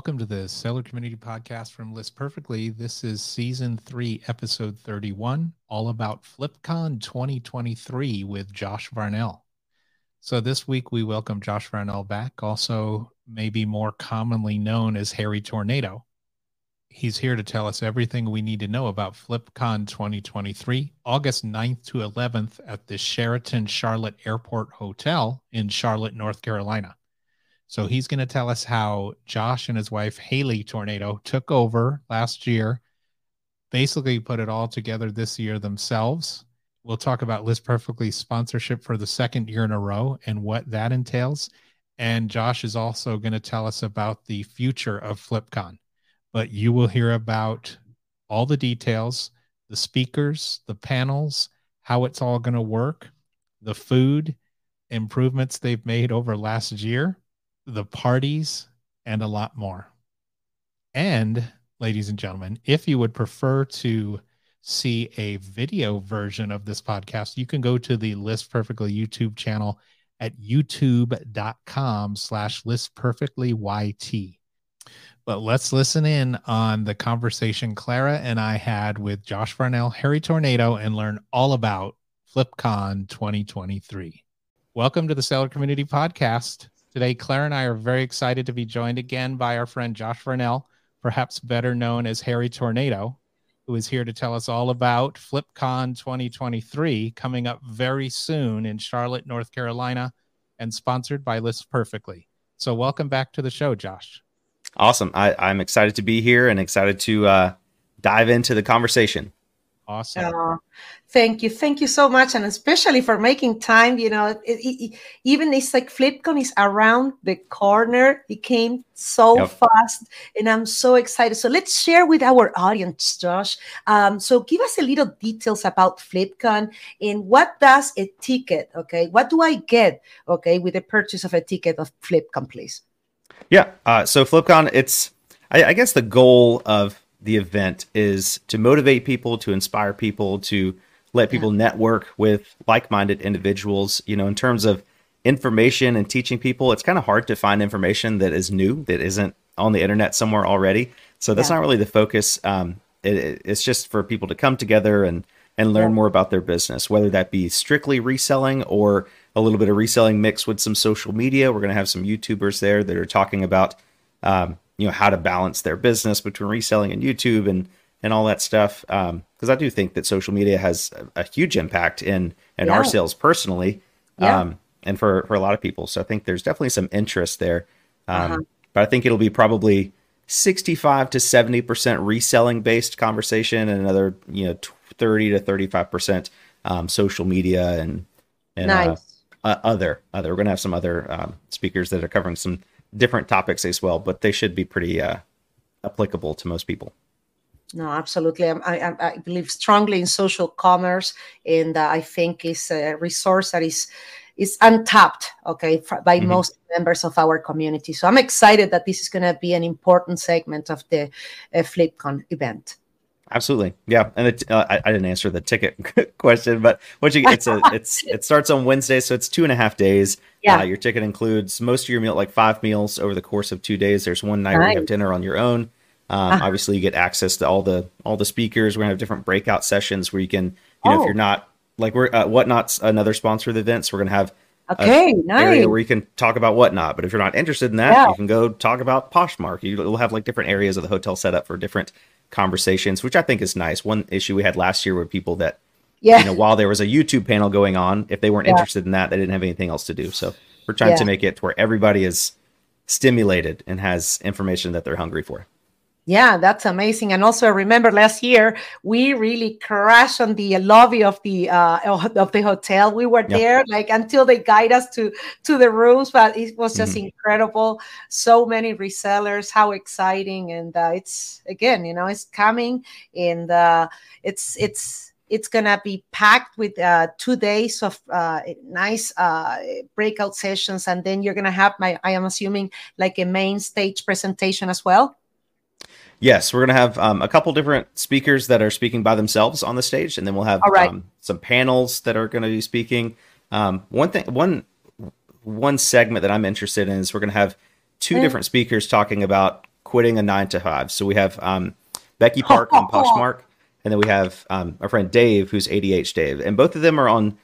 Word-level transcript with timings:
Welcome 0.00 0.16
to 0.16 0.24
the 0.24 0.48
Seller 0.48 0.82
Community 0.82 1.14
Podcast 1.14 1.72
from 1.72 1.92
List 1.92 2.16
Perfectly. 2.16 2.70
This 2.70 3.04
is 3.04 3.20
season 3.20 3.76
three, 3.76 4.22
episode 4.28 4.78
31, 4.78 5.52
all 5.68 5.90
about 5.90 6.22
FlipCon 6.22 7.02
2023 7.02 8.24
with 8.24 8.50
Josh 8.50 8.88
Varnell. 8.92 9.42
So 10.20 10.40
this 10.40 10.66
week 10.66 10.90
we 10.90 11.02
welcome 11.02 11.42
Josh 11.42 11.70
Varnell 11.70 12.08
back, 12.08 12.42
also 12.42 13.12
maybe 13.28 13.66
more 13.66 13.92
commonly 13.92 14.58
known 14.58 14.96
as 14.96 15.12
Hairy 15.12 15.42
Tornado. 15.42 16.06
He's 16.88 17.18
here 17.18 17.36
to 17.36 17.42
tell 17.42 17.66
us 17.66 17.82
everything 17.82 18.30
we 18.30 18.40
need 18.40 18.60
to 18.60 18.68
know 18.68 18.86
about 18.86 19.12
FlipCon 19.12 19.86
2023, 19.86 20.94
August 21.04 21.44
9th 21.44 21.84
to 21.88 21.98
11th 21.98 22.58
at 22.66 22.86
the 22.86 22.96
Sheraton 22.96 23.66
Charlotte 23.66 24.16
Airport 24.24 24.70
Hotel 24.72 25.44
in 25.52 25.68
Charlotte, 25.68 26.14
North 26.14 26.40
Carolina. 26.40 26.96
So 27.70 27.86
he's 27.86 28.08
going 28.08 28.18
to 28.18 28.26
tell 28.26 28.48
us 28.48 28.64
how 28.64 29.12
Josh 29.26 29.68
and 29.68 29.78
his 29.78 29.92
wife 29.92 30.18
Hayley 30.18 30.64
Tornado 30.64 31.20
took 31.22 31.52
over 31.52 32.02
last 32.10 32.44
year, 32.44 32.80
basically 33.70 34.18
put 34.18 34.40
it 34.40 34.48
all 34.48 34.66
together 34.66 35.12
this 35.12 35.38
year 35.38 35.60
themselves. 35.60 36.44
We'll 36.82 36.96
talk 36.96 37.22
about 37.22 37.44
List 37.44 37.62
Perfectly 37.62 38.10
sponsorship 38.10 38.82
for 38.82 38.96
the 38.96 39.06
second 39.06 39.48
year 39.48 39.62
in 39.62 39.70
a 39.70 39.78
row 39.78 40.18
and 40.26 40.42
what 40.42 40.68
that 40.68 40.90
entails. 40.90 41.48
And 41.96 42.28
Josh 42.28 42.64
is 42.64 42.74
also 42.74 43.18
going 43.18 43.34
to 43.34 43.38
tell 43.38 43.68
us 43.68 43.84
about 43.84 44.24
the 44.24 44.42
future 44.42 44.98
of 44.98 45.20
FlipCon. 45.20 45.78
But 46.32 46.50
you 46.50 46.72
will 46.72 46.88
hear 46.88 47.12
about 47.12 47.78
all 48.28 48.46
the 48.46 48.56
details, 48.56 49.30
the 49.68 49.76
speakers, 49.76 50.58
the 50.66 50.74
panels, 50.74 51.50
how 51.82 52.04
it's 52.04 52.20
all 52.20 52.40
going 52.40 52.54
to 52.54 52.60
work, 52.60 53.08
the 53.62 53.76
food, 53.76 54.34
improvements 54.88 55.58
they've 55.58 55.86
made 55.86 56.10
over 56.10 56.36
last 56.36 56.72
year 56.72 57.16
the 57.74 57.84
parties, 57.84 58.68
and 59.06 59.22
a 59.22 59.26
lot 59.26 59.56
more. 59.56 59.86
And, 60.94 61.44
ladies 61.78 62.08
and 62.08 62.18
gentlemen, 62.18 62.58
if 62.64 62.86
you 62.88 62.98
would 62.98 63.14
prefer 63.14 63.64
to 63.64 64.20
see 64.62 65.10
a 65.16 65.36
video 65.36 66.00
version 66.00 66.50
of 66.50 66.64
this 66.64 66.82
podcast, 66.82 67.36
you 67.36 67.46
can 67.46 67.60
go 67.60 67.78
to 67.78 67.96
the 67.96 68.14
List 68.14 68.50
Perfectly 68.50 68.92
YouTube 68.92 69.36
channel 69.36 69.78
at 70.20 70.38
youtube.com 70.38 72.16
slash 72.16 72.62
listperfectlyyt. 72.64 74.36
But 75.24 75.38
let's 75.38 75.72
listen 75.72 76.04
in 76.06 76.38
on 76.46 76.84
the 76.84 76.94
conversation 76.94 77.74
Clara 77.74 78.18
and 78.18 78.40
I 78.40 78.56
had 78.56 78.98
with 78.98 79.24
Josh 79.24 79.56
Varnell, 79.56 79.94
Hairy 79.94 80.20
Tornado, 80.20 80.76
and 80.76 80.94
learn 80.94 81.20
all 81.32 81.52
about 81.52 81.96
FlipCon 82.34 83.08
2023. 83.08 84.24
Welcome 84.74 85.08
to 85.08 85.14
the 85.14 85.22
Seller 85.22 85.48
Community 85.48 85.84
Podcast. 85.84 86.68
Today, 86.92 87.14
Claire 87.14 87.44
and 87.44 87.54
I 87.54 87.64
are 87.64 87.74
very 87.74 88.02
excited 88.02 88.46
to 88.46 88.52
be 88.52 88.64
joined 88.64 88.98
again 88.98 89.36
by 89.36 89.58
our 89.58 89.66
friend 89.66 89.94
Josh 89.94 90.24
Varnell, 90.24 90.64
perhaps 91.00 91.38
better 91.38 91.72
known 91.72 92.04
as 92.04 92.20
Hairy 92.20 92.48
Tornado, 92.48 93.16
who 93.68 93.76
is 93.76 93.86
here 93.86 94.04
to 94.04 94.12
tell 94.12 94.34
us 94.34 94.48
all 94.48 94.70
about 94.70 95.14
FlipCon 95.14 95.96
2023 95.96 97.12
coming 97.12 97.46
up 97.46 97.60
very 97.62 98.08
soon 98.08 98.66
in 98.66 98.76
Charlotte, 98.76 99.24
North 99.24 99.52
Carolina, 99.52 100.12
and 100.58 100.74
sponsored 100.74 101.24
by 101.24 101.38
List 101.38 101.70
Perfectly. 101.70 102.26
So, 102.56 102.74
welcome 102.74 103.08
back 103.08 103.32
to 103.34 103.42
the 103.42 103.50
show, 103.50 103.76
Josh. 103.76 104.20
Awesome. 104.76 105.12
I, 105.14 105.50
am 105.50 105.60
excited 105.60 105.94
to 105.94 106.02
be 106.02 106.20
here 106.20 106.48
and 106.48 106.58
excited 106.58 106.98
to 107.00 107.26
uh, 107.28 107.54
dive 108.00 108.28
into 108.28 108.52
the 108.52 108.64
conversation. 108.64 109.32
Awesome. 109.90 110.32
Uh, 110.32 110.56
thank 111.08 111.42
you. 111.42 111.50
Thank 111.50 111.80
you 111.80 111.88
so 111.88 112.08
much. 112.08 112.36
And 112.36 112.44
especially 112.44 113.00
for 113.00 113.18
making 113.18 113.58
time. 113.58 113.98
You 113.98 114.08
know, 114.08 114.26
it, 114.28 114.40
it, 114.46 114.96
even 115.24 115.52
it's 115.52 115.74
like 115.74 115.90
FlipCon 115.90 116.40
is 116.40 116.52
around 116.56 117.14
the 117.24 117.34
corner. 117.34 118.24
It 118.28 118.44
came 118.44 118.84
so 118.94 119.36
yep. 119.36 119.50
fast. 119.50 120.06
And 120.38 120.48
I'm 120.48 120.64
so 120.64 120.94
excited. 120.94 121.34
So 121.34 121.48
let's 121.48 121.82
share 121.82 122.06
with 122.06 122.22
our 122.22 122.52
audience, 122.54 123.16
Josh. 123.16 123.56
Um, 123.88 124.20
so 124.20 124.40
give 124.40 124.60
us 124.60 124.78
a 124.78 124.82
little 124.82 125.06
details 125.18 125.64
about 125.64 125.98
FlipCon 125.98 126.70
and 127.00 127.26
what 127.26 127.58
does 127.58 127.92
a 127.98 128.12
ticket, 128.20 128.70
okay? 128.76 129.08
What 129.08 129.28
do 129.28 129.42
I 129.42 129.56
get, 129.56 130.02
okay, 130.28 130.60
with 130.60 130.74
the 130.74 130.82
purchase 130.82 131.24
of 131.24 131.34
a 131.34 131.40
ticket 131.40 131.80
of 131.80 131.90
FlipCon, 132.00 132.48
please? 132.48 132.82
Yeah. 133.50 133.72
Uh, 133.84 134.06
so 134.06 134.24
FlipCon, 134.24 134.70
it's, 134.72 135.10
I, 135.50 135.64
I 135.64 135.72
guess 135.72 135.94
the 135.94 136.02
goal 136.02 136.62
of 136.64 136.99
the 137.22 137.36
event 137.36 137.86
is 137.94 138.40
to 138.48 138.58
motivate 138.58 139.04
people, 139.04 139.38
to 139.38 139.52
inspire 139.52 139.92
people, 139.92 140.38
to 140.40 140.74
let 141.12 141.30
people 141.30 141.52
yeah. 141.52 141.58
network 141.58 142.08
with 142.16 142.54
like-minded 142.66 143.20
individuals. 143.20 144.02
You 144.06 144.16
know, 144.16 144.26
in 144.26 144.34
terms 144.34 144.64
of 144.64 144.82
information 145.24 145.96
and 145.96 146.08
teaching 146.08 146.38
people, 146.38 146.72
it's 146.72 146.82
kind 146.82 146.98
of 146.98 147.04
hard 147.04 147.26
to 147.26 147.36
find 147.36 147.62
information 147.62 148.18
that 148.18 148.32
is 148.32 148.50
new 148.50 148.84
that 148.84 149.00
isn't 149.00 149.34
on 149.58 149.72
the 149.72 149.82
internet 149.82 150.14
somewhere 150.14 150.46
already. 150.46 150.92
So 151.18 151.34
that's 151.34 151.50
yeah. 151.50 151.56
not 151.56 151.60
really 151.60 151.76
the 151.76 151.86
focus. 151.86 152.40
Um, 152.44 152.80
it, 153.02 153.42
it's 153.44 153.62
just 153.62 153.88
for 153.88 154.02
people 154.02 154.28
to 154.28 154.34
come 154.34 154.56
together 154.56 155.04
and 155.04 155.26
and 155.58 155.74
learn 155.74 155.90
yeah. 155.90 155.94
more 155.96 156.06
about 156.06 156.30
their 156.30 156.40
business, 156.40 156.88
whether 156.88 157.10
that 157.10 157.30
be 157.30 157.48
strictly 157.48 158.00
reselling 158.00 158.62
or 158.62 159.06
a 159.36 159.40
little 159.40 159.58
bit 159.58 159.68
of 159.68 159.76
reselling 159.76 160.20
mixed 160.20 160.46
with 160.46 160.58
some 160.58 160.74
social 160.74 161.14
media. 161.14 161.52
We're 161.52 161.60
going 161.60 161.68
to 161.68 161.74
have 161.74 161.88
some 161.88 162.04
YouTubers 162.04 162.60
there 162.60 162.82
that 162.82 162.96
are 162.96 163.04
talking 163.04 163.44
about 163.44 163.74
um, 164.22 164.58
you 164.80 164.86
know 164.86 164.92
how 164.92 165.10
to 165.10 165.16
balance 165.18 165.62
their 165.62 165.76
business 165.76 166.20
between 166.20 166.48
reselling 166.48 166.90
and 166.90 167.02
YouTube 167.02 167.48
and 167.48 167.68
and 168.02 168.12
all 168.14 168.24
that 168.24 168.40
stuff. 168.40 168.80
Because 168.88 169.10
um, 169.10 169.50
I 169.50 169.54
do 169.54 169.68
think 169.68 169.92
that 169.92 170.06
social 170.06 170.32
media 170.32 170.56
has 170.56 170.90
a, 170.96 171.20
a 171.20 171.24
huge 171.24 171.56
impact 171.56 172.02
in 172.02 172.34
in 172.56 172.68
yeah. 172.68 172.72
our 172.72 172.84
sales 172.84 173.12
personally, 173.12 173.82
yeah. 174.18 174.40
um, 174.40 174.58
and 174.82 174.98
for 174.98 175.24
for 175.26 175.34
a 175.34 175.40
lot 175.40 175.52
of 175.52 175.60
people. 175.60 175.86
So 175.86 176.00
I 176.00 176.04
think 176.04 176.24
there's 176.24 176.42
definitely 176.42 176.70
some 176.70 176.88
interest 176.92 177.40
there. 177.40 177.66
Um, 178.08 178.32
uh-huh. 178.32 178.38
But 178.72 178.82
I 178.84 178.86
think 178.86 179.04
it'll 179.04 179.18
be 179.18 179.30
probably 179.30 179.92
65 180.28 181.10
to 181.10 181.20
70 181.20 181.60
percent 181.60 182.00
reselling 182.00 182.62
based 182.62 182.96
conversation, 182.96 183.68
and 183.68 183.82
another 183.82 184.16
you 184.30 184.46
know 184.46 184.58
30 184.96 185.30
to 185.30 185.38
35 185.40 185.90
percent 185.90 186.30
um, 186.64 186.88
social 186.88 187.26
media 187.26 187.80
and 187.80 188.06
and 188.56 188.70
uh, 188.70 188.86
nice. 188.86 189.14
uh, 189.44 189.56
other 189.62 190.00
other. 190.14 190.30
We're 190.30 190.36
gonna 190.36 190.50
have 190.50 190.60
some 190.60 190.72
other 190.72 191.10
um, 191.12 191.34
speakers 191.50 191.90
that 191.90 192.02
are 192.02 192.08
covering 192.08 192.36
some 192.36 192.60
different 192.96 193.28
topics 193.28 193.64
as 193.64 193.82
well, 193.82 193.98
but 193.98 194.20
they 194.20 194.32
should 194.32 194.54
be 194.54 194.64
pretty 194.64 195.00
uh, 195.00 195.18
applicable 195.84 196.34
to 196.34 196.48
most 196.48 196.64
people. 196.64 196.92
No, 197.72 197.88
absolutely. 197.88 198.48
I, 198.48 198.54
I, 198.60 198.94
I, 198.98 199.18
believe 199.18 199.50
strongly 199.50 200.00
in 200.00 200.06
social 200.06 200.48
commerce, 200.48 201.14
and 201.46 201.76
uh, 201.76 201.88
I 201.88 202.00
think 202.00 202.44
it's 202.44 202.70
a 202.70 202.94
resource 202.94 203.52
that 203.52 203.62
is 203.62 203.86
is 204.36 204.58
untapped. 204.60 205.30
Okay, 205.46 205.80
by 206.04 206.18
mm-hmm. 206.18 206.28
most 206.28 206.58
members 206.76 207.04
of 207.04 207.16
our 207.16 207.38
community. 207.38 207.92
So 207.92 208.08
I'm 208.08 208.18
excited 208.18 208.72
that 208.72 208.86
this 208.86 209.00
is 209.00 209.08
going 209.08 209.22
to 209.22 209.38
be 209.40 209.54
an 209.54 209.62
important 209.62 210.18
segment 210.18 210.68
of 210.68 210.82
the 210.90 211.10
uh, 211.54 211.58
FlipCon 211.58 212.24
event. 212.30 212.76
Absolutely, 213.32 213.74
yeah. 213.86 214.10
And 214.16 214.26
it, 214.26 214.50
uh, 214.50 214.66
I, 214.68 214.80
I, 214.84 214.92
didn't 214.92 215.06
answer 215.06 215.30
the 215.30 215.40
ticket 215.40 216.14
question, 216.18 216.60
but 216.60 216.80
what 216.98 217.14
you 217.14 217.22
it's 217.28 217.46
a 217.46 217.60
it's 217.72 218.04
it 218.04 218.24
starts 218.24 218.50
on 218.50 218.64
Wednesday, 218.64 218.98
so 218.98 219.14
it's 219.14 219.28
two 219.28 219.44
and 219.44 219.52
a 219.52 219.56
half 219.56 219.76
days. 219.76 220.16
Yeah, 220.42 220.60
uh, 220.60 220.62
your 220.62 220.76
ticket 220.76 221.04
includes 221.04 221.60
most 221.60 221.84
of 221.84 221.90
your 221.90 222.00
meal, 222.00 222.16
like 222.16 222.32
five 222.32 222.60
meals 222.62 222.98
over 222.98 223.14
the 223.14 223.22
course 223.22 223.52
of 223.52 223.62
two 223.62 223.76
days. 223.76 224.04
There's 224.04 224.22
one 224.22 224.42
night 224.42 224.58
where 224.58 224.70
you 224.70 224.78
have 224.78 224.86
dinner 224.86 225.12
on 225.12 225.22
your 225.22 225.38
own. 225.38 225.70
Um, 226.08 226.32
uh-huh. 226.32 226.44
Obviously, 226.44 226.74
you 226.74 226.82
get 226.82 226.94
access 226.94 227.36
to 227.36 227.48
all 227.48 227.62
the 227.62 227.88
all 228.04 228.16
the 228.16 228.24
speakers. 228.24 228.76
We're 228.76 228.82
gonna 228.82 228.90
have 228.90 228.98
different 228.98 229.24
breakout 229.24 229.64
sessions 229.64 230.12
where 230.12 230.20
you 230.20 230.28
can, 230.28 230.56
you 230.84 230.90
know, 230.90 230.98
oh. 230.98 231.00
if 231.02 231.04
you're 231.06 231.14
not 231.14 231.48
like 231.78 231.94
we're 231.94 232.10
uh, 232.12 232.26
whatnot's 232.26 232.80
another 232.80 233.14
sponsor 233.14 233.50
of 233.50 233.54
the 233.54 233.60
event, 233.60 233.86
so 233.86 233.96
we're 233.96 234.04
gonna 234.04 234.16
have 234.16 234.34
okay, 234.72 235.12
nice 235.12 235.42
area 235.42 235.68
where 235.68 235.78
you 235.78 235.84
can 235.84 236.06
talk 236.16 236.34
about 236.34 236.56
whatnot. 236.56 236.96
But 236.96 237.04
if 237.04 237.12
you're 237.12 237.22
not 237.22 237.36
interested 237.36 237.70
in 237.70 237.76
that, 237.76 237.92
yeah. 237.92 238.08
you 238.08 238.14
can 238.14 238.26
go 238.26 238.48
talk 238.48 238.80
about 238.80 239.12
Poshmark. 239.12 239.62
You'll 239.62 239.96
have 239.98 240.12
like 240.12 240.24
different 240.24 240.50
areas 240.50 240.76
of 240.76 240.82
the 240.82 240.88
hotel 240.88 241.14
set 241.14 241.34
up 241.34 241.46
for 241.46 241.56
different 241.56 241.92
conversations, 242.30 243.02
which 243.02 243.16
I 243.16 243.22
think 243.22 243.42
is 243.42 243.56
nice. 243.56 243.84
One 243.84 244.04
issue 244.10 244.36
we 244.36 244.42
had 244.42 244.56
last 244.56 244.86
year 244.86 244.94
were 244.94 245.06
people 245.06 245.36
that, 245.36 245.58
yeah. 246.00 246.18
you 246.18 246.24
know, 246.24 246.32
while 246.32 246.56
there 246.56 246.68
was 246.68 246.80
a 246.80 246.86
YouTube 246.86 247.26
panel 247.26 247.48
going 247.48 247.76
on, 247.76 248.06
if 248.08 248.20
they 248.20 248.30
weren't 248.30 248.46
yeah. 248.46 248.52
interested 248.52 248.84
in 248.84 248.92
that, 248.92 249.10
they 249.10 249.16
didn't 249.16 249.32
have 249.32 249.42
anything 249.42 249.68
else 249.68 249.84
to 249.86 249.94
do. 249.94 250.10
So 250.10 250.34
we're 250.66 250.74
trying 250.74 250.90
yeah. 250.90 250.96
to 250.96 251.04
make 251.04 251.22
it 251.22 251.36
to 251.36 251.42
where 251.42 251.58
everybody 251.58 252.04
is 252.04 252.32
stimulated 252.86 253.62
and 253.66 253.80
has 253.80 254.18
information 254.22 254.72
that 254.72 254.84
they're 254.84 254.96
hungry 254.96 255.22
for. 255.22 255.46
Yeah, 256.10 256.38
that's 256.38 256.66
amazing. 256.66 257.12
And 257.12 257.22
also, 257.22 257.46
I 257.46 257.50
remember 257.50 257.92
last 257.92 258.20
year 258.20 258.56
we 258.82 259.14
really 259.14 259.54
crashed 259.62 260.20
on 260.20 260.34
the 260.34 260.58
lobby 260.58 261.04
of 261.04 261.20
the 261.22 261.48
uh, 261.48 261.78
of 262.16 262.32
the 262.32 262.42
hotel. 262.42 262.90
We 262.92 263.06
were 263.06 263.22
there 263.22 263.62
like 263.68 263.90
until 263.90 264.24
they 264.24 264.38
guide 264.40 264.72
us 264.72 264.90
to 264.96 265.12
to 265.44 265.56
the 265.56 265.70
rooms, 265.70 266.10
but 266.10 266.36
it 266.36 266.58
was 266.58 266.74
just 266.74 266.96
mm-hmm. 266.96 267.04
incredible. 267.14 267.80
So 268.08 268.44
many 268.44 268.74
resellers, 268.74 269.52
how 269.52 269.70
exciting! 269.70 270.50
And 270.50 270.76
uh, 270.76 270.90
it's 270.94 271.42
again, 271.46 271.84
you 271.84 271.94
know, 271.94 272.06
it's 272.06 272.24
coming, 272.24 272.84
and 273.14 273.48
uh, 273.48 273.86
it's 274.24 274.56
it's 274.58 275.12
it's 275.28 275.46
gonna 275.46 275.80
be 275.84 276.02
packed 276.10 276.58
with 276.58 276.76
uh, 276.80 277.06
two 277.18 277.36
days 277.36 277.84
of 277.84 278.00
uh, 278.10 278.40
nice 278.64 279.12
uh, 279.16 279.58
breakout 279.94 280.34
sessions, 280.34 280.88
and 280.88 281.04
then 281.04 281.22
you're 281.22 281.34
gonna 281.34 281.52
have 281.52 281.74
my 281.78 282.00
I 282.02 282.10
am 282.10 282.24
assuming 282.24 282.72
like 282.98 283.20
a 283.20 283.24
main 283.24 283.60
stage 283.60 284.04
presentation 284.04 284.68
as 284.68 284.84
well. 284.84 285.19
Yes, 286.20 286.52
we're 286.52 286.60
going 286.60 286.76
to 286.76 286.80
have 286.80 286.98
um, 286.98 287.22
a 287.22 287.28
couple 287.28 287.52
different 287.54 287.86
speakers 287.98 288.46
that 288.48 288.60
are 288.60 288.70
speaking 288.70 289.02
by 289.02 289.14
themselves 289.14 289.62
on 289.62 289.74
the 289.74 289.82
stage, 289.82 290.18
and 290.18 290.26
then 290.26 290.34
we'll 290.34 290.44
have 290.44 290.60
right. 290.70 290.90
um, 290.90 291.04
some 291.20 291.38
panels 291.38 292.00
that 292.00 292.14
are 292.14 292.28
going 292.28 292.42
to 292.42 292.48
be 292.48 292.60
speaking. 292.60 293.16
Um, 293.50 293.84
one 293.88 294.10
thing, 294.10 294.26
one 294.26 294.64
one 295.42 295.78
segment 295.78 296.22
that 296.22 296.30
I'm 296.30 296.44
interested 296.44 296.88
in 296.88 296.98
is 296.98 297.14
we're 297.14 297.20
going 297.20 297.30
to 297.30 297.38
have 297.38 297.56
two 298.00 298.16
mm. 298.16 298.20
different 298.20 298.44
speakers 298.44 298.86
talking 298.86 299.22
about 299.22 299.66
quitting 299.84 300.18
a 300.18 300.22
nine 300.22 300.48
to 300.48 300.60
five. 300.60 300.92
So 300.92 301.06
we 301.06 301.14
have 301.14 301.38
um, 301.42 301.74
Becky 302.18 302.42
Park 302.42 302.70
on 302.74 302.86
Poshmark, 302.92 303.40
and 303.82 303.90
then 303.90 303.98
we 303.98 304.06
have 304.06 304.46
um, 304.50 304.76
our 304.80 304.90
friend 304.90 305.10
Dave, 305.10 305.50
who's 305.50 305.68
ADH 305.68 306.12
Dave, 306.12 306.40
and 306.40 306.54
both 306.54 306.76
of 306.76 306.82
them 306.82 307.00
are 307.00 307.08
on 307.08 307.38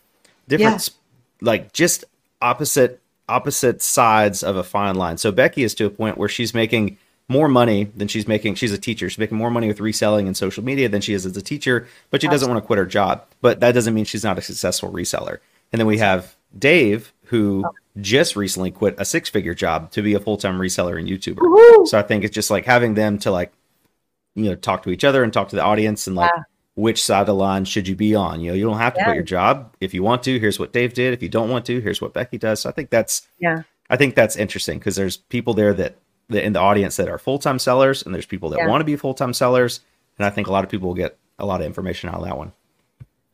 different, 0.49 0.87
yeah. 0.87 1.46
like 1.46 1.72
just 1.72 2.05
opposite 2.43 3.00
opposite 3.29 3.81
sides 3.81 4.43
of 4.43 4.56
a 4.56 4.62
fine 4.62 4.96
line. 4.96 5.17
So 5.17 5.32
Becky 5.32 5.62
is 5.62 5.75
to 5.76 5.87
a 5.87 5.90
point 5.90 6.19
where 6.19 6.29
she's 6.29 6.55
making 6.55 6.99
more 7.28 7.49
money 7.49 7.84
than 7.96 8.08
she's 8.08 8.28
making. 8.28 8.55
She's 8.55 8.73
a 8.73 8.78
teacher. 8.78 9.11
She's 9.11 9.19
making 9.19 9.37
more 9.37 9.50
money 9.50 9.67
with 9.67 9.81
reselling 9.81 10.26
and 10.26 10.37
social 10.37 10.62
media 10.62 10.88
than 10.88 11.00
she 11.00 11.12
is 11.12 11.26
as 11.26 11.37
a 11.37 11.43
teacher, 11.43 11.87
but 12.11 12.23
she 12.23 12.28
doesn't 12.28 12.49
want 12.49 12.62
to 12.62 12.67
quit 12.67 12.78
her 12.78 12.87
job. 12.87 13.25
But 13.40 13.61
that 13.61 13.73
doesn't 13.73 13.94
mean 13.94 14.05
she's 14.05 14.25
not 14.25 14.38
a 14.38 14.43
successful 14.43 14.93
reseller. 14.93 15.38
And 15.73 15.81
then 15.81 15.87
we 15.87 15.99
have 15.99 16.37
Dave, 16.56 17.12
who 17.25 17.64
oh. 17.67 17.73
just 18.00 18.37
recently 18.37 18.70
quit 18.70 18.94
a 18.99 19.05
six 19.05 19.28
figure 19.28 19.55
job 19.55 19.90
to 19.93 20.02
be 20.02 20.14
a 20.14 20.20
full 20.20 20.37
time 20.37 20.58
reseller 20.58 20.99
and 20.99 21.08
YouTuber. 21.08 21.40
Woo-hoo! 21.40 21.87
So 21.87 21.99
I 21.99 22.02
think 22.02 22.23
it's 22.23 22.34
just 22.34 22.50
like 22.50 22.64
having 22.64 22.94
them 22.94 23.19
to 23.19 23.31
like, 23.31 23.52
you 24.34 24.44
know, 24.44 24.55
talk 24.55 24.84
to 24.84 24.90
each 24.90 25.05
other 25.05 25.25
and 25.25 25.32
talk 25.32 25.49
to 25.49 25.56
the 25.56 25.62
audience 25.64 26.06
and 26.06 26.14
like, 26.14 26.31
yeah. 26.37 26.44
which 26.76 27.02
side 27.02 27.22
of 27.22 27.26
the 27.26 27.34
line 27.34 27.64
should 27.64 27.88
you 27.88 27.96
be 27.96 28.14
on? 28.14 28.40
You 28.40 28.50
know, 28.50 28.55
you 28.55 28.64
don't 28.64 28.79
have 28.79 28.94
to 28.94 29.00
yeah. 29.00 29.05
quit 29.05 29.17
your 29.17 29.25
job. 29.25 29.75
If 29.81 29.94
you 29.94 30.05
want 30.05 30.22
to, 30.25 30.38
here's 30.38 30.61
what 30.61 30.72
Dave 30.72 30.94
did. 30.94 31.12
If 31.12 31.22
you 31.22 31.29
don't 31.29 31.50
want 31.50 31.64
to, 31.67 31.81
here's 31.81 32.00
what 32.00 32.12
Becky 32.12 32.38
does. 32.38 32.61
So 32.61 32.69
I 32.69 32.72
think 32.72 32.90
that's, 32.90 33.26
yeah, 33.40 33.62
I 33.90 33.96
think 33.96 34.14
that's 34.14 34.37
interesting 34.37 34.79
because 34.79 34.94
there's 34.94 35.17
people 35.17 35.55
there 35.55 35.75
that 35.75 35.96
in 36.31 36.52
the 36.52 36.61
audience 36.61 36.96
that 36.96 37.08
are 37.08 37.19
full 37.19 37.38
time 37.38 37.58
sellers, 37.58 38.02
and 38.02 38.14
there's 38.14 38.26
people 38.26 38.50
that 38.50 38.58
yeah. 38.58 38.69
want 38.69 38.81
to 38.81 38.84
be 38.84 38.96
full 38.96 39.14
time 39.14 39.32
sellers, 39.32 39.81
and 40.19 40.26
I 40.26 40.31
think 40.31 40.49
a 40.49 40.52
lot 40.52 40.64
of 40.64 40.70
people 40.70 40.88
will 40.88 40.94
get 40.94 41.19
a 41.38 41.46
lot 41.46 41.61
of 41.61 41.67
information 41.67 42.08
out 42.08 42.17
of 42.17 42.25
that 42.25 42.37
one. 42.37 42.52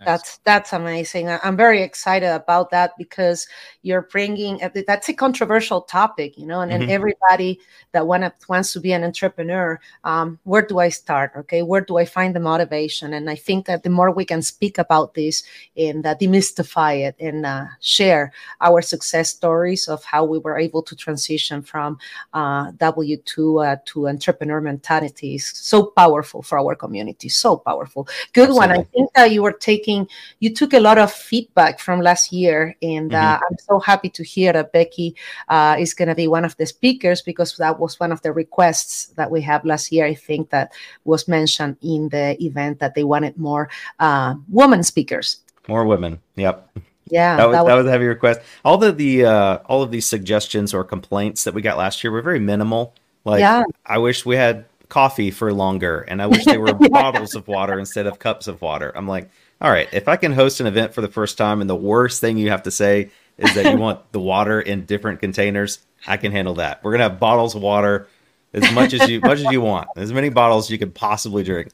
That's 0.04 0.38
that's 0.38 0.72
amazing. 0.72 1.28
I'm 1.30 1.56
very 1.56 1.82
excited 1.82 2.34
about 2.34 2.70
that 2.70 2.92
because 2.98 3.46
you're 3.82 4.02
bringing 4.02 4.61
that's 4.87 5.08
a 5.08 5.14
controversial 5.14 5.82
topic, 5.82 6.38
you 6.38 6.46
know, 6.46 6.61
and, 6.61 6.73
mm-hmm. 6.73 6.82
and 6.82 6.90
everybody 6.90 7.61
that 7.93 8.06
wanna, 8.06 8.32
wants 8.49 8.73
to 8.73 8.81
be 8.81 8.93
an 8.93 9.05
entrepreneur, 9.05 9.79
um, 10.05 10.38
where 10.44 10.62
do 10.62 10.79
I 10.79 10.88
start? 10.88 11.32
Okay, 11.37 11.62
where 11.62 11.81
do 11.81 11.96
I 11.99 12.05
find 12.05 12.34
the 12.34 12.40
motivation? 12.40 13.12
And 13.14 13.29
I 13.29 13.34
think 13.37 13.67
that 13.67 13.82
the 13.82 13.90
more 13.90 14.11
we 14.11 14.25
can 14.25 14.43
speak 14.43 14.79
about 14.79 15.14
this 15.14 15.43
and 15.76 16.06
uh, 16.06 16.14
demystify 16.14 17.08
it 17.08 17.17
and 17.20 17.44
uh, 17.44 17.67
share 17.81 18.32
our 18.61 18.82
success 18.82 19.31
stories 19.31 19.88
of 19.88 20.05
how 20.05 20.25
we 20.25 20.38
were 20.38 20.58
able 20.58 20.82
to 20.82 20.96
transition 20.96 21.62
from 21.62 21.99
uh, 22.34 22.70
W 22.79 23.17
two 23.19 23.58
uh, 23.58 23.76
to 23.87 24.08
entrepreneur 24.08 24.61
mentality 24.61 25.34
is 25.34 25.46
so 25.46 25.87
powerful 25.87 26.43
for 26.43 26.58
our 26.58 26.75
community. 26.75 27.29
So 27.29 27.56
powerful. 27.56 28.08
Good 28.32 28.50
Absolutely. 28.50 28.69
one. 28.69 28.70
I 28.70 28.82
think 28.84 29.12
that 29.14 29.32
you 29.32 29.43
were 29.43 29.52
taking 29.52 30.08
you 30.40 30.55
took 30.55 30.73
a 30.73 30.81
lot 30.81 30.99
of 30.99 31.12
feedback 31.12 31.79
from 31.79 32.00
last 32.00 32.32
year 32.32 32.76
and 32.82 33.14
uh, 33.14 33.19
mm-hmm. 33.19 33.44
uh, 33.44 33.46
i'm 33.50 33.58
so 33.58 33.71
happy 33.80 34.08
to 34.08 34.22
hear 34.22 34.52
that 34.52 34.72
becky 34.72 35.14
uh, 35.48 35.76
is 35.78 35.94
going 35.94 36.08
to 36.08 36.14
be 36.14 36.28
one 36.28 36.44
of 36.44 36.56
the 36.56 36.66
speakers 36.66 37.22
because 37.22 37.56
that 37.56 37.78
was 37.78 37.98
one 38.00 38.12
of 38.12 38.20
the 38.22 38.32
requests 38.32 39.06
that 39.16 39.30
we 39.30 39.40
have 39.40 39.64
last 39.64 39.92
year 39.92 40.06
i 40.06 40.14
think 40.14 40.50
that 40.50 40.72
was 41.04 41.28
mentioned 41.28 41.76
in 41.82 42.08
the 42.08 42.36
event 42.42 42.78
that 42.78 42.94
they 42.94 43.04
wanted 43.04 43.36
more 43.36 43.69
uh, 44.00 44.34
women 44.48 44.82
speakers. 44.82 45.38
More 45.69 45.84
women 45.84 46.20
yep. 46.36 46.69
Yeah 47.06 47.36
that 47.36 47.46
was, 47.46 47.54
that 47.54 47.62
was, 47.62 47.69
that 47.69 47.74
was 47.74 47.86
a 47.86 47.90
heavy 47.90 48.06
request. 48.06 48.40
All 48.64 48.82
of 48.82 48.96
the 48.96 49.24
uh, 49.24 49.58
all 49.66 49.82
of 49.82 49.90
these 49.90 50.06
suggestions 50.06 50.72
or 50.72 50.84
complaints 50.84 51.44
that 51.44 51.54
we 51.54 51.62
got 51.62 51.76
last 51.76 52.02
year 52.02 52.10
were 52.10 52.22
very 52.22 52.40
minimal. 52.40 52.94
Like 53.24 53.40
yeah. 53.40 53.62
i 53.86 53.98
wish 53.98 54.26
we 54.26 54.36
had 54.36 54.64
coffee 54.88 55.30
for 55.30 55.52
longer 55.54 56.00
and 56.02 56.20
i 56.20 56.26
wish 56.26 56.44
they 56.44 56.58
were 56.58 56.69
yeah. 56.80 56.88
bottles 56.88 57.34
of 57.34 57.48
water 57.48 57.78
instead 57.78 58.06
of 58.06 58.19
cups 58.19 58.48
of 58.48 58.60
water. 58.60 58.92
I'm 58.94 59.06
like 59.08 59.30
all 59.60 59.70
right, 59.70 59.88
if 59.92 60.08
I 60.08 60.16
can 60.16 60.32
host 60.32 60.58
an 60.58 60.66
event 60.66 60.92
for 60.92 61.02
the 61.02 61.08
first 61.08 61.38
time 61.38 61.60
and 61.60 61.70
the 61.70 61.76
worst 61.76 62.20
thing 62.20 62.36
you 62.36 62.50
have 62.50 62.64
to 62.64 62.72
say 62.72 63.10
is 63.42 63.54
that 63.54 63.72
you 63.72 63.78
want 63.78 64.12
the 64.12 64.20
water 64.20 64.60
in 64.60 64.84
different 64.84 65.20
containers, 65.20 65.80
I 66.06 66.16
can 66.16 66.32
handle 66.32 66.54
that. 66.54 66.82
We're 66.82 66.92
gonna 66.92 67.04
have 67.04 67.20
bottles 67.20 67.54
of 67.54 67.62
water 67.62 68.08
as 68.52 68.70
much 68.72 68.92
as 68.94 69.08
you 69.08 69.20
much 69.20 69.40
as 69.40 69.52
you 69.52 69.60
want, 69.60 69.88
as 69.96 70.12
many 70.12 70.28
bottles 70.28 70.70
you 70.70 70.78
could 70.78 70.94
possibly 70.94 71.42
drink. 71.42 71.70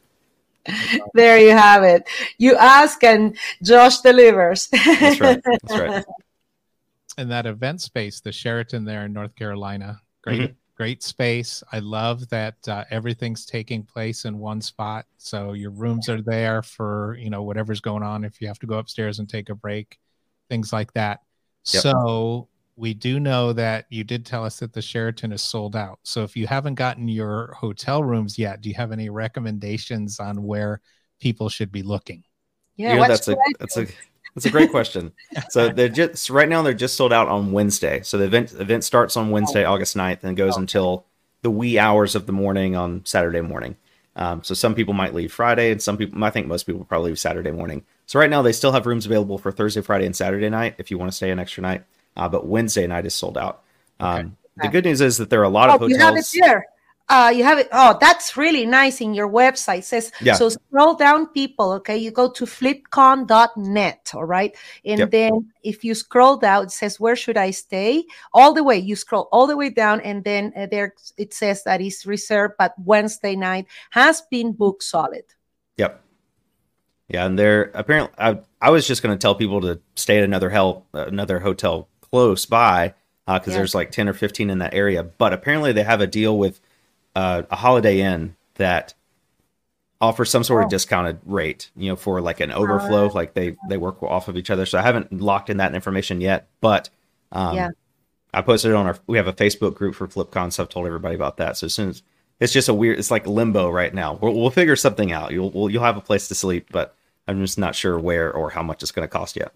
There 1.14 1.38
you 1.38 1.50
have 1.50 1.82
it. 1.82 2.08
You 2.36 2.56
ask 2.56 3.02
and 3.02 3.36
Josh 3.62 4.00
delivers. 4.00 4.68
That's 4.68 5.20
right. 5.20 5.40
That's 5.44 5.78
right. 5.78 6.04
In 7.16 7.28
that 7.30 7.46
event 7.46 7.80
space, 7.80 8.20
the 8.20 8.30
Sheraton 8.30 8.84
there 8.84 9.04
in 9.06 9.12
North 9.12 9.34
Carolina, 9.34 10.00
great 10.22 10.40
mm-hmm 10.40 10.52
great 10.78 11.02
space. 11.02 11.62
I 11.72 11.80
love 11.80 12.28
that 12.28 12.56
uh, 12.68 12.84
everything's 12.90 13.44
taking 13.44 13.82
place 13.82 14.24
in 14.24 14.38
one 14.38 14.60
spot. 14.60 15.06
So 15.18 15.52
your 15.52 15.72
rooms 15.72 16.08
are 16.08 16.22
there 16.22 16.62
for, 16.62 17.16
you 17.20 17.30
know, 17.30 17.42
whatever's 17.42 17.80
going 17.80 18.04
on. 18.04 18.24
If 18.24 18.40
you 18.40 18.46
have 18.46 18.60
to 18.60 18.66
go 18.66 18.78
upstairs 18.78 19.18
and 19.18 19.28
take 19.28 19.48
a 19.48 19.56
break, 19.56 19.98
things 20.48 20.72
like 20.72 20.92
that. 20.92 21.22
Yep. 21.72 21.82
So 21.82 22.48
we 22.76 22.94
do 22.94 23.18
know 23.18 23.52
that 23.52 23.86
you 23.90 24.04
did 24.04 24.24
tell 24.24 24.44
us 24.44 24.60
that 24.60 24.72
the 24.72 24.80
Sheraton 24.80 25.32
is 25.32 25.42
sold 25.42 25.74
out. 25.74 25.98
So 26.04 26.22
if 26.22 26.36
you 26.36 26.46
haven't 26.46 26.76
gotten 26.76 27.08
your 27.08 27.52
hotel 27.54 28.04
rooms 28.04 28.38
yet, 28.38 28.60
do 28.60 28.68
you 28.68 28.74
have 28.76 28.92
any 28.92 29.10
recommendations 29.10 30.20
on 30.20 30.44
where 30.44 30.80
people 31.20 31.48
should 31.48 31.72
be 31.72 31.82
looking? 31.82 32.22
Yeah, 32.76 32.94
yeah 32.94 33.08
that's 33.08 33.26
a 33.28 33.36
that's 33.58 33.76
a 33.76 33.86
that's 34.34 34.46
a 34.46 34.50
great 34.50 34.70
question. 34.70 35.12
so 35.50 35.68
they're 35.70 35.88
just 35.88 36.30
right 36.30 36.48
now 36.48 36.62
they're 36.62 36.72
just 36.72 36.96
sold 36.96 37.12
out 37.12 37.28
on 37.28 37.50
Wednesday. 37.50 38.00
So 38.02 38.16
the 38.16 38.24
event 38.24 38.52
event 38.52 38.84
starts 38.84 39.16
on 39.16 39.30
Wednesday, 39.30 39.64
oh. 39.64 39.72
August 39.72 39.96
9th, 39.96 40.22
and 40.22 40.36
goes 40.36 40.52
okay. 40.52 40.60
until 40.60 41.04
the 41.42 41.50
wee 41.50 41.78
hours 41.78 42.14
of 42.14 42.26
the 42.26 42.32
morning 42.32 42.76
on 42.76 43.04
Saturday 43.04 43.40
morning. 43.40 43.76
Um, 44.16 44.42
so 44.42 44.54
some 44.54 44.74
people 44.74 44.94
might 44.94 45.14
leave 45.14 45.32
Friday, 45.32 45.70
and 45.70 45.80
some 45.80 45.96
people, 45.96 46.22
I 46.22 46.30
think 46.30 46.46
most 46.46 46.64
people 46.64 46.84
probably 46.84 47.10
leave 47.10 47.18
Saturday 47.18 47.52
morning. 47.52 47.84
So 48.08 48.18
right 48.18 48.28
now 48.28 48.42
they 48.42 48.50
still 48.50 48.72
have 48.72 48.86
rooms 48.86 49.06
available 49.06 49.38
for 49.38 49.52
Thursday, 49.52 49.80
Friday, 49.80 50.06
and 50.06 50.16
Saturday 50.16 50.50
night 50.50 50.74
if 50.78 50.90
you 50.90 50.98
want 50.98 51.12
to 51.12 51.16
stay 51.16 51.30
an 51.30 51.38
extra 51.38 51.62
night. 51.62 51.84
Uh, 52.16 52.28
but 52.28 52.48
Wednesday 52.48 52.88
night 52.88 53.06
is 53.06 53.14
sold 53.14 53.38
out. 53.38 53.62
Um, 54.00 54.18
okay. 54.18 54.32
The 54.56 54.68
good 54.68 54.84
news 54.84 55.00
is 55.00 55.18
that 55.18 55.30
there 55.30 55.40
are 55.40 55.44
a 55.44 55.48
lot 55.48 55.70
oh, 55.70 55.74
of 55.74 55.80
hotels. 55.82 55.98
You 56.00 56.04
have 56.04 56.16
it 56.16 56.26
here 56.26 56.64
uh, 57.08 57.32
you 57.34 57.42
have 57.42 57.58
it. 57.58 57.68
Oh, 57.72 57.96
that's 58.00 58.36
really 58.36 58.66
nice 58.66 59.00
in 59.00 59.14
your 59.14 59.28
website. 59.28 59.78
It 59.78 59.84
says 59.84 60.12
yeah. 60.20 60.34
so. 60.34 60.50
Scroll 60.50 60.94
down, 60.94 61.26
people. 61.28 61.72
Okay, 61.72 61.96
you 61.96 62.10
go 62.10 62.30
to 62.30 62.44
flipcon.net. 62.44 64.10
All 64.14 64.24
right, 64.24 64.54
and 64.84 64.98
yep. 64.98 65.10
then 65.10 65.52
if 65.62 65.84
you 65.84 65.94
scroll 65.94 66.36
down, 66.36 66.64
it 66.64 66.70
says 66.70 67.00
where 67.00 67.16
should 67.16 67.38
I 67.38 67.50
stay? 67.50 68.04
All 68.34 68.52
the 68.52 68.62
way. 68.62 68.76
You 68.76 68.94
scroll 68.94 69.28
all 69.32 69.46
the 69.46 69.56
way 69.56 69.70
down, 69.70 70.00
and 70.02 70.22
then 70.22 70.52
uh, 70.54 70.66
there 70.70 70.94
it 71.16 71.32
says 71.32 71.64
that 71.64 71.80
is 71.80 72.04
reserved, 72.04 72.54
but 72.58 72.74
Wednesday 72.84 73.36
night 73.36 73.66
has 73.90 74.22
been 74.30 74.52
booked 74.52 74.82
solid. 74.82 75.24
Yep. 75.78 76.04
Yeah, 77.08 77.24
and 77.24 77.38
they're 77.38 77.70
apparently 77.74 78.14
I, 78.18 78.38
I 78.60 78.70
was 78.70 78.86
just 78.86 79.02
going 79.02 79.16
to 79.16 79.20
tell 79.20 79.34
people 79.34 79.60
to 79.62 79.80
stay 79.94 80.18
at 80.18 80.24
another 80.24 80.50
hell 80.50 80.86
another 80.92 81.40
hotel 81.40 81.88
close 82.00 82.44
by 82.46 82.94
because 83.26 83.48
uh, 83.48 83.50
yeah. 83.50 83.56
there's 83.56 83.74
like 83.74 83.90
ten 83.90 84.08
or 84.08 84.12
fifteen 84.12 84.50
in 84.50 84.58
that 84.58 84.74
area, 84.74 85.02
but 85.02 85.32
apparently 85.32 85.72
they 85.72 85.84
have 85.84 86.00
a 86.00 86.06
deal 86.06 86.36
with 86.36 86.60
uh, 87.14 87.42
a 87.50 87.56
Holiday 87.56 88.00
Inn 88.00 88.36
that 88.54 88.94
offers 90.00 90.30
some 90.30 90.44
sort 90.44 90.62
oh. 90.62 90.64
of 90.64 90.70
discounted 90.70 91.18
rate, 91.24 91.70
you 91.76 91.88
know, 91.88 91.96
for 91.96 92.20
like 92.20 92.40
an 92.40 92.52
overflow, 92.52 93.06
uh, 93.06 93.12
like 93.12 93.34
they 93.34 93.56
they 93.68 93.76
work 93.76 94.02
off 94.02 94.28
of 94.28 94.36
each 94.36 94.50
other. 94.50 94.66
So 94.66 94.78
I 94.78 94.82
haven't 94.82 95.12
locked 95.20 95.50
in 95.50 95.56
that 95.56 95.74
information 95.74 96.20
yet, 96.20 96.48
but 96.60 96.90
um, 97.32 97.56
yeah. 97.56 97.70
I 98.32 98.42
posted 98.42 98.72
it 98.72 98.74
on 98.74 98.86
our. 98.86 98.98
We 99.06 99.16
have 99.16 99.28
a 99.28 99.32
Facebook 99.32 99.74
group 99.74 99.94
for 99.94 100.06
FlipCon, 100.06 100.52
so 100.52 100.62
I've 100.62 100.68
told 100.68 100.86
everybody 100.86 101.14
about 101.14 101.38
that. 101.38 101.56
So 101.56 101.66
as 101.66 101.74
soon 101.74 101.88
as 101.88 102.02
it's 102.40 102.52
just 102.52 102.68
a 102.68 102.74
weird, 102.74 102.98
it's 102.98 103.10
like 103.10 103.26
limbo 103.26 103.70
right 103.70 103.92
now. 103.92 104.18
We'll, 104.20 104.34
we'll 104.34 104.50
figure 104.50 104.76
something 104.76 105.12
out. 105.12 105.32
You'll 105.32 105.50
we'll, 105.50 105.70
you'll 105.70 105.82
have 105.82 105.96
a 105.96 106.02
place 106.02 106.28
to 106.28 106.34
sleep, 106.34 106.68
but 106.70 106.94
I'm 107.28 107.40
just 107.40 107.58
not 107.58 107.74
sure 107.74 107.98
where 107.98 108.32
or 108.32 108.50
how 108.50 108.62
much 108.62 108.82
it's 108.82 108.92
going 108.92 109.06
to 109.06 109.12
cost 109.12 109.36
yet 109.36 109.52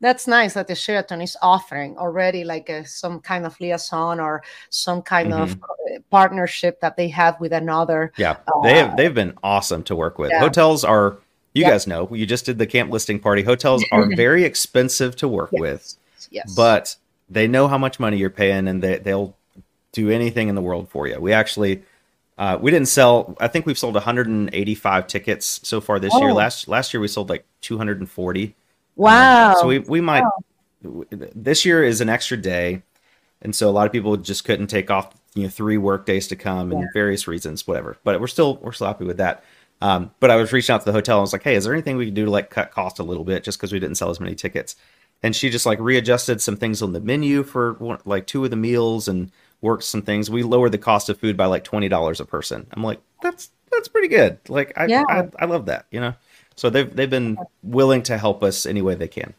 that's 0.00 0.26
nice 0.26 0.54
that 0.54 0.66
the 0.66 0.74
Sheraton 0.74 1.20
is 1.20 1.36
offering 1.42 1.96
already 1.98 2.42
like 2.42 2.68
a, 2.68 2.86
some 2.86 3.20
kind 3.20 3.44
of 3.44 3.58
liaison 3.60 4.18
or 4.18 4.42
some 4.70 5.02
kind 5.02 5.32
mm-hmm. 5.32 5.42
of 5.42 5.52
uh, 5.52 6.00
partnership 6.10 6.80
that 6.80 6.96
they 6.96 7.08
have 7.08 7.38
with 7.38 7.52
another. 7.52 8.12
Yeah, 8.16 8.36
uh, 8.54 8.60
they 8.62 8.78
have 8.78 8.96
they've 8.96 9.14
been 9.14 9.36
awesome 9.42 9.82
to 9.84 9.96
work 9.96 10.18
with. 10.18 10.30
Yeah. 10.30 10.40
Hotels 10.40 10.84
are 10.84 11.18
you 11.52 11.64
guys 11.64 11.86
know 11.86 12.08
you 12.12 12.26
just 12.26 12.46
did 12.46 12.58
the 12.58 12.66
camp 12.66 12.90
listing 12.90 13.18
party. 13.18 13.42
Hotels 13.42 13.84
are 13.92 14.08
very 14.16 14.44
expensive 14.44 15.16
to 15.16 15.28
work 15.28 15.50
yes. 15.52 15.60
with. 15.60 15.96
Yes, 16.30 16.54
but 16.54 16.96
they 17.28 17.46
know 17.46 17.68
how 17.68 17.78
much 17.78 18.00
money 18.00 18.16
you're 18.16 18.30
paying, 18.30 18.68
and 18.68 18.82
they 18.82 18.98
they'll 18.98 19.36
do 19.92 20.10
anything 20.10 20.48
in 20.48 20.54
the 20.54 20.62
world 20.62 20.88
for 20.88 21.06
you. 21.06 21.20
We 21.20 21.32
actually. 21.32 21.82
Uh, 22.40 22.56
we 22.58 22.70
didn't 22.70 22.88
sell. 22.88 23.36
I 23.38 23.48
think 23.48 23.66
we've 23.66 23.78
sold 23.78 23.94
185 23.94 25.06
tickets 25.06 25.60
so 25.62 25.78
far 25.78 26.00
this 26.00 26.14
oh. 26.14 26.20
year. 26.20 26.32
Last 26.32 26.68
last 26.68 26.94
year 26.94 27.00
we 27.02 27.06
sold 27.06 27.28
like 27.28 27.44
240. 27.60 28.56
Wow. 28.96 29.50
Um, 29.50 29.56
so 29.60 29.66
we, 29.66 29.80
we 29.80 30.00
might, 30.00 30.24
wow. 30.82 31.04
this 31.10 31.66
year 31.66 31.84
is 31.84 32.00
an 32.00 32.08
extra 32.08 32.38
day. 32.38 32.82
And 33.42 33.54
so 33.54 33.68
a 33.68 33.72
lot 33.72 33.84
of 33.84 33.92
people 33.92 34.16
just 34.16 34.46
couldn't 34.46 34.68
take 34.68 34.90
off, 34.90 35.12
you 35.34 35.42
know, 35.42 35.48
three 35.50 35.76
work 35.76 36.06
days 36.06 36.28
to 36.28 36.36
come 36.36 36.72
and 36.72 36.80
yeah. 36.80 36.86
various 36.94 37.28
reasons, 37.28 37.66
whatever. 37.66 37.98
But 38.04 38.22
we're 38.22 38.26
still, 38.26 38.56
we're 38.56 38.72
still 38.72 38.86
happy 38.86 39.04
with 39.04 39.18
that. 39.18 39.44
Um, 39.82 40.10
but 40.18 40.30
I 40.30 40.36
was 40.36 40.50
reaching 40.50 40.72
out 40.72 40.80
to 40.80 40.86
the 40.86 40.92
hotel. 40.92 41.18
And 41.18 41.20
I 41.20 41.24
was 41.24 41.34
like, 41.34 41.42
Hey, 41.42 41.56
is 41.56 41.64
there 41.64 41.74
anything 41.74 41.98
we 41.98 42.06
can 42.06 42.14
do 42.14 42.24
to 42.24 42.30
like 42.30 42.48
cut 42.48 42.70
cost 42.70 42.98
a 42.98 43.02
little 43.02 43.24
bit 43.24 43.44
just 43.44 43.58
because 43.58 43.70
we 43.70 43.78
didn't 43.78 43.96
sell 43.96 44.08
as 44.08 44.18
many 44.18 44.34
tickets? 44.34 44.76
And 45.22 45.36
she 45.36 45.50
just 45.50 45.66
like 45.66 45.78
readjusted 45.78 46.40
some 46.40 46.56
things 46.56 46.80
on 46.80 46.92
the 46.92 47.00
menu 47.00 47.42
for 47.42 47.98
like 48.06 48.26
two 48.26 48.42
of 48.44 48.50
the 48.50 48.56
meals 48.56 49.08
and 49.08 49.30
worked 49.60 49.84
some 49.84 50.02
things. 50.02 50.30
We 50.30 50.42
lowered 50.42 50.72
the 50.72 50.78
cost 50.78 51.08
of 51.08 51.18
food 51.18 51.36
by 51.36 51.46
like 51.46 51.64
$20 51.64 52.20
a 52.20 52.24
person. 52.24 52.66
I'm 52.72 52.82
like, 52.82 53.00
that's, 53.22 53.50
that's 53.70 53.88
pretty 53.88 54.08
good. 54.08 54.38
Like, 54.48 54.72
I, 54.76 54.86
yeah. 54.86 55.04
I, 55.08 55.28
I 55.38 55.44
love 55.46 55.66
that, 55.66 55.86
you 55.90 56.00
know? 56.00 56.14
So 56.56 56.68
they've 56.68 56.94
they've 56.94 57.08
been 57.08 57.38
willing 57.62 58.02
to 58.02 58.18
help 58.18 58.42
us 58.42 58.66
any 58.66 58.82
way 58.82 58.94
they 58.94 59.08
can. 59.08 59.32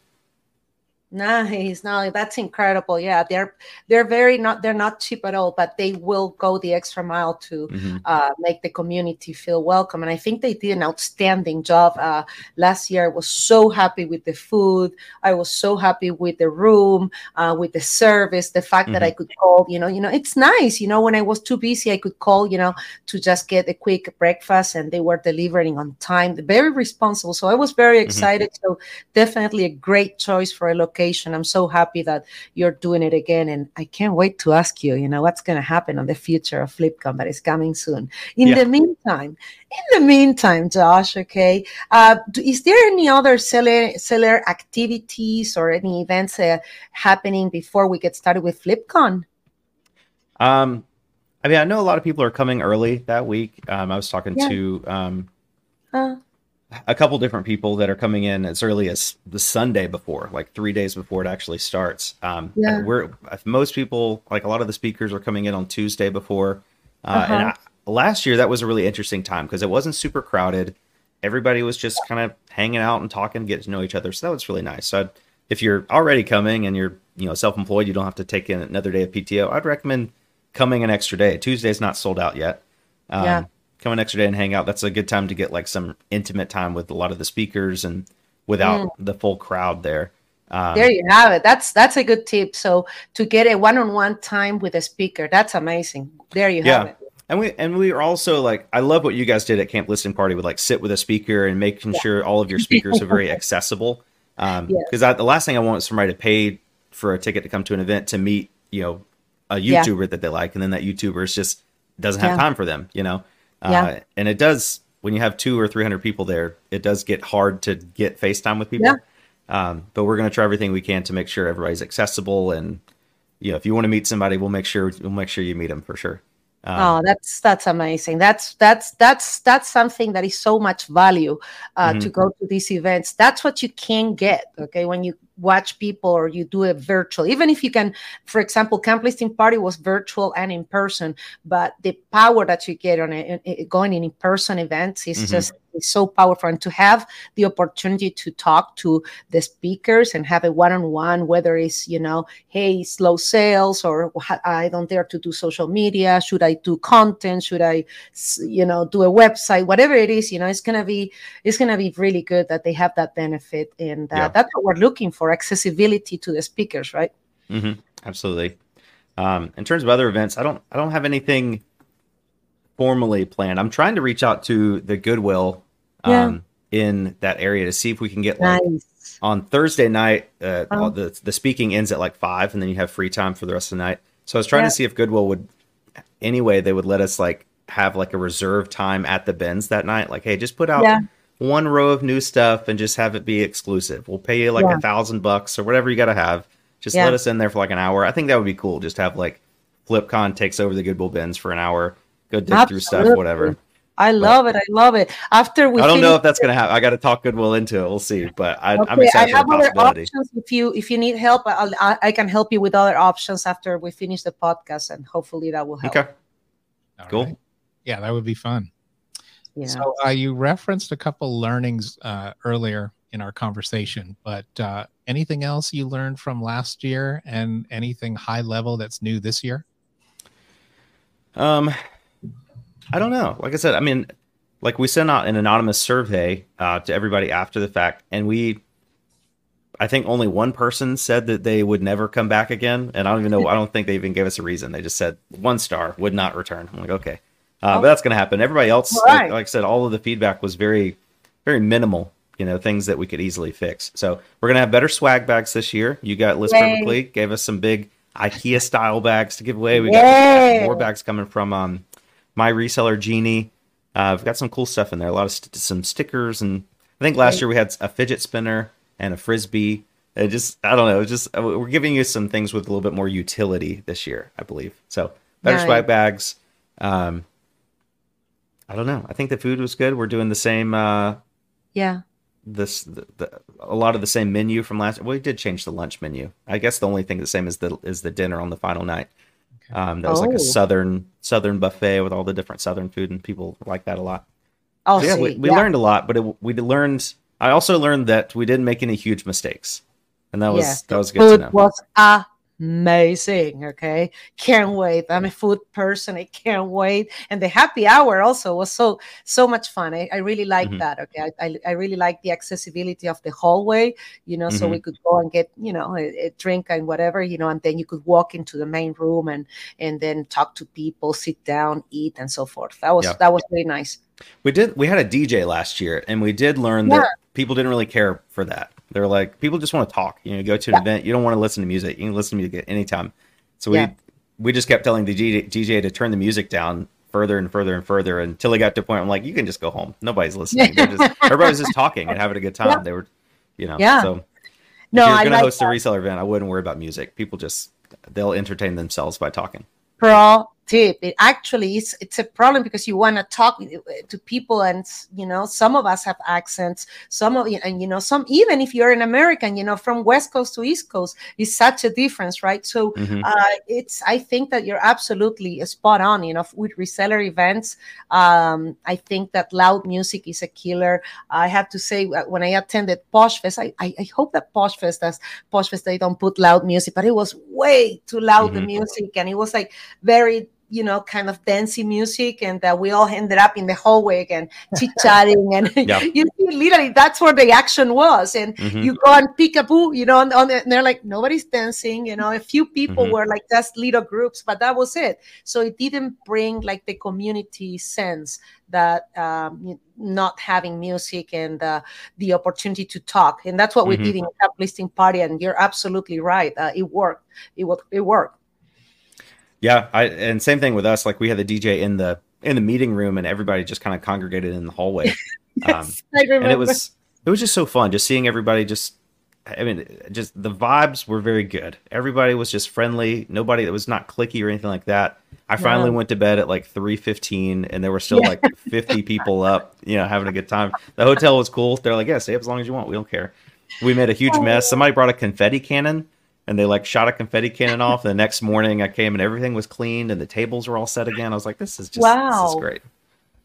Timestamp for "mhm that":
310.70-310.98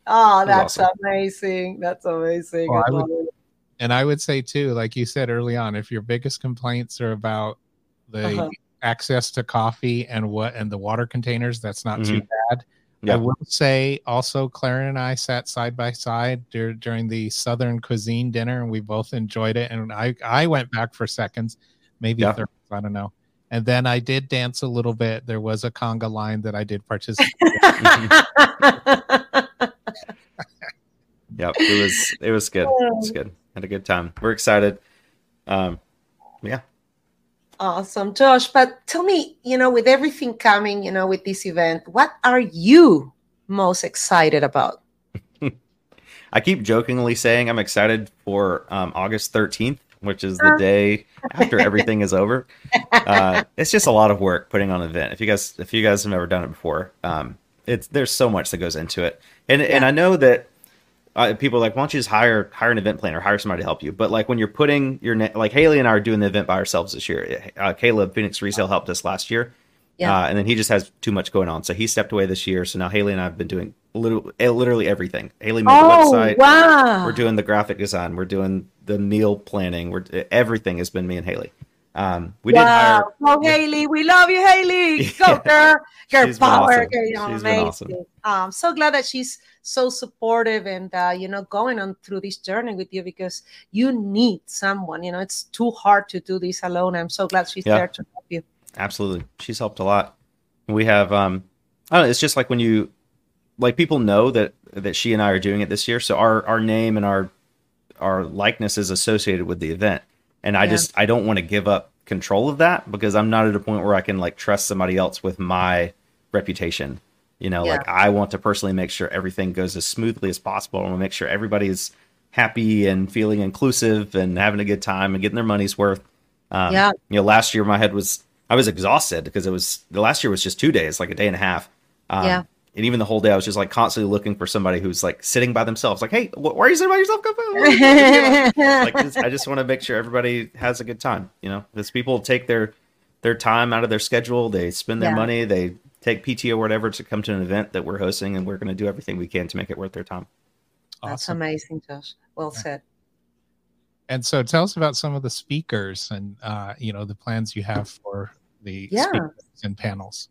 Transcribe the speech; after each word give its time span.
oh, 0.09 0.45
that's 0.45 0.77
awesome. 0.79 0.91
amazing. 1.03 1.79
That's 1.81 2.05
amazing. 2.05 2.69
Well, 2.71 2.83
I 2.85 2.89
I 2.89 2.91
would- 2.93 3.27
And 3.79 3.93
I 3.93 4.05
would 4.05 4.19
say 4.21 4.41
too, 4.41 4.73
like 4.73 4.95
you 4.95 5.05
said 5.05 5.29
early 5.29 5.55
on, 5.57 5.75
if 5.75 5.91
your 5.91 6.01
biggest 6.01 6.41
complaints 6.41 6.99
are 7.01 7.11
about 7.11 7.59
the 8.09 8.25
Uh-huh. 8.25 8.49
access 8.81 9.29
to 9.31 9.43
coffee 9.43 10.07
and 10.07 10.29
what 10.29 10.55
and 10.55 10.71
the 10.71 10.77
water 10.77 11.05
containers, 11.05 11.59
that's 11.59 11.85
not 11.85 12.03
too 12.03 12.21
bad. 12.21 12.63
Yeah. 13.03 13.13
I 13.13 13.15
will 13.17 13.35
say 13.43 13.99
also, 14.07 14.47
Claire 14.49 14.89
and 14.89 14.97
I 14.97 15.13
sat 15.13 15.47
side 15.47 15.75
by 15.77 15.91
side 15.91 16.49
dur- 16.49 16.73
during 16.73 17.07
the 17.07 17.29
Southern 17.29 17.79
cuisine 17.79 18.31
dinner, 18.31 18.63
and 18.63 18.71
we 18.71 18.79
both 18.79 19.13
enjoyed 19.13 19.55
it. 19.57 19.69
And 19.71 19.93
I 19.93 20.15
I 20.25 20.47
went 20.47 20.71
back 20.71 20.95
for 20.95 21.05
seconds, 21.05 21.57
maybe 21.99 22.21
Yeah. 22.23 22.31
thirds, 22.33 22.49
I 22.71 22.79
don't 22.79 22.93
know. 22.93 23.11
And 23.49 23.65
then 23.65 23.85
I 23.85 23.99
did 23.99 24.27
dance 24.27 24.61
a 24.61 24.67
little 24.67 24.93
bit. 24.93 25.25
There 25.25 25.39
was 25.39 25.63
a 25.63 25.71
conga 25.71 26.11
line 26.11 26.41
that 26.41 26.53
I 26.53 26.63
did 26.63 26.85
participate. 26.87 27.33
Yep, 31.37 31.55
it 31.59 31.83
was 31.83 32.17
it 32.19 32.31
was 32.31 32.49
good. 32.49 32.67
It 32.67 32.95
was 32.95 33.11
good. 33.11 33.31
Had 33.53 33.63
a 33.63 33.67
good 33.67 33.85
time. 33.85 34.11
We're 34.21 34.31
excited. 34.31 34.79
Um, 35.45 35.79
yeah. 36.41 36.61
Awesome, 37.59 38.13
Josh. 38.13 38.47
But 38.47 38.85
tell 38.87 39.03
me, 39.03 39.37
you 39.43 39.57
know, 39.57 39.69
with 39.69 39.87
everything 39.87 40.33
coming, 40.33 40.83
you 40.83 40.91
know, 40.91 41.07
with 41.07 41.25
this 41.25 41.45
event, 41.45 41.87
what 41.87 42.13
are 42.23 42.39
you 42.39 43.13
most 43.47 43.83
excited 43.83 44.43
about? 44.43 44.81
I 46.33 46.41
keep 46.41 46.63
jokingly 46.63 47.15
saying 47.15 47.49
I'm 47.49 47.59
excited 47.59 48.11
for 48.25 48.65
um, 48.69 48.91
August 48.95 49.33
13th, 49.33 49.79
which 50.07 50.23
is 50.23 50.39
the 50.39 50.55
day 50.57 51.05
after 51.31 51.59
everything 51.59 52.01
is 52.01 52.13
over. 52.13 52.47
Uh, 52.91 53.43
it's 53.55 53.71
just 53.71 53.87
a 53.87 53.91
lot 53.91 54.11
of 54.11 54.19
work 54.19 54.49
putting 54.49 54.69
on 54.69 54.81
an 54.81 54.89
event. 54.89 55.13
If 55.13 55.21
you 55.21 55.27
guys, 55.27 55.53
if 55.59 55.71
you 55.71 55.81
guys 55.81 56.03
have 56.03 56.11
never 56.11 56.27
done 56.27 56.43
it 56.43 56.47
before, 56.47 56.91
um, 57.03 57.37
it's 57.65 57.87
there's 57.87 58.11
so 58.11 58.29
much 58.29 58.51
that 58.51 58.57
goes 58.57 58.75
into 58.75 59.03
it, 59.03 59.21
and 59.47 59.61
and 59.61 59.85
I 59.85 59.91
know 59.91 60.17
that 60.17 60.49
uh, 61.17 61.33
people 61.33 61.57
are 61.57 61.61
like, 61.61 61.75
why 61.75 61.81
don't 61.81 61.93
you 61.93 61.99
just 61.99 62.09
hire 62.09 62.49
hire 62.53 62.71
an 62.71 62.77
event 62.77 62.99
planner, 62.99 63.19
hire 63.19 63.39
somebody 63.39 63.61
to 63.61 63.65
help 63.65 63.81
you? 63.81 63.91
But 63.91 64.11
like 64.11 64.29
when 64.29 64.37
you're 64.37 64.47
putting 64.47 64.99
your 65.01 65.15
na- 65.15 65.29
like 65.35 65.51
Hayley 65.51 65.79
and 65.79 65.87
I 65.87 65.91
are 65.91 65.99
doing 65.99 66.19
the 66.19 66.27
event 66.27 66.47
by 66.47 66.55
ourselves 66.55 66.93
this 66.93 67.09
year. 67.09 67.51
Uh, 67.57 67.73
Caleb 67.73 68.13
Phoenix 68.13 68.41
Resale 68.41 68.67
helped 68.67 68.89
us 68.89 69.03
last 69.03 69.31
year. 69.31 69.53
Yeah. 69.97 70.15
Uh, 70.15 70.27
and 70.27 70.37
then 70.37 70.45
he 70.45 70.53
just 70.53 70.69
has 70.69 70.91
too 71.01 71.11
much 71.11 71.31
going 71.31 71.49
on, 71.49 71.63
so 71.63 71.73
he 71.73 71.87
stepped 71.87 72.11
away 72.11 72.27
this 72.27 72.45
year. 72.45 72.65
So 72.65 72.77
now 72.77 72.89
Hayley 72.89 73.13
and 73.13 73.21
I 73.21 73.23
have 73.23 73.37
been 73.37 73.47
doing 73.47 73.73
literally, 73.97 74.33
literally 74.39 74.87
everything. 74.87 75.31
Hayley 75.39 75.63
made 75.63 75.71
the 75.73 75.79
Oh, 75.79 76.11
website. 76.13 76.37
wow. 76.37 77.05
We're 77.05 77.11
doing 77.11 77.35
the 77.35 77.43
graphic 77.43 77.77
design. 77.77 78.15
We're 78.15 78.25
doing 78.25 78.69
the 78.85 78.97
meal 78.99 79.37
planning. 79.37 79.91
We're 79.91 80.05
everything 80.31 80.77
has 80.77 80.89
been 80.89 81.07
me 81.07 81.17
and 81.17 81.25
Hayley. 81.25 81.51
Um, 81.95 82.35
we 82.43 82.53
did 82.53 82.59
hire. 82.59 83.03
wow. 83.19 83.37
Oh, 83.37 83.41
Hayley, 83.41 83.87
we 83.87 84.03
love 84.03 84.29
you, 84.29 84.45
Hayley. 84.45 85.05
Go, 85.17 85.25
Yeah. 85.27 85.41
girl. 85.43 85.75
Girl 86.11 86.37
power. 86.37 86.71
awesome. 86.71 86.85
Girl, 86.89 87.05
you're 87.07 87.29
She's 87.29 87.41
been 87.43 87.59
amazing. 87.59 87.67
awesome. 87.67 88.05
I'm 88.23 88.51
so 88.51 88.71
glad 88.73 88.93
that 88.93 89.03
she's 89.05 89.39
so 89.63 89.89
supportive 89.89 90.67
and, 90.67 90.93
uh, 90.93 91.13
you 91.17 91.27
know, 91.27 91.41
going 91.43 91.79
on 91.79 91.95
through 92.03 92.21
this 92.21 92.37
journey 92.37 92.75
with 92.75 92.93
you 92.93 93.01
because 93.01 93.41
you 93.71 93.91
need 93.91 94.41
someone. 94.45 95.01
You 95.03 95.11
know, 95.11 95.19
it's 95.19 95.43
too 95.45 95.71
hard 95.71 96.07
to 96.09 96.19
do 96.19 96.37
this 96.37 96.61
alone. 96.61 96.95
I'm 96.95 97.09
so 97.09 97.27
glad 97.27 97.49
she's 97.49 97.65
Yeah. 97.65 97.77
there 97.77 97.87
to 97.87 98.05
help 98.13 98.25
you. 98.29 98.43
Absolutely, 98.77 99.23
she's 99.39 99.57
helped 99.57 99.79
a 99.79 99.83
lot. 99.83 100.15
We 100.67 100.85
have. 100.85 101.11
Um, 101.11 101.45
I 101.89 101.95
don't 101.97 102.05
know. 102.05 102.09
It's 102.11 102.19
just 102.19 102.37
like 102.37 102.47
when 102.49 102.59
you, 102.59 102.91
like 103.59 103.75
people 103.77 103.99
know 103.99 104.31
that 104.31 104.53
that 104.73 104.95
she 104.95 105.13
and 105.13 105.21
I 105.21 105.31
are 105.31 105.39
doing 105.39 105.61
it 105.61 105.69
this 105.69 105.87
year. 105.87 105.99
So 105.99 106.15
our 106.17 106.45
our 106.45 106.59
name 106.59 106.97
and 106.97 107.05
our 107.05 107.29
our 107.99 108.23
likeness 108.23 108.77
is 108.77 108.89
associated 108.91 109.45
with 109.45 109.59
the 109.59 109.71
event, 109.71 110.03
and 110.43 110.55
I 110.57 110.65
Yeah. 110.65 110.71
just 110.71 110.93
I 110.97 111.05
don't 111.05 111.25
want 111.25 111.37
to 111.37 111.43
give 111.43 111.67
up 111.67 111.91
control 112.05 112.47
of 112.49 112.59
that 112.59 112.89
because 112.89 113.15
I'm 113.15 113.29
not 113.29 113.47
at 113.47 113.55
a 113.55 113.59
point 113.59 113.83
where 113.83 113.95
I 113.95 114.01
can 114.01 114.17
like 114.17 114.37
trust 114.37 114.67
somebody 114.67 114.95
else 114.97 115.21
with 115.23 115.39
my 115.39 115.93
reputation. 116.31 116.99
You 117.39 117.49
know, 117.49 117.65
Yeah. 117.65 117.73
like 117.73 117.87
I 117.87 118.09
want 118.09 118.31
to 118.31 118.37
personally 118.37 118.73
make 118.73 118.89
sure 118.91 119.07
everything 119.09 119.53
goes 119.53 119.75
as 119.75 119.85
smoothly 119.85 120.29
as 120.29 120.39
possible. 120.39 120.79
I 120.79 120.83
want 120.83 120.95
to 120.95 120.99
make 120.99 121.11
sure 121.13 121.27
everybody's 121.27 121.91
happy 122.31 122.87
and 122.87 123.11
feeling 123.11 123.39
inclusive 123.41 124.15
and 124.15 124.37
having 124.37 124.59
a 124.59 124.65
good 124.65 124.81
time 124.81 125.15
and 125.15 125.21
getting 125.21 125.35
their 125.35 125.43
money's 125.43 125.77
worth. 125.77 126.01
Um, 126.51 126.73
Yeah. 126.73 126.91
You 127.09 127.17
know, 127.17 127.23
last 127.23 127.53
year 127.53 127.63
my 127.63 127.77
head 127.77 127.93
was 127.93 128.23
I 128.49 128.55
was 128.55 128.67
exhausted 128.67 129.23
because 129.25 129.45
it 129.45 129.51
was 129.51 129.79
the 129.91 129.99
last 130.01 130.23
year 130.23 130.31
was 130.31 130.41
just 130.43 130.59
two 130.59 130.71
days, 130.71 130.99
like 130.99 131.09
a 131.09 131.15
day 131.15 131.27
and 131.27 131.35
a 131.35 131.39
half. 131.39 131.67
Um, 132.09 132.25
Yeah. 132.25 132.43
And 132.77 132.85
even 132.85 132.99
the 132.99 133.05
whole 133.05 133.19
day, 133.19 133.31
I 133.31 133.35
was 133.35 133.43
just 133.43 133.57
like 133.57 133.71
constantly 133.71 134.09
looking 134.11 134.35
for 134.35 134.45
somebody 134.45 134.79
who's 134.79 135.03
like 135.03 135.23
sitting 135.23 135.51
by 135.51 135.63
themselves, 135.63 135.99
like, 136.01 136.11
"Hey, 136.11 136.27
wh- 136.27 136.55
why 136.55 136.67
are 136.67 136.69
you 136.69 136.75
sitting 136.75 136.91
by 136.91 136.97
yourself?" 136.97 137.23
Come 137.23 137.35
on." 137.35 138.51
like 138.85 138.95
just, 138.97 139.17
I 139.17 139.29
just 139.29 139.47
want 139.47 139.57
to 139.57 139.63
make 139.63 139.81
sure 139.81 139.97
everybody 139.97 140.51
has 140.55 140.79
a 140.79 140.83
good 140.83 140.99
time. 140.99 141.31
You 141.41 141.49
know, 141.49 141.65
because 141.73 141.89
people 141.91 142.19
take 142.19 142.45
their 142.47 142.73
their 143.23 143.33
time 143.35 143.73
out 143.73 143.83
of 143.83 143.89
their 143.89 143.97
schedule, 143.99 144.47
they 144.49 144.69
spend 144.69 145.01
their 145.01 145.09
Yeah. 145.09 145.15
money, 145.15 145.43
they 145.43 145.73
take 146.01 146.23
PTO 146.23 146.53
or 146.53 146.57
whatever 146.57 146.91
to 146.91 147.03
come 147.03 147.23
to 147.23 147.33
an 147.33 147.41
event 147.41 147.73
that 147.73 147.83
we're 147.83 147.97
hosting, 147.97 148.37
and 148.37 148.45
we're 148.45 148.57
going 148.57 148.67
to 148.67 148.75
do 148.75 148.85
everything 148.87 149.17
we 149.17 149.27
can 149.27 149.47
to 149.47 149.57
make 149.57 149.71
it 149.71 149.77
worth 149.77 149.93
their 149.93 150.03
time. 150.03 150.27
That's 151.03 151.27
amazing, 151.29 151.81
Josh. 151.87 152.13
Well 152.35 152.51
Yeah. 152.55 152.61
said. 152.61 152.81
And 154.09 154.23
so 154.25 154.43
tell 154.43 154.63
us 154.63 154.77
about 154.77 154.95
some 154.95 155.15
of 155.15 155.23
the 155.23 155.29
speakers 155.31 156.09
and 156.11 156.37
uh, 156.43 156.75
you 156.77 156.93
know 156.93 157.05
the 157.05 157.15
plans 157.15 157.55
you 157.55 157.63
have 157.63 157.89
for 157.89 158.33
the 158.61 158.87
Yeah. 158.91 159.05
speakers 159.07 159.31
and 159.63 159.75
panels. 159.75 160.29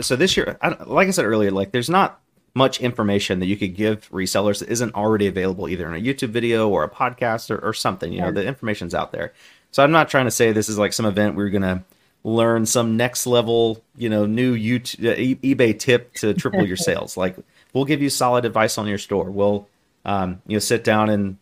So 0.00 0.16
this 0.16 0.36
year, 0.36 0.58
I, 0.62 0.68
like 0.84 1.08
I 1.08 1.10
said 1.10 1.24
earlier, 1.24 1.50
like 1.50 1.72
there's 1.72 1.90
not 1.90 2.20
much 2.54 2.80
information 2.80 3.38
that 3.40 3.46
you 3.46 3.56
could 3.56 3.76
give 3.76 4.08
resellers 4.10 4.58
that 4.58 4.68
isn't 4.68 4.94
already 4.94 5.26
available 5.26 5.68
either 5.68 5.86
in 5.86 5.94
a 5.94 6.04
YouTube 6.04 6.30
video 6.30 6.68
or 6.68 6.82
a 6.82 6.90
podcast 6.90 7.50
or, 7.50 7.58
or 7.58 7.72
something. 7.72 8.12
You 8.12 8.22
know, 8.22 8.32
the 8.32 8.44
information's 8.44 8.94
out 8.94 9.12
there. 9.12 9.32
So 9.70 9.84
I'm 9.84 9.92
not 9.92 10.08
trying 10.08 10.24
to 10.24 10.30
say 10.30 10.52
this 10.52 10.68
is 10.68 10.78
like 10.78 10.92
some 10.92 11.06
event 11.06 11.36
we're 11.36 11.50
gonna 11.50 11.84
learn 12.24 12.66
some 12.66 12.96
next 12.96 13.26
level, 13.26 13.82
you 13.96 14.08
know, 14.08 14.26
new 14.26 14.56
YouTube, 14.56 15.06
uh, 15.08 15.16
e- 15.16 15.54
eBay 15.54 15.78
tip 15.78 16.12
to 16.14 16.34
triple 16.34 16.66
your 16.66 16.76
sales. 16.88 17.16
Like 17.16 17.36
we'll 17.72 17.84
give 17.84 18.02
you 18.02 18.10
solid 18.10 18.44
advice 18.44 18.78
on 18.78 18.88
your 18.88 18.98
store. 18.98 19.30
We'll, 19.30 19.68
um, 20.04 20.42
you 20.46 20.56
know, 20.56 20.60
sit 20.60 20.84
down 20.84 21.08
and 21.08 21.36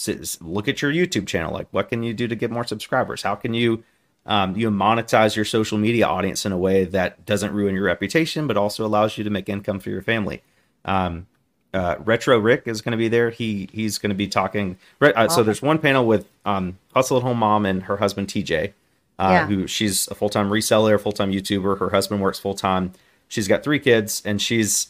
sit, 0.00 0.38
look 0.40 0.68
at 0.68 0.82
your 0.82 0.92
YouTube 0.92 1.26
channel. 1.26 1.52
Like, 1.52 1.68
what 1.70 1.88
can 1.88 2.02
you 2.02 2.14
do 2.14 2.26
to 2.28 2.34
get 2.34 2.50
more 2.50 2.64
subscribers? 2.64 3.22
How 3.22 3.34
can 3.34 3.54
you, 3.54 3.84
um, 4.26 4.56
you 4.56 4.70
monetize 4.70 5.34
your 5.36 5.44
social 5.44 5.78
media 5.78 6.06
audience 6.06 6.44
in 6.46 6.52
a 6.52 6.58
way 6.58 6.84
that 6.84 7.24
doesn't 7.26 7.52
ruin 7.52 7.74
your 7.74 7.84
reputation, 7.84 8.46
but 8.46 8.56
also 8.56 8.84
allows 8.86 9.16
you 9.18 9.24
to 9.24 9.30
make 9.30 9.48
income 9.48 9.80
for 9.80 9.90
your 9.90 10.02
family. 10.02 10.42
Um, 10.84 11.26
uh, 11.72 11.96
Retro 12.00 12.38
Rick 12.38 12.64
is 12.66 12.80
going 12.82 12.92
to 12.92 12.98
be 12.98 13.08
there. 13.08 13.30
He 13.30 13.68
he's 13.72 13.98
going 13.98 14.10
to 14.10 14.16
be 14.16 14.26
talking. 14.28 14.76
Uh, 15.00 15.28
So 15.28 15.40
Oh. 15.40 15.44
there's 15.44 15.62
one 15.62 15.78
panel 15.78 16.04
with 16.06 16.26
um, 16.44 16.78
Hustle 16.94 17.16
at 17.18 17.22
Home 17.22 17.38
Mom 17.38 17.64
and 17.64 17.84
her 17.84 17.98
husband 17.98 18.28
TJ, 18.28 18.72
uh, 19.18 19.28
Yeah. 19.30 19.46
who 19.46 19.66
she's 19.66 20.08
a 20.08 20.14
full 20.14 20.28
time 20.28 20.50
reseller, 20.50 21.00
full 21.00 21.12
time 21.12 21.30
YouTuber. 21.32 21.78
Her 21.78 21.90
husband 21.90 22.20
works 22.20 22.38
full 22.40 22.54
time. 22.54 22.92
She's 23.28 23.46
got 23.46 23.62
three 23.62 23.78
kids, 23.78 24.20
and 24.24 24.42
she's 24.42 24.88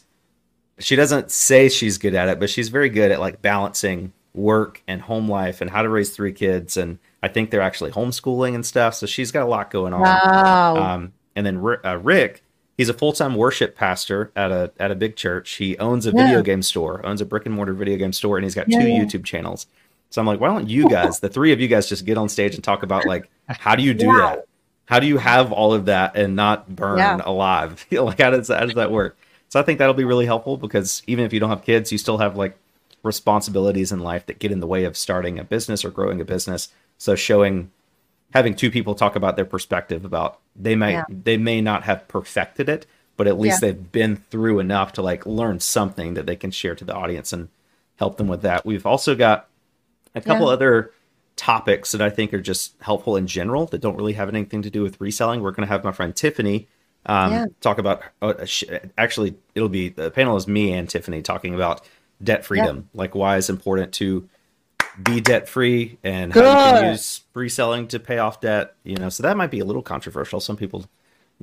she 0.79 0.95
doesn't 0.95 1.29
say 1.31 1.69
she's 1.69 1.99
good 1.99 2.15
at 2.15 2.27
it, 2.27 2.39
but 2.39 2.49
she's 2.49 2.69
very 2.69 2.89
good 2.89 3.11
at 3.11 3.19
like 3.19 3.41
balancing 3.43 4.13
work 4.33 4.81
and 4.87 5.03
home 5.03 5.29
life 5.29 5.61
and 5.61 5.69
how 5.69 5.83
to 5.83 5.89
raise 5.89 6.09
three 6.09 6.33
kids. 6.33 6.75
And 6.77 6.97
I 7.23 7.27
think 7.27 7.51
they're 7.51 7.61
actually 7.61 7.91
homeschooling 7.91 8.55
and 8.55 8.65
stuff. 8.65 8.95
So 8.95 9.05
she's 9.05 9.31
got 9.31 9.43
a 9.43 9.49
lot 9.49 9.69
going 9.71 9.93
on. 9.93 10.01
Wow. 10.01 10.75
Um, 10.75 11.13
and 11.35 11.45
then 11.45 11.57
uh, 11.85 11.97
Rick, 11.97 12.43
he's 12.77 12.89
a 12.89 12.93
full 12.93 13.13
time 13.13 13.35
worship 13.35 13.75
pastor 13.75 14.31
at 14.35 14.51
a 14.51 14.71
at 14.79 14.91
a 14.91 14.95
big 14.95 15.15
church. 15.15 15.51
He 15.51 15.77
owns 15.77 16.05
a 16.05 16.09
Yeah. 16.09 16.23
video 16.23 16.41
game 16.41 16.61
store, 16.61 17.05
owns 17.05 17.21
a 17.21 17.25
brick 17.25 17.45
and 17.45 17.53
mortar 17.55 17.73
video 17.73 17.97
game 17.97 18.13
store, 18.13 18.37
and 18.37 18.43
he's 18.43 18.55
got 18.55 18.69
Yeah, 18.69 18.79
two 18.79 18.87
yeah. 18.87 19.03
YouTube 19.05 19.23
channels. 19.23 19.67
So 20.09 20.19
I'm 20.19 20.27
like, 20.27 20.39
why 20.41 20.47
don't 20.47 20.67
you 20.69 20.87
guys, 20.89 21.19
the 21.21 21.29
three 21.29 21.53
of 21.53 21.61
you 21.61 21.67
guys, 21.69 21.87
just 21.87 22.05
get 22.05 22.17
on 22.17 22.27
stage 22.27 22.55
and 22.55 22.63
talk 22.63 22.83
about 22.83 23.05
like 23.05 23.29
how 23.47 23.75
do 23.75 23.83
you 23.83 23.93
do 23.93 24.07
that? 24.17 24.45
How 24.85 24.99
do 24.99 25.07
you 25.07 25.17
have 25.19 25.53
all 25.53 25.73
of 25.73 25.85
that 25.85 26.17
and 26.17 26.35
not 26.35 26.75
burn 26.75 27.21
alive? 27.21 27.85
like 27.91 28.19
how 28.19 28.31
does 28.31 28.49
how 28.49 28.61
does 28.65 28.73
that 28.75 28.91
work? 28.91 29.17
So 29.47 29.59
I 29.59 29.63
think 29.63 29.79
that'll 29.79 29.93
be 29.93 30.03
really 30.05 30.25
helpful 30.25 30.57
because 30.57 31.01
even 31.07 31.23
if 31.25 31.31
you 31.33 31.39
don't 31.39 31.49
have 31.49 31.63
kids, 31.63 31.91
you 31.91 31.97
still 31.97 32.17
have 32.17 32.35
like 32.35 32.57
responsibilities 33.03 33.91
in 33.91 33.99
life 33.99 34.25
that 34.27 34.39
get 34.39 34.51
in 34.51 34.59
the 34.59 34.67
way 34.67 34.83
of 34.83 34.95
starting 34.95 35.39
a 35.39 35.43
business 35.43 35.83
or 35.83 35.89
growing 35.91 36.21
a 36.21 36.25
business. 36.25 36.69
So 37.01 37.15
showing 37.15 37.71
having 38.31 38.53
two 38.53 38.69
people 38.69 38.93
talk 38.93 39.15
about 39.15 39.35
their 39.35 39.43
perspective 39.45 40.05
about 40.05 40.39
they 40.55 40.75
might 40.75 40.91
Yeah. 40.91 41.03
they 41.09 41.35
may 41.35 41.59
not 41.59 41.81
have 41.81 42.07
perfected 42.07 42.69
it, 42.69 42.85
but 43.17 43.25
at 43.25 43.39
least 43.39 43.59
Yeah. 43.63 43.71
they've 43.71 43.91
been 43.91 44.17
through 44.17 44.59
enough 44.59 44.93
to 44.93 45.01
like 45.01 45.25
learn 45.25 45.59
something 45.59 46.13
that 46.13 46.27
they 46.27 46.35
can 46.35 46.51
share 46.51 46.75
to 46.75 46.85
the 46.85 46.93
audience 46.93 47.33
and 47.33 47.49
help 47.95 48.17
them 48.17 48.27
with 48.27 48.43
that. 48.43 48.67
We've 48.67 48.85
also 48.85 49.15
got 49.15 49.47
a 50.13 50.21
couple 50.21 50.45
Yeah. 50.45 50.53
other 50.53 50.91
topics 51.37 51.91
that 51.91 52.01
I 52.03 52.11
think 52.11 52.35
are 52.35 52.39
just 52.41 52.75
helpful 52.81 53.15
in 53.15 53.25
general 53.25 53.65
that 53.65 53.81
don't 53.81 53.97
really 53.97 54.13
have 54.13 54.29
anything 54.29 54.61
to 54.61 54.69
do 54.69 54.83
with 54.83 55.01
reselling. 55.01 55.41
We're 55.41 55.51
going 55.51 55.67
to 55.67 55.73
have 55.73 55.83
my 55.83 55.91
friend 55.91 56.15
Tiffany 56.15 56.67
um, 57.07 57.31
Yeah. 57.31 57.45
talk 57.61 57.79
about. 57.79 58.03
Uh, 58.21 58.45
sh- 58.45 58.65
actually, 58.95 59.33
it'll 59.55 59.69
be 59.69 59.89
the 59.89 60.11
panel 60.11 60.37
is 60.37 60.47
me 60.47 60.71
and 60.71 60.87
Tiffany 60.87 61.23
talking 61.23 61.55
about 61.55 61.81
debt 62.23 62.45
freedom, 62.45 62.89
like 62.93 63.15
why 63.15 63.37
it's 63.37 63.49
important 63.49 63.91
to 63.93 64.29
be 65.01 65.21
debt 65.21 65.47
free 65.47 65.97
and 66.03 66.33
how 66.33 66.39
you 66.41 66.81
can 66.81 66.91
use 66.91 67.21
reselling 67.33 67.87
to 67.89 67.99
pay 67.99 68.17
off 68.17 68.41
debt. 68.41 68.75
You 68.83 68.97
know, 68.97 69.09
so 69.09 69.23
that 69.23 69.37
might 69.37 69.51
be 69.51 69.59
a 69.59 69.65
little 69.65 69.81
controversial. 69.81 70.39
Some 70.39 70.57
people 70.57 70.85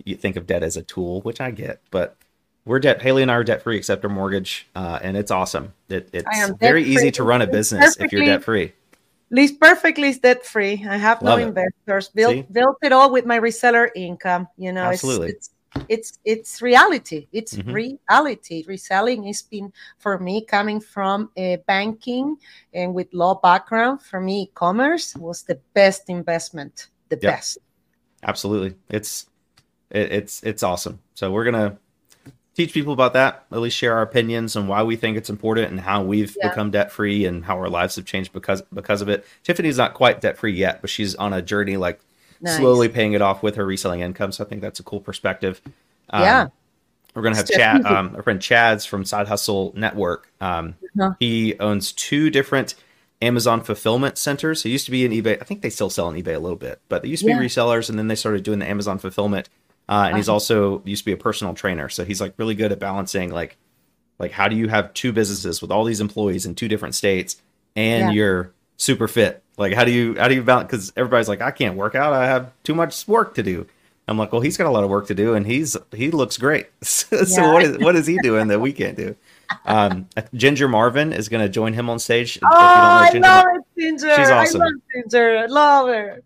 you 0.04 0.14
think 0.14 0.36
of 0.36 0.46
debt 0.46 0.62
as 0.62 0.76
a 0.76 0.82
tool, 0.82 1.20
which 1.22 1.40
I 1.40 1.50
get, 1.50 1.80
but 1.90 2.16
we're 2.64 2.80
debt. 2.80 3.00
Hayley 3.02 3.22
and 3.22 3.30
I 3.30 3.34
are 3.34 3.44
debt 3.44 3.62
free, 3.62 3.76
except 3.76 4.04
our 4.04 4.10
mortgage, 4.10 4.68
uh, 4.74 4.98
and 5.02 5.16
it's 5.16 5.30
awesome. 5.30 5.72
It, 5.88 6.10
it's 6.12 6.50
very 6.60 6.84
easy 6.84 7.10
to 7.12 7.22
run 7.22 7.42
a 7.42 7.46
business 7.46 7.96
if 7.98 8.12
you're 8.12 8.24
debt 8.24 8.44
free. 8.44 8.72
List 9.30 9.60
Perfectly 9.60 10.08
is 10.08 10.18
debt 10.18 10.44
free. 10.44 10.84
I 10.88 10.96
have 10.96 11.20
no 11.22 11.36
it. 11.36 11.42
investors. 11.42 12.08
Built 12.08 12.50
built 12.52 12.76
it 12.82 12.92
all 12.92 13.10
with 13.10 13.26
my 13.26 13.38
reseller 13.38 13.90
income. 13.94 14.48
You 14.56 14.72
know, 14.72 14.84
Absolutely. 14.84 15.28
it's 15.30 15.48
it's 15.48 15.50
it's 15.88 16.18
it's 16.24 16.60
reality. 16.62 17.26
It's 17.32 17.56
Mhm. 17.56 17.72
reality. 17.72 18.64
Reselling 18.66 19.24
has 19.24 19.42
been 19.42 19.72
for 19.98 20.18
me 20.18 20.44
coming 20.44 20.80
from 20.80 21.30
uh, 21.36 21.56
banking 21.66 22.36
and 22.74 22.94
with 22.94 23.08
law 23.12 23.34
background. 23.34 24.02
For 24.02 24.20
me, 24.20 24.42
e-commerce 24.42 25.14
was 25.16 25.42
the 25.42 25.58
best 25.74 26.08
investment. 26.08 26.88
The 27.08 27.16
Yep. 27.22 27.32
best. 27.34 27.58
Absolutely, 28.22 28.76
it's 28.90 29.26
it, 29.90 30.12
it's 30.12 30.42
it's 30.42 30.62
awesome. 30.62 31.00
So 31.14 31.30
we're 31.30 31.44
gonna 31.44 31.78
teach 32.54 32.72
people 32.72 32.92
about 32.92 33.12
that. 33.12 33.44
At 33.52 33.60
least 33.60 33.76
share 33.76 33.94
our 33.94 34.02
opinions 34.02 34.56
and 34.56 34.68
why 34.68 34.82
we 34.82 34.96
think 34.96 35.16
it's 35.16 35.30
important 35.30 35.70
and 35.70 35.80
how 35.80 36.02
we've 36.02 36.36
Yeah. 36.36 36.48
become 36.48 36.70
debt 36.70 36.90
free 36.90 37.24
and 37.24 37.44
how 37.44 37.56
our 37.56 37.68
lives 37.68 37.96
have 37.96 38.04
changed 38.04 38.32
because 38.32 38.62
because 38.74 39.00
of 39.00 39.08
it. 39.08 39.24
Tiffany's 39.44 39.78
not 39.78 39.94
quite 39.94 40.20
debt 40.20 40.36
free 40.36 40.52
yet, 40.52 40.80
but 40.80 40.90
she's 40.90 41.14
on 41.14 41.32
a 41.32 41.40
journey 41.40 41.76
like 41.76 42.00
Nice. 42.40 42.56
slowly 42.56 42.88
paying 42.88 43.12
it 43.14 43.22
off 43.22 43.42
with 43.42 43.56
her 43.56 43.64
reselling 43.66 44.00
income. 44.00 44.32
So 44.32 44.44
I 44.44 44.46
think 44.48 44.62
that's 44.62 44.80
a 44.80 44.82
cool 44.82 45.00
perspective. 45.00 45.60
Um, 46.10 46.22
Yeah. 46.22 46.46
We're 47.14 47.22
gonna 47.22 47.36
have 47.36 47.46
It's 47.48 47.56
Chad, 47.56 47.84
um, 47.84 48.12
our 48.14 48.22
friend 48.22 48.40
Chad's 48.40 48.84
from 48.84 49.04
Side 49.04 49.26
Hustle 49.26 49.72
Network. 49.76 50.30
Um, 50.40 50.74
Uh-huh. 51.00 51.14
He 51.18 51.58
owns 51.58 51.92
two 51.92 52.30
different 52.30 52.74
Amazon 53.20 53.60
fulfillment 53.62 54.16
centers. 54.18 54.62
He 54.62 54.70
used 54.70 54.84
to 54.84 54.90
be 54.92 55.04
in 55.04 55.10
eBay. 55.10 55.40
I 55.40 55.44
think 55.44 55.62
they 55.62 55.70
still 55.70 55.90
sell 55.90 56.06
on 56.06 56.14
eBay 56.14 56.36
a 56.36 56.38
little 56.38 56.56
bit, 56.56 56.80
but 56.88 57.02
they 57.02 57.08
used 57.08 57.24
to 57.24 57.28
Yeah. 57.30 57.38
be 57.40 57.46
resellers, 57.46 57.88
and 57.90 57.98
then 57.98 58.06
they 58.08 58.14
started 58.14 58.44
doing 58.44 58.60
the 58.60 58.66
Amazon 58.68 58.98
fulfillment. 58.98 59.48
Uh, 59.88 60.04
and 60.08 60.16
he's 60.16 60.28
Uh-huh. 60.28 60.34
also 60.34 60.82
used 60.84 61.02
to 61.02 61.06
be 61.06 61.12
a 61.12 61.16
personal 61.16 61.54
trainer, 61.54 61.88
so 61.88 62.04
he's 62.04 62.20
like 62.20 62.34
really 62.36 62.54
good 62.54 62.70
at 62.72 62.78
balancing 62.78 63.32
like 63.32 63.56
like 64.20 64.32
how 64.32 64.48
do 64.48 64.56
you 64.56 64.68
have 64.68 64.92
two 64.94 65.12
businesses 65.12 65.62
with 65.62 65.70
all 65.70 65.84
these 65.84 66.00
employees 66.00 66.44
in 66.44 66.54
two 66.54 66.66
different 66.68 66.94
states 66.94 67.36
and 67.76 68.08
Yeah. 68.08 68.10
you're 68.10 68.50
super 68.76 69.06
fit 69.08 69.42
like 69.58 69.74
how 69.74 69.84
do 69.84 69.90
you 69.90 70.14
how 70.18 70.28
do 70.28 70.34
you 70.34 70.42
balance 70.42 70.66
because 70.66 70.92
everybody's 70.96 71.28
like 71.28 71.40
i 71.40 71.50
can't 71.50 71.76
work 71.76 71.94
out 71.94 72.12
i 72.12 72.26
have 72.26 72.52
too 72.62 72.74
much 72.74 73.06
work 73.08 73.34
to 73.34 73.42
do 73.42 73.66
i'm 74.06 74.16
like 74.16 74.32
well 74.32 74.40
he's 74.40 74.56
got 74.56 74.66
a 74.66 74.70
lot 74.70 74.84
of 74.84 74.90
work 74.90 75.06
to 75.08 75.14
do 75.14 75.34
and 75.34 75.46
he's 75.46 75.76
he 75.94 76.10
looks 76.10 76.36
great 76.38 76.68
so 76.82 77.16
Yeah. 77.26 77.52
what 77.52 77.62
is 77.62 77.78
what 77.78 77.96
is 77.96 78.06
he 78.06 78.18
doing 78.22 78.48
that 78.48 78.60
we 78.60 78.72
can't 78.72 78.96
do 78.96 79.14
um 79.66 80.06
ginger 80.34 80.68
marvin 80.68 81.12
is 81.12 81.28
going 81.28 81.42
to 81.42 81.48
join 81.48 81.72
him 81.72 81.88
on 81.90 81.98
stage 81.98 82.38
Oh, 82.42 82.48
I 82.50 83.10
love 83.14 83.46
it, 83.76 83.80
Ginger. 83.80 84.14
She's 84.16 84.30
awesome. 84.30 84.60
I 84.62 84.64
love 84.66 84.74
Ginger. 84.94 85.38
I 85.38 85.46
love 85.46 85.88
her. 85.88 86.22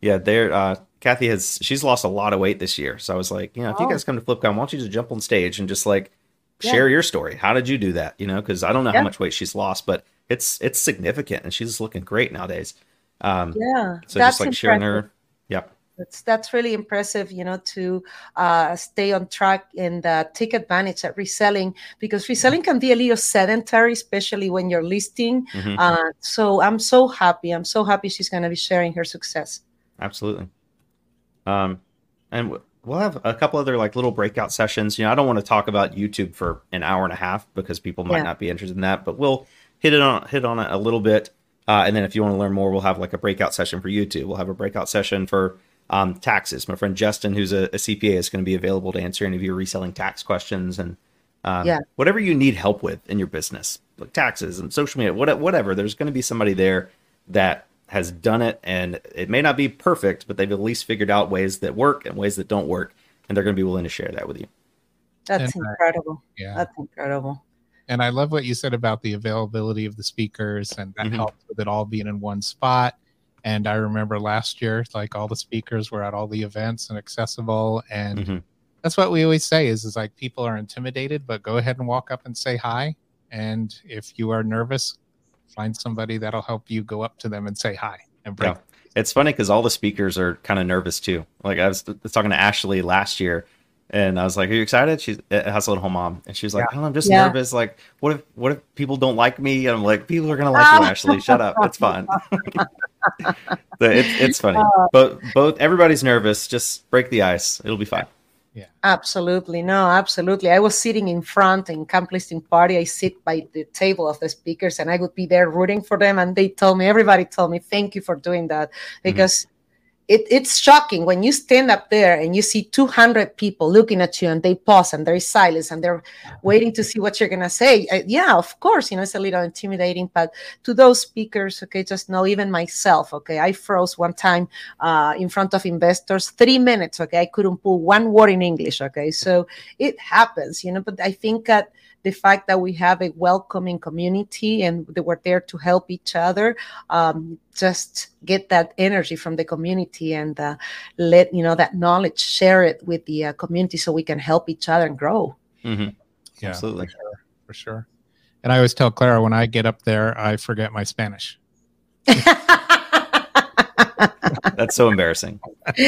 yeah 0.00 0.18
they're 0.18 0.52
uh 0.52 0.76
kathy 1.00 1.28
has 1.28 1.58
she's 1.62 1.84
lost 1.84 2.04
a 2.04 2.08
lot 2.08 2.32
of 2.32 2.40
weight 2.40 2.58
this 2.58 2.78
year 2.78 2.98
so 2.98 3.12
i 3.14 3.16
was 3.16 3.30
like 3.30 3.56
you 3.56 3.62
know 3.62 3.70
if 3.70 3.78
you 3.78 3.86
Oh. 3.86 3.90
guys 3.90 4.04
come 4.04 4.16
to 4.16 4.22
flipcon 4.22 4.50
why 4.52 4.56
don't 4.56 4.72
you 4.72 4.78
just 4.78 4.90
jump 4.90 5.12
on 5.12 5.20
stage 5.20 5.58
and 5.58 5.68
just 5.68 5.86
like 5.86 6.10
Yeah. 6.62 6.72
share 6.72 6.88
your 6.88 7.02
story 7.02 7.36
how 7.36 7.52
did 7.52 7.68
you 7.68 7.78
do 7.78 7.92
that 7.92 8.14
you 8.18 8.26
know 8.26 8.40
because 8.40 8.62
i 8.64 8.72
don't 8.72 8.84
know 8.84 8.90
Yeah. 8.92 8.98
how 8.98 9.04
much 9.04 9.20
weight 9.20 9.32
she's 9.34 9.54
lost 9.54 9.84
but 9.86 10.04
it's 10.28 10.60
it's 10.60 10.78
significant 10.80 11.44
and 11.44 11.52
she's 11.52 11.80
looking 11.80 12.02
great 12.02 12.32
nowadays 12.32 12.74
um 13.20 13.54
Yeah. 13.56 13.98
so 14.06 14.20
just 14.20 14.40
like 14.40 14.54
sharing 14.54 14.80
her 14.82 15.12
yep 15.48 15.70
That's 15.96 16.22
that's 16.22 16.52
really 16.52 16.74
impressive, 16.74 17.30
you 17.30 17.44
know, 17.44 17.58
to 17.78 18.02
uh, 18.34 18.74
stay 18.74 19.12
on 19.14 19.28
track 19.28 19.70
and 19.78 20.04
uh, 20.04 20.24
take 20.34 20.52
advantage 20.52 21.04
at 21.04 21.16
reselling 21.16 21.72
because 22.00 22.28
reselling 22.28 22.64
can 22.64 22.80
be 22.80 22.90
a 22.90 22.96
little 22.96 23.16
sedentary, 23.16 23.92
especially 23.92 24.50
when 24.50 24.68
you're 24.70 24.82
listing. 24.82 25.46
mhm, 25.54 25.76
Uh, 25.78 26.10
so 26.18 26.60
I'm 26.60 26.80
so 26.80 27.06
happy. 27.06 27.52
I'm 27.54 27.64
so 27.64 27.84
happy 27.84 28.08
she's 28.10 28.28
going 28.28 28.42
to 28.42 28.48
be 28.48 28.56
sharing 28.58 28.92
her 28.94 29.04
success. 29.04 29.60
absolutely 30.00 30.48
um 31.46 31.80
and 32.30 32.48
w- 32.50 32.62
we'll 32.84 32.98
have 32.98 33.20
a 33.24 33.34
couple 33.34 33.58
other 33.58 33.76
like 33.76 33.96
little 33.96 34.10
breakout 34.10 34.52
sessions 34.52 34.98
you 34.98 35.04
know 35.04 35.12
i 35.12 35.14
don't 35.14 35.26
want 35.26 35.38
to 35.38 35.44
talk 35.44 35.68
about 35.68 35.94
youtube 35.94 36.34
for 36.34 36.62
an 36.72 36.82
hour 36.82 37.04
and 37.04 37.12
a 37.12 37.16
half 37.16 37.46
because 37.54 37.78
people 37.80 38.04
might 38.04 38.18
Yeah. 38.18 38.22
not 38.24 38.38
be 38.38 38.50
interested 38.50 38.76
in 38.76 38.80
that 38.82 39.04
but 39.04 39.18
we'll 39.18 39.46
hit 39.84 39.92
it 39.92 40.00
on 40.00 40.26
hit 40.28 40.44
on 40.44 40.58
it 40.58 40.66
a 40.70 40.76
little 40.76 41.00
bit 41.00 41.30
uh, 41.68 41.84
and 41.86 41.94
then 41.94 42.02
if 42.04 42.14
you 42.16 42.22
want 42.22 42.32
to 42.34 42.38
learn 42.38 42.52
more 42.52 42.70
we'll 42.70 42.80
have 42.80 42.98
like 42.98 43.12
a 43.12 43.18
breakout 43.18 43.52
session 43.54 43.80
for 43.80 43.88
youtube 43.88 44.24
we'll 44.24 44.36
have 44.38 44.48
a 44.48 44.54
breakout 44.54 44.88
session 44.88 45.26
for 45.26 45.58
um, 45.90 46.14
taxes 46.14 46.66
my 46.68 46.74
friend 46.74 46.96
justin 46.96 47.34
who's 47.34 47.52
a, 47.52 47.64
a 47.64 47.76
cpa 47.76 48.14
is 48.14 48.28
going 48.30 48.42
to 48.42 48.48
be 48.48 48.54
available 48.54 48.92
to 48.92 48.98
answer 49.00 49.24
any 49.26 49.36
of 49.36 49.42
your 49.42 49.54
reselling 49.54 49.92
tax 49.92 50.22
questions 50.22 50.78
and 50.78 50.96
um, 51.44 51.66
Yeah. 51.66 51.80
whatever 51.96 52.18
you 52.18 52.34
need 52.34 52.54
help 52.54 52.82
with 52.82 53.06
in 53.08 53.18
your 53.18 53.28
business 53.28 53.78
like 53.98 54.12
taxes 54.14 54.58
and 54.58 54.72
social 54.72 54.98
media 54.98 55.12
what, 55.12 55.38
whatever 55.38 55.74
there's 55.74 55.94
going 55.94 56.06
to 56.06 56.12
be 56.12 56.22
somebody 56.22 56.54
there 56.54 56.90
that 57.28 57.66
has 57.88 58.10
done 58.10 58.40
it 58.40 58.58
and 58.64 58.98
it 59.14 59.28
may 59.28 59.42
not 59.42 59.56
be 59.56 59.68
perfect 59.68 60.26
but 60.26 60.38
they've 60.38 60.50
at 60.52 60.60
least 60.60 60.86
figured 60.86 61.10
out 61.10 61.30
ways 61.30 61.58
that 61.58 61.74
work 61.76 62.06
and 62.06 62.16
ways 62.16 62.36
that 62.36 62.48
don't 62.48 62.66
work 62.66 62.94
and 63.28 63.36
they're 63.36 63.44
going 63.44 63.54
to 63.54 63.60
be 63.60 63.62
willing 63.62 63.84
to 63.84 63.90
share 63.90 64.10
that 64.14 64.26
with 64.26 64.40
you 64.40 64.46
That's 65.26 65.54
And, 65.54 65.64
uh, 65.66 65.68
incredible. 65.70 66.22
Yeah. 66.38 66.54
That's 66.56 66.72
incredible. 66.78 67.42
And 67.88 68.02
I 68.02 68.08
love 68.08 68.32
what 68.32 68.44
you 68.44 68.54
said 68.54 68.74
about 68.74 69.02
the 69.02 69.12
availability 69.12 69.84
of 69.84 69.96
the 69.96 70.02
speakers 70.02 70.72
and 70.72 70.94
that 70.96 71.06
Mhm. 71.06 71.16
helps 71.16 71.44
with 71.48 71.58
it 71.60 71.68
all 71.68 71.84
being 71.84 72.06
in 72.06 72.20
one 72.20 72.40
spot. 72.40 72.98
And 73.44 73.66
I 73.66 73.74
remember 73.74 74.18
last 74.18 74.62
year, 74.62 74.84
like 74.94 75.14
all 75.14 75.28
the 75.28 75.36
speakers 75.36 75.90
were 75.90 76.02
at 76.02 76.14
all 76.14 76.26
the 76.26 76.42
events 76.42 76.88
and 76.88 76.96
accessible. 76.98 77.82
And 77.90 78.18
Mhm. 78.20 78.42
that's 78.80 78.96
what 78.96 79.12
we 79.12 79.22
always 79.22 79.44
say 79.44 79.66
is, 79.66 79.84
is 79.84 79.96
like 79.96 80.16
people 80.16 80.44
are 80.44 80.56
intimidated, 80.56 81.26
but 81.26 81.42
go 81.42 81.58
ahead 81.58 81.78
and 81.78 81.86
walk 81.86 82.10
up 82.10 82.24
and 82.24 82.36
say 82.36 82.56
hi. 82.56 82.96
And 83.30 83.74
if 83.84 84.18
you 84.18 84.30
are 84.30 84.42
nervous, 84.42 84.96
find 85.48 85.76
somebody 85.76 86.16
that'll 86.16 86.42
help 86.42 86.70
you 86.70 86.82
go 86.82 87.02
up 87.02 87.18
to 87.18 87.28
them 87.28 87.46
and 87.46 87.56
say 87.56 87.74
hi 87.74 87.98
and 88.24 88.34
break. 88.34 88.54
Yeah. 88.54 88.60
It's 88.96 89.12
funny 89.12 89.32
because 89.32 89.50
all 89.50 89.60
the 89.60 89.70
speakers 89.70 90.16
are 90.16 90.36
kind 90.36 90.58
of 90.58 90.66
nervous 90.66 90.98
too. 91.00 91.26
Like 91.42 91.58
I 91.58 91.68
was, 91.68 91.84
was 92.02 92.12
talking 92.12 92.30
to 92.30 92.40
Ashley 92.40 92.80
last 92.80 93.20
year, 93.20 93.44
and 93.94 94.18
I 94.18 94.24
was 94.24 94.36
like, 94.36 94.50
"Are 94.50 94.52
you 94.52 94.60
excited?" 94.60 95.00
She's 95.00 95.18
at 95.30 95.46
Hustle 95.46 95.74
at 95.76 95.80
Home 95.80 95.92
Mom, 95.92 96.20
and 96.26 96.36
she 96.36 96.44
was 96.44 96.54
like, 96.54 96.66
Yeah. 96.72 96.80
"Oh, 96.80 96.84
I'm 96.84 96.92
just 96.92 97.08
Yeah. 97.08 97.26
nervous. 97.26 97.52
Like, 97.52 97.78
what 98.00 98.16
if 98.16 98.22
what 98.34 98.52
if 98.52 98.74
people 98.74 98.96
don't 98.96 99.14
like 99.14 99.38
me?" 99.38 99.66
And 99.66 99.76
I'm 99.76 99.84
like, 99.84 100.08
"People 100.08 100.30
are 100.30 100.36
gonna 100.36 100.50
like 100.50 100.80
you, 100.80 100.84
Ashley. 100.84 101.20
Shut 101.20 101.40
up. 101.40 101.56
It's 101.62 101.78
fine." 101.78 102.06
So 103.80 103.90
it's 103.90 104.08
it's 104.20 104.40
funny. 104.40 104.58
Uh, 104.58 104.86
but 104.92 105.20
both 105.34 105.60
everybody's 105.60 106.02
nervous. 106.02 106.48
Just 106.48 106.88
break 106.90 107.10
the 107.10 107.20
ice. 107.22 107.60
It'll 107.64 107.76
be 107.76 107.84
fine. 107.84 108.06
Yeah, 108.54 108.66
absolutely. 108.84 109.62
No, 109.62 109.88
absolutely. 109.90 110.48
I 110.48 110.60
was 110.60 110.78
sitting 110.78 111.08
in 111.08 111.20
front 111.20 111.68
in 111.70 111.84
camp 111.86 112.12
listing 112.12 112.40
party. 112.40 112.78
I 112.78 112.84
sit 112.84 113.22
by 113.24 113.46
the 113.52 113.64
table 113.74 114.08
of 114.08 114.18
the 114.20 114.28
speakers 114.28 114.78
and 114.78 114.90
I 114.90 114.96
would 114.96 115.14
be 115.14 115.26
there 115.26 115.50
rooting 115.50 115.82
for 115.82 115.98
them. 115.98 116.20
And 116.20 116.36
they 116.36 116.48
told 116.48 116.78
me, 116.78 116.86
everybody 116.86 117.24
told 117.24 117.50
me, 117.50 117.58
thank 117.58 117.96
you 117.96 118.00
for 118.00 118.14
doing 118.14 118.46
that. 118.48 118.70
Mm-hmm. 118.70 119.00
Because 119.02 119.48
it, 120.06 120.22
it's 120.30 120.58
shocking 120.58 121.06
when 121.06 121.22
you 121.22 121.32
stand 121.32 121.70
up 121.70 121.88
there 121.88 122.20
and 122.20 122.36
you 122.36 122.42
see 122.42 122.62
200 122.64 123.36
people 123.36 123.70
looking 123.70 124.02
at 124.02 124.20
you 124.20 124.28
and 124.28 124.42
they 124.42 124.54
pause 124.54 124.92
and 124.92 125.06
there 125.06 125.14
is 125.14 125.26
silence 125.26 125.70
and 125.70 125.82
they're 125.82 126.02
waiting 126.42 126.72
to 126.72 126.84
see 126.84 127.00
what 127.00 127.18
you're 127.18 127.28
going 127.28 127.40
to 127.40 127.48
say. 127.48 127.86
Uh, 127.86 128.02
yeah, 128.06 128.34
of 128.34 128.58
course, 128.60 128.90
you 128.90 128.98
know, 128.98 129.02
it's 129.02 129.14
a 129.14 129.18
little 129.18 129.42
intimidating, 129.42 130.10
but 130.12 130.30
to 130.62 130.74
those 130.74 131.00
speakers, 131.00 131.62
okay, 131.62 131.82
just 131.82 132.10
know 132.10 132.26
even 132.26 132.50
myself, 132.50 133.14
okay, 133.14 133.40
I 133.40 133.52
froze 133.52 133.96
one 133.96 134.12
time 134.12 134.48
uh, 134.80 135.14
in 135.16 135.30
front 135.30 135.54
of 135.54 135.64
investors, 135.64 136.30
three 136.30 136.58
minutes, 136.58 137.00
okay, 137.00 137.20
I 137.20 137.26
couldn't 137.26 137.58
pull 137.58 137.80
one 137.80 138.12
word 138.12 138.28
in 138.28 138.42
English, 138.42 138.82
okay, 138.82 139.10
so 139.10 139.46
it 139.78 139.98
happens, 139.98 140.62
you 140.64 140.72
know, 140.72 140.82
but 140.82 141.00
I 141.00 141.12
think 141.12 141.46
that 141.46 141.72
the 142.04 142.12
fact 142.12 142.46
that 142.46 142.60
we 142.60 142.72
have 142.72 143.02
a 143.02 143.10
welcoming 143.16 143.78
community 143.78 144.62
and 144.62 144.86
that 144.88 145.02
we're 145.02 145.20
there 145.24 145.40
to 145.40 145.56
help 145.56 145.90
each 145.90 146.14
other 146.14 146.56
um, 146.90 147.38
just 147.54 148.10
get 148.24 148.48
that 148.48 148.72
energy 148.78 149.16
from 149.16 149.36
the 149.36 149.44
community 149.44 150.14
and 150.14 150.38
uh, 150.38 150.56
let 150.98 151.34
you 151.34 151.42
know 151.42 151.54
that 151.54 151.74
knowledge 151.74 152.20
share 152.20 152.62
it 152.62 152.80
with 152.86 153.04
the 153.06 153.26
uh, 153.26 153.32
community 153.32 153.76
so 153.76 153.90
we 153.90 154.02
can 154.02 154.18
help 154.18 154.48
each 154.48 154.68
other 154.68 154.86
and 154.86 154.98
grow 154.98 155.34
hmm 155.62 155.88
Yeah, 156.40 156.50
Absolutely. 156.50 156.86
for 156.86 156.92
sure, 156.92 157.20
for 157.46 157.54
sure. 157.54 157.88
And 158.44 158.52
I 158.52 158.56
always 158.56 158.74
tell 158.74 158.90
Clara 158.90 159.22
when 159.22 159.32
I 159.32 159.46
get 159.46 159.64
up 159.64 159.82
there, 159.82 160.16
I 160.18 160.36
forget 160.36 160.70
my 160.70 160.84
Spanish. 160.84 161.40
That's 164.56 164.76
so 164.76 164.88
embarrassing. 164.90 165.40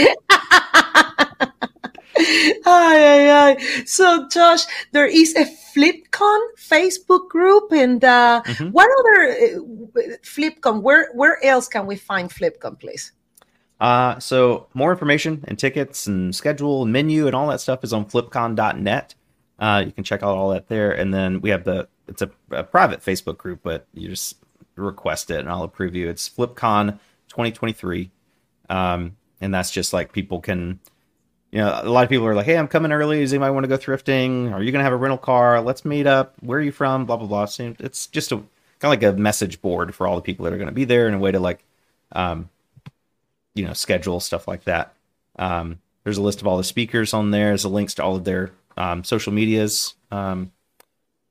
Ay, 2.19 2.65
ay, 2.67 3.31
ay. 3.31 3.83
So, 3.85 4.29
Josh, 4.29 4.65
there 4.93 5.07
is 5.07 5.35
a 5.37 5.45
FlipCon 5.45 6.41
Facebook 6.59 7.29
group, 7.29 7.73
and 7.73 8.03
uh, 8.05 8.43
Mhm. 8.47 8.73
what 8.73 8.89
other 8.99 9.31
uh, 9.33 10.17
FlipCon? 10.25 10.83
Where 10.83 11.11
where 11.15 11.39
else 11.45 11.69
can 11.69 11.87
we 11.87 11.97
find 11.97 12.31
FlipCon, 12.31 12.79
please? 12.81 13.13
Uh, 13.79 14.19
so 14.19 14.69
more 14.73 14.91
information 14.91 15.45
and 15.49 15.59
tickets 15.59 16.07
and 16.07 16.35
schedule 16.35 16.83
and 16.85 16.93
menu 16.93 17.27
and 17.27 17.37
all 17.37 17.47
that 17.49 17.61
stuff 17.61 17.85
is 17.85 17.93
on 17.93 18.07
flipcon.net. 18.07 19.15
Uh, 19.59 19.83
you 19.85 19.93
can 19.93 20.03
check 20.03 20.23
out 20.23 20.35
all 20.37 20.49
that 20.51 20.69
there. 20.69 20.93
And 20.93 21.13
then 21.13 21.43
we 21.43 21.51
have 21.51 21.65
the, 21.65 21.87
it's 22.09 22.23
a, 22.23 22.31
a 22.51 22.65
private 22.65 23.01
Facebook 23.05 23.37
group, 23.37 23.61
but 23.63 23.87
you 23.93 24.09
just 24.09 24.37
request 24.77 25.31
it 25.31 25.41
and 25.41 25.51
I'll 25.51 25.63
approve 25.63 25.95
you. 25.95 26.09
It's 26.09 26.27
FlipCon 26.27 26.99
2023. 27.29 28.11
Um, 28.71 29.17
and 29.43 29.53
that's 29.53 29.71
just 29.71 29.93
like 29.93 30.11
people 30.11 30.41
can, 30.41 30.81
you 31.53 31.59
know, 31.59 31.81
a 31.83 31.89
lot 31.89 32.05
of 32.05 32.11
people 32.11 32.27
are 32.27 32.35
like, 32.35 32.47
Hey, 32.47 32.57
I'm 32.59 32.69
coming 32.69 32.93
early. 32.93 33.21
Does 33.21 33.33
anybody 33.33 33.53
want 33.53 33.65
to 33.65 33.69
go 33.69 33.79
thrifting? 33.79 34.53
Are 34.53 34.63
you 34.63 34.73
going 34.73 34.81
to 34.81 34.85
have 34.85 34.93
a 34.93 34.97
rental 34.97 35.19
car? 35.19 35.61
Let's 35.61 35.85
meet 35.85 36.07
up. 36.07 36.35
Where 36.41 36.59
are 36.59 36.63
you 36.63 36.73
from? 36.73 37.07
Blah, 37.07 37.17
blah, 37.17 37.27
blah. 37.27 37.45
So 37.47 37.75
it's 37.79 38.07
just 38.09 38.33
a 38.33 38.37
kind 38.37 38.47
of 38.83 38.91
like 38.91 39.03
a 39.03 39.13
message 39.13 39.63
board 39.63 39.95
for 39.95 40.07
all 40.07 40.17
the 40.17 40.23
people 40.23 40.45
that 40.45 40.53
are 40.53 40.59
going 40.59 40.69
to 40.69 40.75
be 40.75 40.85
there 40.85 41.07
and 41.07 41.17
a 41.17 41.19
way 41.19 41.33
to 41.33 41.41
like, 41.41 41.65
um, 42.13 42.51
you 43.57 43.65
know 43.65 43.73
schedule 43.73 44.21
stuff 44.21 44.47
like 44.47 44.65
that 44.65 44.95
um, 45.39 45.81
there's 46.05 46.19
a 46.19 46.23
list 46.23 46.41
of 46.41 46.47
all 46.47 46.59
the 46.59 46.65
speakers 46.65 47.13
on 47.13 47.33
there 47.33 47.49
there's 47.49 47.65
a 47.65 47.69
links 47.69 47.95
to 47.95 48.05
all 48.05 48.15
of 48.15 48.25
their 48.25 48.53
um, 48.77 49.03
social 49.03 49.33
medias 49.33 49.95
um, 50.13 50.53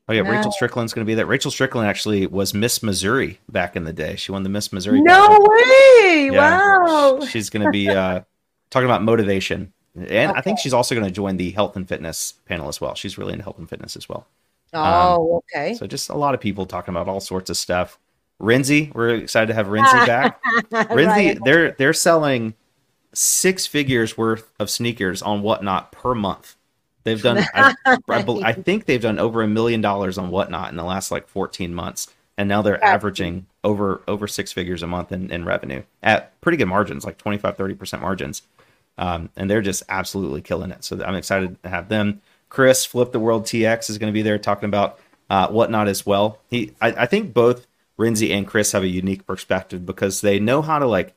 oh 0.10 0.14
yeah 0.14 0.22
rachel 0.22 0.46
Nice. 0.46 0.56
strickland's 0.56 0.94
going 0.94 1.06
to 1.06 1.10
be 1.10 1.14
there 1.14 1.26
rachel 1.26 1.52
strickland 1.52 1.88
actually 1.88 2.28
was 2.28 2.54
miss 2.54 2.84
missouri 2.84 3.40
back 3.50 3.76
in 3.76 3.86
the 3.86 3.94
day 3.94 4.16
she 4.16 4.32
won 4.32 4.44
the 4.44 4.50
miss 4.50 4.74
missouri 4.74 5.02
No 5.02 5.38
way! 5.40 6.30
Yeah. 6.32 6.80
Wow. 6.82 7.26
she's 7.30 7.50
going 7.50 7.64
to 7.64 7.72
be 7.72 7.90
uh, 7.90 8.22
talking 8.72 8.86
about 8.88 9.04
motivation 9.04 9.72
and 9.96 10.32
i 10.34 10.42
think 10.42 10.60
she's 10.60 10.74
also 10.74 10.94
going 10.96 11.06
to 11.06 11.12
join 11.12 11.38
the 11.38 11.52
health 11.52 11.76
and 11.76 11.88
fitness 11.88 12.34
panel 12.46 12.68
as 12.68 12.80
well 12.82 12.96
she's 12.96 13.18
really 13.18 13.34
into 13.34 13.44
health 13.44 13.58
and 13.60 13.70
fitness 13.70 13.96
as 13.96 14.08
well 14.10 14.28
Oh, 14.74 14.82
um, 15.36 15.42
okay. 15.56 15.74
so 15.76 15.88
just 15.88 16.10
a 16.10 16.16
lot 16.16 16.34
of 16.34 16.42
people 16.42 16.66
talking 16.66 16.94
about 16.94 17.08
all 17.08 17.20
sorts 17.22 17.50
of 17.50 17.56
stuff 17.58 17.98
Renzi, 18.42 18.94
we're 18.94 19.16
excited 19.16 19.48
to 19.48 19.54
have 19.54 19.68
Renzi 19.68 20.06
back. 20.06 20.42
Renzi, 20.70 21.06
Right. 21.08 21.40
they're 21.46 21.72
they're 21.72 21.94
selling 21.94 22.54
six 23.14 23.66
figures 23.66 24.18
worth 24.18 24.52
of 24.60 24.70
sneakers 24.70 25.22
on 25.22 25.42
whatnot 25.42 25.92
per 25.94 26.14
month. 26.14 26.56
They've 27.06 27.22
done, 27.22 27.46
I, 27.54 27.74
I, 27.86 27.98
I 28.44 28.52
think 28.52 28.86
they've 28.86 29.02
done 29.02 29.20
over 29.20 29.42
a 29.42 29.48
million 29.48 29.80
dollars 29.80 30.18
on 30.18 30.32
whatnot 30.32 30.70
in 30.72 30.76
the 30.76 30.84
last 30.84 31.12
like 31.12 31.28
14 31.30 31.74
months, 31.74 32.14
and 32.38 32.50
now 32.50 32.62
they're 32.62 32.84
averaging 32.84 33.46
over 33.64 34.02
over 34.08 34.28
six 34.28 34.52
figures 34.52 34.84
a 34.84 34.88
month 34.88 35.14
in, 35.14 35.32
in 35.32 35.46
revenue 35.46 35.84
at 36.04 36.40
pretty 36.42 36.58
good 36.58 36.66
margins, 36.66 37.06
like 37.06 37.18
25 37.18 37.56
30 37.56 37.76
percent 37.76 38.02
margins, 38.02 38.42
um, 38.98 39.30
and 39.36 39.50
they're 39.50 39.62
just 39.62 39.84
absolutely 39.90 40.42
killing 40.42 40.72
it. 40.72 40.84
So 40.84 41.04
I'm 41.04 41.16
excited 41.16 41.62
to 41.64 41.70
have 41.70 41.90
them. 41.90 42.22
Chris, 42.50 42.86
Flip 42.86 43.12
the 43.12 43.20
World 43.20 43.44
TX, 43.46 43.90
is 43.90 43.98
going 43.98 44.12
to 44.12 44.14
be 44.16 44.22
there 44.22 44.38
talking 44.38 44.68
about 44.70 45.00
uh, 45.30 45.48
whatnot 45.50 45.88
as 45.88 46.06
well. 46.06 46.40
He, 46.50 46.72
I, 46.80 46.90
I 46.92 47.06
think 47.06 47.34
both 47.34 47.68
Renzi 48.00 48.32
and 48.32 48.48
Chris 48.48 48.72
have 48.74 48.84
a 48.84 48.88
unique 48.88 49.26
perspective 49.26 49.86
because 49.86 50.22
they 50.22 50.40
know 50.40 50.62
how 50.62 50.80
to 50.80 50.86
like 50.86 51.14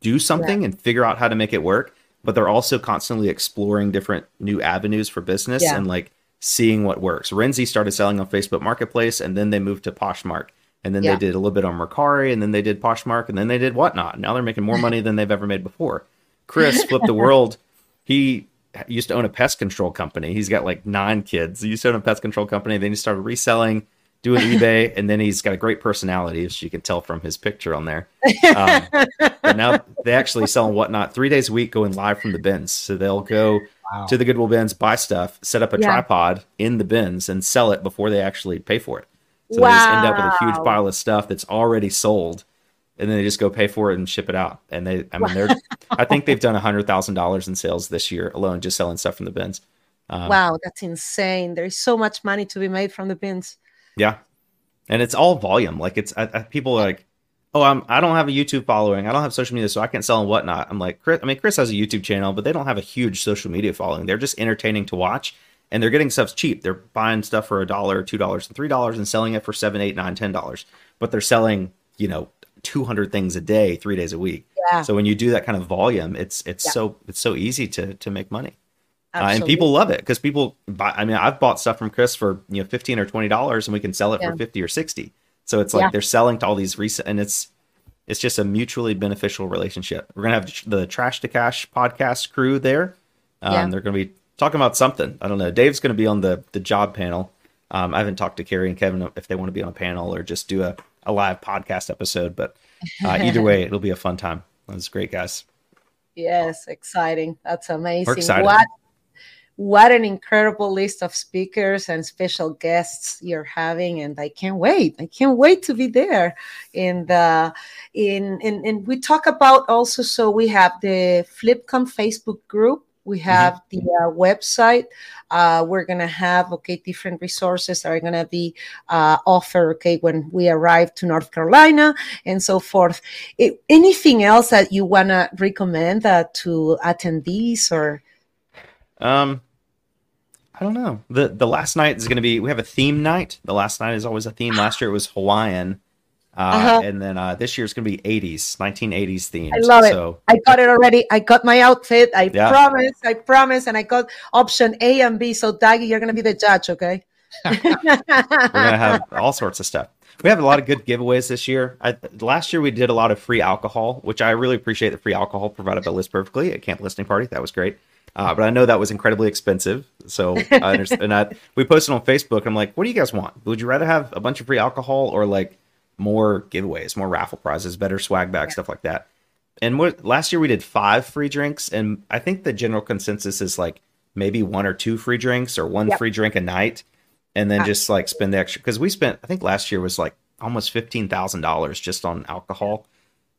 do 0.00 0.18
something 0.18 0.64
and 0.64 0.78
figure 0.78 1.04
out 1.04 1.18
how 1.18 1.28
to 1.28 1.34
make 1.34 1.52
it 1.52 1.62
work, 1.62 1.94
but 2.24 2.34
they're 2.34 2.48
also 2.48 2.78
constantly 2.78 3.28
exploring 3.28 3.92
different 3.92 4.26
new 4.40 4.60
avenues 4.60 5.08
for 5.08 5.20
business 5.20 5.62
Yeah. 5.62 5.76
and 5.76 5.86
like 5.86 6.10
seeing 6.40 6.82
what 6.84 7.00
works. 7.00 7.30
Renzi 7.30 7.66
started 7.66 7.92
selling 7.92 8.18
on 8.18 8.26
Facebook 8.26 8.62
Marketplace 8.62 9.20
and 9.20 9.36
then 9.36 9.50
they 9.50 9.60
moved 9.60 9.84
to 9.84 9.92
Poshmark. 9.92 10.48
And 10.84 10.92
then 10.96 11.04
Yeah. 11.04 11.12
they 11.14 11.26
did 11.26 11.34
a 11.36 11.38
little 11.38 11.52
bit 11.52 11.64
on 11.64 11.78
Mercari 11.78 12.32
and 12.32 12.42
then 12.42 12.50
they 12.50 12.62
did 12.62 12.80
Poshmark 12.82 13.28
and 13.28 13.38
then 13.38 13.46
they 13.46 13.58
did 13.58 13.74
whatnot. 13.76 14.18
Now 14.18 14.34
they're 14.34 14.42
making 14.42 14.64
more 14.64 14.78
money 14.86 15.00
than 15.00 15.14
they've 15.14 15.30
ever 15.30 15.46
made 15.46 15.62
before. 15.62 16.04
Chris 16.46 16.82
flipped 16.84 17.06
the 17.06 17.14
world. 17.26 17.56
He 18.04 18.48
used 18.88 19.08
to 19.08 19.14
own 19.14 19.24
a 19.24 19.28
pest 19.28 19.58
control 19.58 19.90
company. 19.90 20.32
He's 20.34 20.48
got 20.48 20.64
like 20.64 20.84
nine 20.86 21.22
kids. 21.22 21.60
He 21.60 21.68
used 21.68 21.82
to 21.82 21.88
own 21.90 21.94
a 21.96 22.00
pest 22.00 22.22
control 22.22 22.46
company. 22.46 22.78
Then 22.78 22.90
he 22.90 22.96
started 22.96 23.20
reselling, 23.20 23.86
doing 24.22 24.40
eBay, 24.58 24.92
and 24.96 25.08
then 25.10 25.20
he's 25.20 25.42
got 25.42 25.52
a 25.54 25.56
great 25.58 25.80
personality, 25.80 26.44
as 26.44 26.60
you 26.62 26.70
can 26.70 26.80
tell 26.80 27.00
from 27.00 27.20
his 27.20 27.36
picture 27.36 27.74
on 27.74 27.84
there. 27.84 28.08
Um, 28.56 28.86
but 29.18 29.56
now 29.56 29.84
they 30.04 30.12
actually 30.14 30.46
sell 30.46 30.66
and 30.66 30.74
whatnot 30.74 31.12
three 31.14 31.28
days 31.28 31.48
a 31.48 31.52
week 31.52 31.70
going 31.70 31.92
live 31.92 32.20
from 32.20 32.32
the 32.32 32.38
bins. 32.38 32.72
So 32.72 32.96
they'll 32.96 33.20
go 33.20 33.60
Wow. 33.92 34.06
to 34.06 34.16
the 34.16 34.24
Goodwill 34.24 34.48
bins, 34.48 34.72
buy 34.72 34.94
stuff, 34.94 35.38
set 35.42 35.62
up 35.62 35.74
a 35.74 35.78
Yeah. 35.78 35.84
tripod 35.86 36.44
in 36.58 36.78
the 36.78 36.84
bins, 36.84 37.28
and 37.28 37.44
sell 37.44 37.72
it 37.72 37.82
before 37.82 38.08
they 38.08 38.20
actually 38.22 38.58
pay 38.58 38.78
for 38.78 38.98
it. 38.98 39.06
So 39.50 39.60
they 39.60 39.72
just 39.74 39.90
end 39.90 40.06
up 40.06 40.16
with 40.16 40.24
a 40.24 40.30
huge 40.30 40.54
pile 40.64 40.86
of 40.88 40.94
stuff 40.94 41.28
that's 41.28 41.44
already 41.46 41.90
sold, 41.90 42.44
and 42.98 43.10
then 43.10 43.18
they 43.18 43.24
just 43.24 43.40
go 43.40 43.50
pay 43.50 43.68
for 43.68 43.90
it 43.90 43.98
and 43.98 44.08
ship 44.08 44.28
it 44.28 44.34
out. 44.34 44.60
And 44.70 44.86
they, 44.86 45.06
I 45.12 45.18
mean, 45.18 45.34
they're, 45.34 45.48
I 45.90 46.04
think 46.04 46.26
they've 46.26 46.38
done 46.38 46.54
a 46.54 46.60
hundred 46.60 46.86
thousand 46.86 47.14
dollars 47.14 47.48
in 47.48 47.54
sales 47.54 47.88
this 47.88 48.10
year 48.10 48.30
alone, 48.34 48.60
just 48.60 48.76
selling 48.76 48.96
stuff 48.96 49.16
from 49.16 49.26
the 49.26 49.32
bins. 49.32 49.60
Um, 50.10 50.28
wow, 50.28 50.58
that's 50.62 50.82
insane. 50.82 51.54
There 51.54 51.64
is 51.64 51.76
so 51.76 51.96
much 51.96 52.22
money 52.22 52.44
to 52.46 52.58
be 52.58 52.68
made 52.68 52.92
from 52.92 53.08
the 53.08 53.16
bins. 53.16 53.56
Yeah, 53.96 54.18
and 54.88 55.00
it's 55.00 55.14
all 55.14 55.36
volume. 55.36 55.78
Like 55.78 55.96
it's 55.96 56.12
I, 56.16 56.28
I, 56.32 56.42
people 56.42 56.74
are 56.78 56.84
like, 56.84 57.06
oh, 57.54 57.62
I'm 57.62 57.84
I 57.88 58.00
don't 58.00 58.16
have 58.16 58.28
a 58.28 58.32
YouTube 58.32 58.66
following. 58.66 59.06
I 59.06 59.12
don't 59.12 59.22
have 59.22 59.32
social 59.32 59.54
media, 59.54 59.68
so 59.68 59.80
I 59.80 59.86
can't 59.86 60.04
sell 60.04 60.20
and 60.20 60.28
whatnot. 60.28 60.68
I'm 60.70 60.78
like, 60.78 61.00
Chris. 61.00 61.20
I 61.22 61.26
mean, 61.26 61.38
Chris 61.38 61.56
has 61.56 61.70
a 61.70 61.74
YouTube 61.74 62.02
channel, 62.02 62.32
but 62.32 62.44
they 62.44 62.52
don't 62.52 62.66
have 62.66 62.78
a 62.78 62.82
huge 62.82 63.22
social 63.22 63.50
media 63.50 63.72
following. 63.72 64.06
They're 64.06 64.18
just 64.18 64.38
entertaining 64.38 64.86
to 64.86 64.96
watch, 64.96 65.34
and 65.70 65.82
they're 65.82 65.90
getting 65.90 66.10
stuff 66.10 66.36
cheap. 66.36 66.62
They're 66.62 66.74
buying 66.74 67.22
stuff 67.22 67.48
for 67.48 67.62
a 67.62 67.66
dollar, 67.66 68.02
two 68.02 68.18
dollars, 68.18 68.48
and 68.48 68.56
three 68.56 68.68
dollars, 68.68 68.98
and 68.98 69.08
selling 69.08 69.34
it 69.34 69.44
for 69.44 69.52
seven, 69.52 69.80
eight, 69.80 69.96
nine, 69.96 70.14
ten 70.14 70.32
dollars. 70.32 70.66
But 70.98 71.10
they're 71.10 71.20
selling, 71.20 71.72
you 71.96 72.08
know, 72.08 72.28
two 72.62 72.84
hundred 72.84 73.12
things 73.12 73.36
a 73.36 73.40
day, 73.40 73.76
three 73.76 73.96
days 73.96 74.12
a 74.12 74.18
week. 74.18 74.46
Yeah, 74.70 74.82
So 74.82 74.94
when 74.94 75.06
you 75.06 75.14
do 75.14 75.30
that 75.32 75.44
kind 75.44 75.56
of 75.58 75.66
volume, 75.66 76.14
it's 76.16 76.42
it's 76.46 76.64
Yeah. 76.66 76.70
so 76.72 76.96
it's 77.08 77.20
so 77.20 77.34
easy 77.34 77.66
to 77.68 77.94
to 77.94 78.10
make 78.10 78.30
money. 78.30 78.56
Uh, 79.14 79.28
and 79.32 79.44
people 79.44 79.70
love 79.70 79.90
it 79.90 79.98
because 79.98 80.18
people 80.18 80.56
buy 80.66 80.90
i 80.96 81.04
mean 81.04 81.16
i've 81.16 81.38
bought 81.38 81.60
stuff 81.60 81.76
from 81.76 81.90
chris 81.90 82.14
for 82.14 82.40
you 82.48 82.62
know 82.62 82.66
15 82.66 82.98
or 82.98 83.04
20 83.04 83.28
dollars 83.28 83.68
and 83.68 83.74
we 83.74 83.78
can 83.78 83.92
sell 83.92 84.14
it 84.14 84.22
Yeah. 84.22 84.30
for 84.30 84.36
50 84.38 84.62
or 84.62 84.68
60 84.68 85.12
so 85.44 85.60
it's 85.60 85.74
like 85.74 85.92
they're 85.92 86.00
selling 86.00 86.38
to 86.38 86.46
all 86.46 86.54
these 86.54 86.78
recent 86.78 87.06
and 87.06 87.20
it's 87.20 87.48
it's 88.06 88.18
just 88.18 88.38
a 88.38 88.44
mutually 88.44 88.94
beneficial 88.94 89.48
relationship. 89.48 90.10
We're 90.14 90.22
gonna 90.22 90.36
have 90.36 90.50
the 90.66 90.86
trash 90.86 91.20
to 91.20 91.28
cash 91.28 91.70
podcast 91.70 92.32
crew 92.32 92.58
there. 92.58 92.94
Um, 93.42 93.52
Yeah. 93.52 93.66
they're 93.68 93.80
gonna 93.82 93.94
be 94.06 94.12
talking 94.38 94.56
about 94.56 94.78
something. 94.78 95.18
I 95.20 95.28
don't 95.28 95.36
know. 95.38 95.50
Dave's 95.50 95.78
gonna 95.78 95.92
be 95.92 96.06
on 96.06 96.22
the 96.22 96.42
the 96.52 96.60
job 96.60 96.94
panel. 96.94 97.30
Um, 97.70 97.94
i 97.94 97.98
haven't 97.98 98.16
talked 98.16 98.38
to 98.38 98.44
carrie 98.44 98.70
and 98.70 98.78
kevin 98.78 99.06
if 99.14 99.26
they 99.26 99.34
want 99.34 99.48
to 99.48 99.52
be 99.52 99.62
on 99.62 99.68
a 99.68 99.72
panel 99.72 100.14
or 100.14 100.22
just 100.22 100.48
do 100.48 100.62
a, 100.62 100.74
a 101.04 101.12
live 101.12 101.40
podcast 101.40 101.90
episode 101.90 102.34
but 102.36 102.56
uh, 103.04 103.18
either 103.20 103.42
way 103.42 103.62
it'll 103.64 103.78
be 103.78 103.90
a 103.90 103.96
fun 103.96 104.16
time. 104.16 104.42
That's 104.68 104.88
great 104.88 105.10
guys. 105.10 105.44
Yes, 106.14 106.66
exciting. 106.68 107.38
That's 107.44 107.70
amazing. 107.70 108.44
What 108.44 108.66
what 109.56 109.92
an 109.92 110.04
incredible 110.04 110.72
list 110.72 111.02
of 111.02 111.14
speakers 111.14 111.90
and 111.90 112.04
special 112.04 112.50
guests 112.54 113.18
you're 113.22 113.44
having 113.44 114.00
and 114.00 114.18
i 114.18 114.28
can't 114.28 114.56
wait. 114.56 114.96
I 114.98 115.06
can't 115.06 115.36
wait 115.36 115.62
to 115.64 115.74
be 115.74 115.88
there. 115.88 116.36
And 116.74 117.10
uh 117.10 117.52
in 117.94 118.40
and, 118.42 118.64
and 118.64 118.86
we 118.86 118.98
talk 118.98 119.26
about 119.26 119.68
also 119.68 120.02
so 120.02 120.30
we 120.30 120.48
have 120.48 120.72
the 120.80 121.26
flipcon 121.28 121.86
facebook 121.86 122.38
group 122.48 122.86
we 123.04 123.18
mm-hmm. 123.18 123.28
have 123.28 123.60
the 123.70 123.78
uh, 123.78 124.10
website 124.10 124.84
uh, 125.30 125.64
we're 125.66 125.84
gonna 125.84 126.06
have 126.06 126.52
okay 126.52 126.76
different 126.76 127.20
resources 127.20 127.84
are 127.84 128.00
gonna 128.00 128.26
be 128.26 128.54
uh, 128.88 129.16
offered 129.26 129.76
okay 129.76 129.98
when 129.98 130.28
we 130.32 130.48
arrive 130.48 130.94
to 130.94 131.06
north 131.06 131.30
carolina 131.30 131.94
and 132.24 132.42
so 132.42 132.58
forth 132.58 133.00
it, 133.38 133.62
anything 133.68 134.24
else 134.24 134.50
that 134.50 134.72
you 134.72 134.84
wanna 134.84 135.28
recommend 135.38 136.04
uh, 136.06 136.24
to 136.32 136.78
attendees 136.84 137.70
or 137.72 138.02
um 139.00 139.40
I 140.54 140.64
don't 140.64 140.74
know. 140.74 141.02
The 141.10 141.26
the 141.26 141.46
last 141.46 141.74
night 141.74 141.96
is 141.96 142.06
going 142.06 142.16
to 142.16 142.22
be 142.22 142.38
we 142.38 142.48
have 142.48 142.58
a 142.60 142.62
theme 142.62 143.02
night. 143.02 143.40
The 143.42 143.54
last 143.54 143.80
night 143.80 143.94
is 143.94 144.04
always 144.04 144.26
a 144.26 144.30
theme. 144.30 144.54
Last 144.54 144.80
year 144.80 144.90
it 144.90 144.92
was 144.92 145.08
Hawaiian. 145.08 145.80
Uh, 146.34 146.40
uh-huh. 146.40 146.80
and 146.82 147.02
then 147.02 147.18
uh, 147.18 147.34
this 147.34 147.58
year 147.58 147.64
is 147.66 147.74
going 147.74 147.84
to 147.84 147.90
be 147.90 147.98
80s, 147.98 148.56
1980s 148.56 149.30
themed. 149.30 149.52
I 149.54 149.58
love 149.58 149.84
so, 149.84 150.20
it. 150.28 150.32
I 150.32 150.38
got 150.46 150.58
it 150.58 150.68
already. 150.68 151.04
I 151.10 151.18
got 151.18 151.44
my 151.44 151.60
outfit. 151.60 152.10
I 152.16 152.30
yeah. 152.32 152.48
promise. 152.48 152.92
I 153.04 153.14
promise. 153.14 153.66
And 153.66 153.76
I 153.76 153.82
got 153.82 154.10
option 154.32 154.76
A 154.80 155.02
and 155.02 155.18
B. 155.18 155.34
So, 155.34 155.52
Daggy, 155.52 155.88
you're 155.88 156.00
going 156.00 156.08
to 156.08 156.14
be 156.14 156.22
the 156.22 156.32
judge, 156.32 156.70
okay? 156.70 157.04
We're 157.44 157.54
going 157.54 157.96
to 158.02 158.50
have 158.52 159.02
all 159.12 159.32
sorts 159.34 159.60
of 159.60 159.66
stuff. 159.66 159.88
We 160.22 160.30
have 160.30 160.38
a 160.38 160.44
lot 160.44 160.58
of 160.58 160.66
good 160.66 160.86
giveaways 160.86 161.28
this 161.28 161.48
year. 161.48 161.76
I, 161.80 161.96
last 162.20 162.52
year 162.52 162.62
we 162.62 162.70
did 162.70 162.90
a 162.90 162.94
lot 162.94 163.10
of 163.10 163.18
free 163.18 163.40
alcohol, 163.40 164.00
which 164.02 164.22
I 164.22 164.30
really 164.30 164.56
appreciate 164.56 164.90
the 164.90 164.98
free 164.98 165.14
alcohol 165.14 165.50
provided 165.50 165.84
by 165.84 165.90
List 165.90 166.12
Perfectly 166.12 166.52
at 166.52 166.62
Camp 166.62 166.80
Listing 166.80 167.04
Party. 167.04 167.26
That 167.26 167.40
was 167.40 167.50
great. 167.50 167.78
Uh, 168.14 168.34
but 168.34 168.42
I 168.42 168.50
know 168.50 168.66
that 168.66 168.78
was 168.78 168.90
incredibly 168.90 169.28
expensive. 169.28 169.86
So 170.06 170.36
I 170.50 170.72
understand. 170.72 171.12
and 171.12 171.36
we 171.56 171.64
posted 171.64 171.94
on 171.94 172.02
Facebook. 172.02 172.46
I'm 172.46 172.54
like, 172.54 172.74
what 172.74 172.84
do 172.84 172.90
you 172.90 172.94
guys 172.94 173.12
want? 173.12 173.44
Would 173.46 173.60
you 173.60 173.66
rather 173.66 173.86
have 173.86 174.12
a 174.12 174.20
bunch 174.20 174.40
of 174.40 174.46
free 174.46 174.58
alcohol 174.58 175.08
or 175.08 175.26
like 175.26 175.58
more 176.02 176.42
giveaways, 176.50 176.96
more 176.96 177.08
raffle 177.08 177.38
prizes, 177.38 177.76
better 177.76 177.98
swag 177.98 178.30
bag, 178.32 178.48
yeah. 178.48 178.52
stuff 178.52 178.68
like 178.68 178.82
that? 178.82 179.06
And 179.60 179.78
what 179.78 180.04
last 180.04 180.32
year 180.32 180.40
we 180.40 180.48
did 180.48 180.62
five 180.62 181.06
free 181.06 181.28
drinks, 181.28 181.68
and 181.68 182.02
I 182.10 182.18
think 182.18 182.42
the 182.42 182.52
general 182.52 182.82
consensus 182.82 183.40
is 183.40 183.58
like 183.58 183.80
maybe 184.14 184.42
one 184.42 184.66
or 184.66 184.74
two 184.74 184.98
free 184.98 185.18
drinks 185.18 185.58
or 185.58 185.66
one 185.66 185.88
yep. 185.88 185.98
free 185.98 186.10
drink 186.10 186.34
a 186.34 186.40
night, 186.40 186.82
and 187.34 187.50
then 187.50 187.64
just 187.64 187.88
like 187.88 188.08
spend 188.08 188.34
the 188.34 188.38
extra 188.38 188.60
because 188.60 188.78
we 188.78 188.88
spent 188.88 189.18
I 189.22 189.26
think 189.26 189.42
last 189.42 189.70
year 189.70 189.80
was 189.80 189.98
like 189.98 190.14
almost 190.40 190.70
fifteen 190.70 191.08
thousand 191.08 191.42
dollars 191.42 191.78
just 191.78 192.04
on 192.04 192.26
alcohol. 192.28 192.86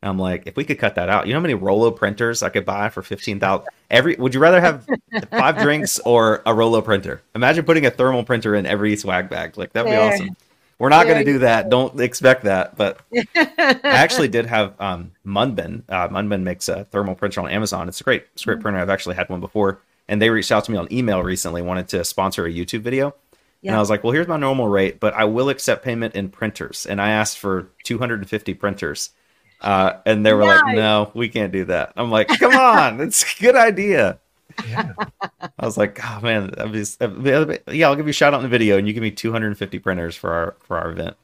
And 0.02 0.10
I'm 0.10 0.20
like, 0.20 0.44
if 0.48 0.58
we 0.58 0.66
could 0.66 0.80
cut 0.80 0.96
that 0.96 1.08
out, 1.08 1.28
you 1.28 1.34
know 1.34 1.40
how 1.40 1.44
many 1.44 1.54
Rollo 1.54 1.90
printers 1.90 2.44
I 2.44 2.50
could 2.50 2.66
buy 2.66 2.90
for 2.90 3.02
fifteen 3.02 3.40
thousand? 3.40 3.68
Every 3.90 4.16
would 4.16 4.34
you 4.34 4.40
rather 4.40 4.62
have 4.62 4.88
five 5.32 5.58
drinks 5.58 6.00
or 6.00 6.42
a 6.46 6.54
Rollo 6.54 6.82
printer? 6.82 7.22
Imagine 7.36 7.66
putting 7.66 7.86
a 7.86 7.92
thermal 7.92 8.24
printer 8.24 8.56
in 8.56 8.66
every 8.66 8.96
swag 8.96 9.30
bag. 9.30 9.58
Like 9.58 9.74
that'd 9.74 9.92
be 9.92 9.96
awesome. 9.96 10.38
We're 10.80 10.90
not 10.90 11.06
going 11.06 11.20
to 11.20 11.32
do 11.32 11.40
that. 11.40 11.70
Don't 11.70 12.00
expect 12.02 12.44
that. 12.44 12.76
But 12.76 13.00
I 13.36 13.80
actually 13.84 14.28
did 14.28 14.46
have 14.46 14.74
um, 14.80 15.12
Munbyn. 15.26 15.84
Uh, 15.88 16.10
Munbyn 16.10 16.42
makes 16.44 16.68
a 16.68 16.86
thermal 16.86 17.16
printer 17.16 17.42
on 17.42 17.50
Amazon. 17.50 17.88
It's 17.88 18.02
a 18.02 18.04
great, 18.04 18.26
it's 18.34 18.44
a 18.44 18.46
great 18.46 18.56
mm-hmm. 18.56 18.64
printer. 18.64 18.80
I've 18.80 18.90
actually 18.90 19.16
had 19.16 19.30
one 19.30 19.40
before, 19.40 19.82
and 20.08 20.22
they 20.22 20.30
reached 20.30 20.52
out 20.52 20.66
to 20.66 20.72
me 20.72 20.78
on 20.78 20.92
email 20.92 21.24
recently, 21.24 21.62
wanted 21.62 21.88
to 21.90 22.04
sponsor 22.04 22.46
a 22.46 22.52
YouTube 22.52 22.82
video. 22.82 23.16
Yeah. 23.62 23.72
And 23.72 23.78
I 23.78 23.80
was 23.80 23.90
like, 23.90 24.04
well, 24.04 24.12
here's 24.12 24.28
my 24.28 24.38
normal 24.38 24.68
rate, 24.68 25.00
but 25.00 25.14
I 25.14 25.24
will 25.24 25.48
accept 25.48 25.86
payment 25.86 26.16
in 26.16 26.30
printers. 26.30 26.86
And 26.86 27.02
I 27.02 27.12
asked 27.12 27.40
for 27.40 27.70
250 27.84 28.54
printers. 28.56 29.12
Uh, 29.62 30.02
and 30.06 30.26
they 30.26 30.34
were 30.34 30.46
nice. 30.46 30.62
like, 30.62 30.76
no, 30.76 31.12
we 31.14 31.30
can't 31.30 31.54
do 31.54 31.64
that. 31.66 31.94
I'm 31.96 32.12
like, 32.12 32.28
come 32.28 32.54
on, 32.54 33.00
it's 33.00 33.24
a 33.24 33.42
good 33.42 33.56
idea. 33.56 34.20
Yeah. 34.68 34.94
I 35.60 35.66
was 35.66 35.78
like, 35.78 36.00
oh 36.04 36.20
man, 36.22 36.52
just, 36.72 37.02
yeah, 37.02 37.88
I'll 37.88 37.96
give 37.96 38.06
you 38.06 38.12
a 38.12 38.14
shout 38.14 38.34
out 38.34 38.38
in 38.38 38.44
the 38.44 38.50
video 38.50 38.78
and 38.78 38.88
you 38.88 38.94
give 38.94 39.04
me 39.04 39.12
250 39.12 39.80
printers 39.80 40.16
for 40.16 40.32
our, 40.32 40.56
for 40.60 40.78
our 40.78 40.92
event. 40.92 41.16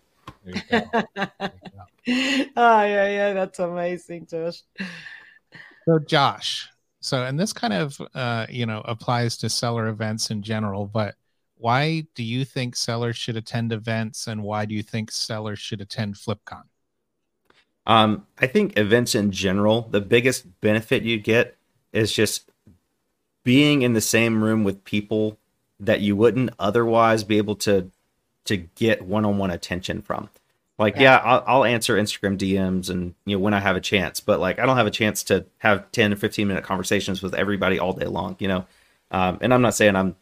oh 0.47 0.53
yeah, 2.05 3.09
yeah, 3.09 3.33
that's 3.33 3.59
amazing, 3.59 4.27
Josh. 4.27 4.63
So 5.85 5.99
Josh, 5.99 6.69
so 7.01 7.23
and 7.23 7.39
this 7.39 7.53
kind 7.53 7.73
of 7.73 8.01
uh, 8.13 8.45
you 8.49 8.65
know 8.65 8.81
applies 8.85 9.37
to 9.37 9.49
seller 9.49 9.87
events 9.87 10.31
in 10.31 10.41
general, 10.41 10.85
but 10.85 11.15
why 11.57 12.05
do 12.15 12.23
you 12.23 12.45
think 12.45 12.75
sellers 12.75 13.17
should 13.17 13.35
attend 13.35 13.73
events 13.73 14.27
and 14.27 14.43
why 14.43 14.65
do 14.65 14.73
you 14.73 14.83
think 14.83 15.11
sellers 15.11 15.59
should 15.59 15.81
attend 15.81 16.15
FlipCon? 16.15 16.63
Um, 17.85 18.27
I 18.39 18.47
think 18.47 18.77
events 18.77 19.13
in 19.13 19.31
general, 19.31 19.87
the 19.89 19.99
biggest 19.99 20.61
benefit 20.61 21.03
you 21.03 21.19
get 21.19 21.57
is 21.91 22.13
just 22.13 22.48
being 23.43 23.81
in 23.81 23.93
the 23.93 24.01
same 24.01 24.43
room 24.43 24.63
with 24.63 24.83
people 24.83 25.37
that 25.79 26.01
you 26.01 26.15
wouldn't 26.15 26.51
otherwise 26.59 27.23
be 27.23 27.37
able 27.37 27.55
to 27.55 27.89
to 28.45 28.57
get 28.57 29.03
one-on-one 29.03 29.51
attention 29.51 30.01
from. 30.01 30.29
Like, 30.79 30.95
yeah, 30.95 31.01
yeah 31.01 31.17
I'll, 31.17 31.43
I'll, 31.45 31.65
answer 31.65 31.97
Instagram 31.97 32.37
DMs 32.37 32.89
and 32.89 33.13
you 33.25 33.35
know 33.35 33.39
when 33.39 33.53
I 33.53 33.59
have 33.59 33.75
a 33.75 33.81
chance, 33.81 34.21
but 34.21 34.39
like 34.39 34.59
I 34.59 34.65
don't 34.65 34.77
have 34.77 34.87
a 34.87 34.91
chance 34.91 35.23
to 35.25 35.45
have 35.57 35.91
ten 35.91 36.13
or 36.13 36.15
fifteen 36.15 36.47
minute 36.47 36.63
conversations 36.63 37.21
with 37.21 37.35
everybody 37.35 37.79
all 37.79 37.93
day 37.93 38.05
long. 38.05 38.37
You 38.39 38.47
know, 38.47 38.65
um, 39.11 39.39
and 39.41 39.53
I'm 39.53 39.61
not 39.61 39.75
saying 39.75 39.95
I'm 39.95 40.15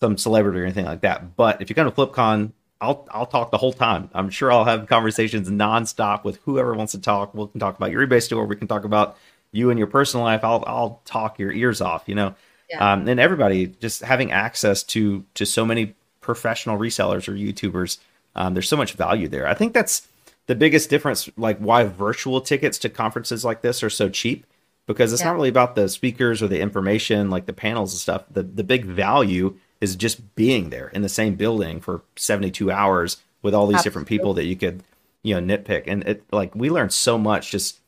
some 0.00 0.16
celebrity 0.16 0.60
or 0.60 0.64
anything 0.64 0.86
like 0.86 1.02
that, 1.02 1.36
but 1.36 1.60
if 1.60 1.68
you 1.68 1.74
come 1.74 1.84
to 1.84 1.94
FlipCon, 1.94 2.52
I'll 2.80 3.06
I'll 3.10 3.26
talk 3.26 3.50
the 3.50 3.58
whole 3.58 3.74
time. 3.74 4.08
I'm 4.14 4.30
sure 4.30 4.50
I'll 4.50 4.64
have 4.64 4.86
conversations 4.86 5.50
nonstop 5.50 6.24
with 6.24 6.36
whoever 6.44 6.72
wants 6.74 6.92
to 6.92 7.00
talk. 7.00 7.34
We 7.34 7.46
can 7.48 7.60
talk 7.60 7.76
about 7.76 7.90
your 7.90 8.06
eBay 8.06 8.22
store. 8.22 8.46
We 8.46 8.56
can 8.56 8.68
talk 8.68 8.84
about 8.84 9.18
you 9.52 9.68
and 9.68 9.78
your 9.78 9.88
personal 9.88 10.24
life. 10.24 10.42
I'll 10.44 10.64
I'll 10.66 11.02
talk 11.04 11.38
your 11.38 11.52
ears 11.52 11.82
off. 11.82 12.04
You 12.06 12.14
know, 12.14 12.34
yeah. 12.70 12.92
um, 12.92 13.08
and 13.08 13.20
everybody 13.20 13.66
just 13.66 14.02
having 14.02 14.32
access 14.32 14.82
to 14.84 15.24
to 15.34 15.44
so 15.44 15.64
many 15.64 15.94
professional 16.20 16.78
resellers 16.78 17.28
or 17.28 17.32
YouTubers. 17.32 17.98
Um, 18.36 18.54
there's 18.54 18.68
so 18.68 18.76
much 18.76 18.92
value 18.92 19.28
there. 19.28 19.46
I 19.46 19.54
think 19.54 19.74
that's 19.74 20.06
the 20.46 20.54
biggest 20.54 20.88
difference. 20.90 21.28
Like 21.36 21.58
why 21.58 21.84
virtual 21.84 22.40
tickets 22.40 22.78
to 22.78 22.88
conferences 22.88 23.44
like 23.44 23.62
this 23.62 23.82
are 23.82 23.90
so 23.90 24.08
cheap 24.08 24.46
because 24.86 25.12
it's 25.12 25.22
yeah. 25.22 25.28
not 25.28 25.34
really 25.34 25.48
about 25.48 25.74
the 25.74 25.88
speakers 25.88 26.42
or 26.42 26.48
the 26.48 26.60
information, 26.60 27.30
like 27.30 27.46
the 27.46 27.52
panels 27.52 27.92
and 27.92 28.00
stuff. 28.00 28.24
The 28.30 28.42
the 28.42 28.64
big 28.64 28.84
value 28.84 29.56
is 29.80 29.96
just 29.96 30.34
being 30.34 30.70
there 30.70 30.88
in 30.88 31.02
the 31.02 31.08
same 31.08 31.34
building 31.34 31.80
for 31.80 32.02
72 32.16 32.70
hours 32.70 33.16
with 33.42 33.54
all 33.54 33.66
these 33.66 33.76
Absolutely. 33.76 33.88
different 33.88 34.08
people 34.08 34.34
that 34.34 34.44
you 34.44 34.56
could 34.56 34.82
you 35.22 35.38
know 35.38 35.56
nitpick 35.56 35.84
and 35.86 36.02
it 36.04 36.24
like 36.32 36.54
we 36.54 36.70
learned 36.70 36.92
so 36.92 37.18
much 37.18 37.50
just 37.50 37.78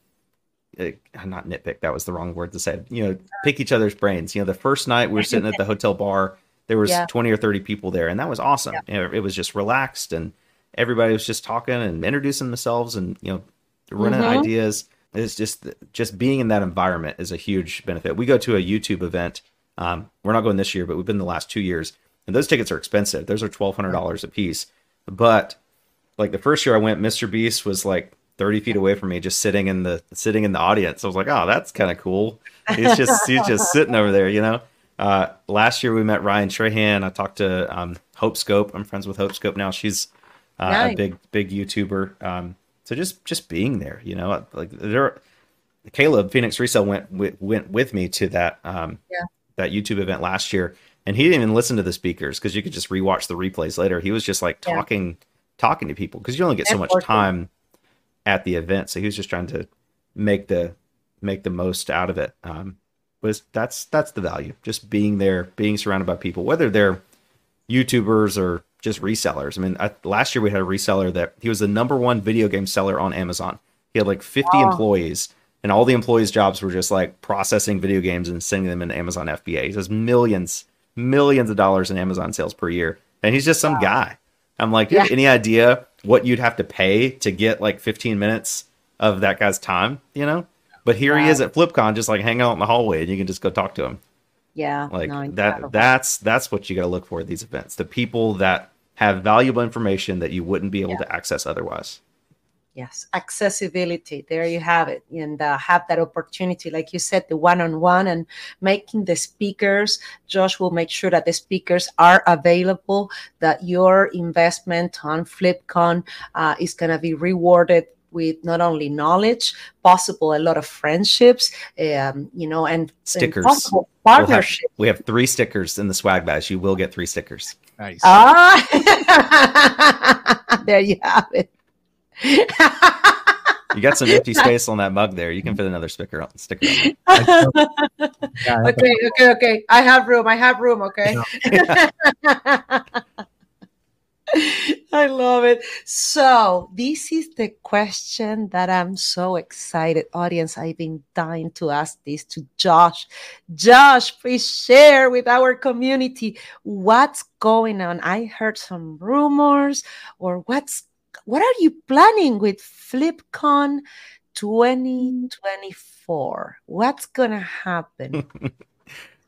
uh, 0.78 0.90
not 1.24 1.48
nitpick 1.48 1.80
that 1.80 1.92
was 1.92 2.04
the 2.04 2.12
wrong 2.12 2.34
word 2.34 2.52
to 2.52 2.58
say 2.58 2.80
you 2.88 3.06
know 3.06 3.16
pick 3.44 3.60
each 3.60 3.72
other's 3.72 3.94
brains 3.94 4.34
you 4.34 4.40
know 4.40 4.46
the 4.46 4.54
first 4.54 4.88
night 4.88 5.10
we 5.10 5.14
were 5.14 5.22
sitting 5.22 5.48
at 5.48 5.56
the 5.58 5.64
hotel 5.64 5.94
bar 5.94 6.36
there 6.66 6.78
was 6.78 6.90
yeah. 6.90 7.06
20 7.06 7.30
or 7.30 7.36
30 7.36 7.60
people 7.60 7.90
there 7.90 8.08
and 8.08 8.18
that 8.18 8.28
was 8.28 8.40
awesome 8.40 8.74
yeah. 8.74 8.80
you 8.86 8.94
know, 8.94 9.10
it 9.12 9.20
was 9.20 9.34
just 9.34 9.54
relaxed 9.54 10.12
and 10.12 10.32
everybody 10.78 11.12
was 11.12 11.26
just 11.26 11.44
talking 11.44 11.74
and 11.74 12.04
introducing 12.04 12.48
themselves 12.48 12.96
and 12.96 13.18
you 13.20 13.32
know 13.32 13.42
running 13.90 14.20
mm-hmm. 14.20 14.38
ideas 14.38 14.88
it's 15.14 15.34
just 15.34 15.68
just 15.92 16.16
being 16.16 16.40
in 16.40 16.48
that 16.48 16.62
environment 16.62 17.16
is 17.18 17.32
a 17.32 17.36
huge 17.36 17.84
benefit 17.84 18.16
we 18.16 18.24
go 18.24 18.38
to 18.38 18.56
a 18.56 18.62
youtube 18.62 19.02
event 19.02 19.42
um, 19.78 20.10
we're 20.22 20.32
not 20.32 20.42
going 20.42 20.56
this 20.56 20.74
year, 20.74 20.86
but 20.86 20.96
we've 20.96 21.06
been 21.06 21.18
the 21.18 21.24
last 21.24 21.50
two 21.50 21.60
years, 21.60 21.92
and 22.26 22.36
those 22.36 22.46
tickets 22.46 22.70
are 22.70 22.76
expensive. 22.76 23.26
Those 23.26 23.42
are 23.42 23.48
twelve 23.48 23.76
hundred 23.76 23.92
dollars 23.92 24.24
a 24.24 24.28
piece. 24.28 24.66
But 25.06 25.56
like 26.18 26.32
the 26.32 26.38
first 26.38 26.66
year 26.66 26.74
I 26.74 26.78
went, 26.78 27.00
Mr. 27.00 27.30
Beast 27.30 27.64
was 27.64 27.84
like 27.84 28.12
thirty 28.42 28.58
feet 28.58 28.74
away 28.74 28.96
from 28.96 29.10
me, 29.10 29.20
just 29.20 29.38
sitting 29.38 29.68
in 29.68 29.84
the 29.84 30.02
sitting 30.12 30.42
in 30.42 30.50
the 30.50 30.58
audience. 30.58 31.04
I 31.04 31.06
was 31.06 31.14
like, 31.14 31.28
oh, 31.28 31.46
that's 31.46 31.70
kind 31.70 31.92
of 31.92 31.98
cool. 31.98 32.40
He's 32.74 32.96
just 32.96 33.24
he's 33.24 33.46
just 33.46 33.70
sitting 33.72 33.94
over 33.94 34.10
there, 34.10 34.28
you 34.28 34.42
know. 34.42 34.60
Uh, 34.98 35.28
last 35.46 35.84
year 35.84 35.94
we 35.94 36.02
met 36.02 36.24
Ryan 36.24 36.48
Trahan. 36.48 37.04
I 37.04 37.10
talked 37.10 37.36
to 37.36 37.78
um, 37.78 37.96
Hope 38.16 38.36
Scope. 38.36 38.72
I'm 38.74 38.82
friends 38.82 39.06
with 39.06 39.16
Hope 39.16 39.32
Scope 39.32 39.56
now. 39.56 39.70
She's 39.70 40.08
uh, 40.58 40.70
nice. 40.70 40.92
a 40.92 40.96
big 40.96 41.18
big 41.30 41.50
YouTuber. 41.50 42.20
Um, 42.20 42.56
so 42.82 42.96
just 42.96 43.24
just 43.24 43.48
being 43.48 43.78
there, 43.78 44.02
you 44.04 44.16
know, 44.16 44.44
like 44.52 44.70
there. 44.70 45.20
Caleb 45.92 46.32
Phoenix 46.32 46.58
Resale 46.58 46.84
went 46.84 47.12
went 47.40 47.70
with 47.70 47.94
me 47.94 48.08
to 48.08 48.28
that 48.30 48.58
um, 48.64 48.98
yeah 49.08 49.24
that 49.54 49.70
YouTube 49.70 50.00
event 50.00 50.20
last 50.20 50.52
year, 50.52 50.74
and 51.06 51.14
he 51.14 51.22
didn't 51.22 51.42
even 51.42 51.54
listen 51.54 51.76
to 51.76 51.82
the 51.82 51.92
speakers 51.92 52.40
because 52.40 52.56
you 52.56 52.62
could 52.62 52.72
just 52.72 52.88
rewatch 52.88 53.28
the 53.28 53.36
replays 53.36 53.78
later. 53.78 54.00
He 54.00 54.10
was 54.10 54.24
just 54.24 54.42
like 54.42 54.60
talking 54.60 55.08
yeah. 55.08 55.14
talking 55.58 55.88
to 55.88 55.94
people 55.94 56.18
because 56.18 56.38
you 56.38 56.44
only 56.44 56.56
get 56.56 56.66
so 56.66 56.78
much 56.78 56.92
time 57.04 57.48
at 58.26 58.44
the 58.44 58.54
event. 58.54 58.90
So 58.90 59.00
he 59.00 59.06
was 59.06 59.16
just 59.16 59.30
trying 59.30 59.46
to 59.48 59.68
make 60.14 60.48
the 60.48 60.74
make 61.20 61.42
the 61.42 61.50
most 61.50 61.90
out 61.90 62.10
of 62.10 62.18
it. 62.18 62.34
Um, 62.42 62.78
was 63.20 63.42
that's 63.52 63.84
that's 63.86 64.12
the 64.12 64.20
value, 64.20 64.54
just 64.62 64.90
being 64.90 65.18
there, 65.18 65.44
being 65.56 65.78
surrounded 65.78 66.06
by 66.06 66.16
people, 66.16 66.44
whether 66.44 66.68
they're 66.68 67.02
YouTubers 67.70 68.36
or 68.36 68.64
just 68.80 69.00
resellers. 69.00 69.56
I 69.56 69.62
mean, 69.62 69.76
I, 69.78 69.92
last 70.02 70.34
year 70.34 70.42
we 70.42 70.50
had 70.50 70.60
a 70.60 70.64
reseller 70.64 71.12
that 71.12 71.34
he 71.40 71.48
was 71.48 71.60
the 71.60 71.68
number 71.68 71.96
one 71.96 72.20
video 72.20 72.48
game 72.48 72.66
seller 72.66 72.98
on 72.98 73.12
Amazon. 73.12 73.60
He 73.92 74.00
had 74.00 74.08
like 74.08 74.22
50 74.22 74.48
wow. 74.52 74.70
employees 74.70 75.28
and 75.62 75.70
all 75.70 75.84
the 75.84 75.94
employees' 75.94 76.30
jobs 76.30 76.60
were 76.60 76.72
just 76.72 76.90
like 76.90 77.20
processing 77.20 77.80
video 77.80 78.00
games 78.00 78.28
and 78.28 78.42
sending 78.42 78.68
them 78.68 78.82
into 78.82 78.96
Amazon 78.96 79.28
FBA. 79.28 79.66
He 79.66 79.72
does 79.72 79.88
millions, 79.88 80.64
millions 80.96 81.50
of 81.50 81.56
dollars 81.56 81.90
in 81.90 81.98
Amazon 81.98 82.32
sales 82.32 82.54
per 82.54 82.68
year, 82.68 82.98
and 83.22 83.34
he's 83.34 83.44
just 83.44 83.60
some 83.60 83.74
wow. 83.74 83.80
guy. 83.80 84.18
I'm 84.58 84.72
like, 84.72 84.90
yeah. 84.90 85.06
any 85.10 85.26
idea 85.26 85.86
what 86.04 86.26
you'd 86.26 86.38
have 86.38 86.56
to 86.56 86.64
pay 86.64 87.10
to 87.10 87.30
get 87.30 87.60
like 87.60 87.80
15 87.80 88.18
minutes 88.18 88.64
of 88.98 89.20
that 89.20 89.38
guy's 89.38 89.58
time? 89.58 90.00
You 90.14 90.26
know, 90.26 90.46
but 90.84 90.96
here 90.96 91.14
wow. 91.14 91.24
he 91.24 91.30
is 91.30 91.40
at 91.40 91.52
FlipCon, 91.54 91.94
just 91.94 92.08
like 92.08 92.20
hanging 92.20 92.42
out 92.42 92.52
in 92.52 92.58
the 92.58 92.66
hallway, 92.66 93.02
and 93.02 93.10
you 93.10 93.16
can 93.16 93.26
just 93.26 93.40
go 93.40 93.50
talk 93.50 93.74
to 93.76 93.84
him. 93.84 94.00
Yeah. 94.54 94.88
Like 94.92 95.08
no, 95.08 95.28
that 95.32 95.72
that's 95.72 96.18
that's 96.18 96.52
what 96.52 96.68
you 96.68 96.76
got 96.76 96.82
to 96.82 96.88
look 96.88 97.06
for 97.06 97.20
at 97.20 97.26
these 97.26 97.42
events. 97.42 97.76
The 97.76 97.84
people 97.84 98.34
that 98.34 98.70
have 98.96 99.22
valuable 99.22 99.62
information 99.62 100.18
that 100.18 100.30
you 100.32 100.44
wouldn't 100.44 100.72
be 100.72 100.82
able 100.82 100.92
Yeah. 100.92 100.98
to 100.98 101.12
access 101.12 101.46
otherwise. 101.46 102.00
Yes, 102.74 103.06
accessibility. 103.12 104.24
There 104.30 104.46
you 104.46 104.58
have 104.58 104.88
it, 104.88 105.04
and 105.12 105.40
uh, 105.42 105.58
have 105.58 105.84
that 105.88 105.98
opportunity, 105.98 106.70
like 106.70 106.94
you 106.94 106.98
said, 106.98 107.28
the 107.28 107.36
one-on-one 107.36 108.06
and 108.06 108.26
making 108.62 109.04
the 109.04 109.14
speakers. 109.14 109.98
Josh 110.26 110.58
will 110.58 110.70
make 110.70 110.88
sure 110.88 111.10
that 111.10 111.26
the 111.26 111.34
speakers 111.34 111.90
are 111.98 112.22
available. 112.26 113.10
That 113.40 113.62
your 113.62 114.06
investment 114.14 115.04
on 115.04 115.26
FlipCon 115.26 116.02
uh, 116.34 116.54
is 116.58 116.72
going 116.72 116.88
to 116.88 116.98
be 116.98 117.12
rewarded 117.12 117.88
with 118.10 118.42
not 118.42 118.62
only 118.62 118.88
knowledge, 118.88 119.52
possible 119.82 120.34
a 120.34 120.38
lot 120.38 120.56
of 120.56 120.64
friendships, 120.64 121.52
um, 121.78 122.30
you 122.34 122.48
know, 122.48 122.66
and 122.66 122.82
and 122.82 122.92
Stickers. 123.04 123.44
possible 123.44 123.86
We'll 124.04 124.14
have, 124.14 124.26
partnership. 124.26 124.70
we 124.78 124.86
have 124.88 125.04
three 125.04 125.26
stickers 125.26 125.78
in 125.78 125.88
the 125.88 125.94
swag 125.94 126.24
bags. 126.24 126.48
You 126.48 126.58
will 126.58 126.74
get 126.74 126.92
three 126.92 127.06
stickers. 127.06 127.56
Nice. 127.78 128.00
Ah, 128.02 128.66
there 130.66 130.80
you 130.80 130.96
have 131.02 131.28
it. 131.34 131.51
You 133.74 133.80
got 133.80 133.96
some 133.96 134.08
empty 134.08 134.34
space 134.42 134.68
on 134.68 134.78
that 134.78 134.92
mug 134.92 135.14
there. 135.16 135.32
You 135.32 135.42
can 135.42 135.56
fit 135.56 135.66
another 135.66 135.88
sticker 135.88 136.22
on 136.22 136.36
sticker 136.36 136.66
on 136.66 136.72
it. 136.72 136.96
Yeah, 137.08 138.56
I 138.58 138.66
have 138.66 138.66
okay, 138.66 138.94
okay, 139.06 139.30
okay. 139.32 139.64
I 139.68 139.82
have 139.82 140.08
room. 140.08 140.26
I 140.26 140.36
have 140.36 140.60
room. 140.60 140.82
Okay. 140.82 141.16
I 144.92 145.06
love 145.06 145.44
it. 145.44 145.62
So, 145.84 146.70
this 146.74 147.12
is 147.12 147.34
the 147.34 147.50
question 147.62 148.48
that 148.48 148.70
I'm 148.70 148.96
so 148.96 149.36
excited, 149.36 150.06
audience. 150.14 150.56
I've 150.56 150.78
been 150.78 151.02
dying 151.14 151.50
to 151.52 151.70
ask 151.70 151.98
this 152.04 152.24
to 152.24 152.46
Josh. 152.56 153.06
Josh, 153.54 154.18
please 154.20 154.48
share 154.48 155.10
with 155.10 155.28
our 155.28 155.54
community 155.54 156.38
what's 156.62 157.24
going 157.40 157.82
on. 157.82 158.00
I 158.00 158.24
heard 158.24 158.56
some 158.56 158.96
rumors, 159.00 159.84
or 160.18 160.38
what's 160.40 160.84
what 161.24 161.42
are 161.42 161.54
you 161.60 161.74
planning 161.88 162.38
with 162.38 162.58
FlipCon 162.58 163.78
2024? 164.34 166.58
What's 166.66 167.06
gonna 167.06 167.40
happen? 167.40 168.26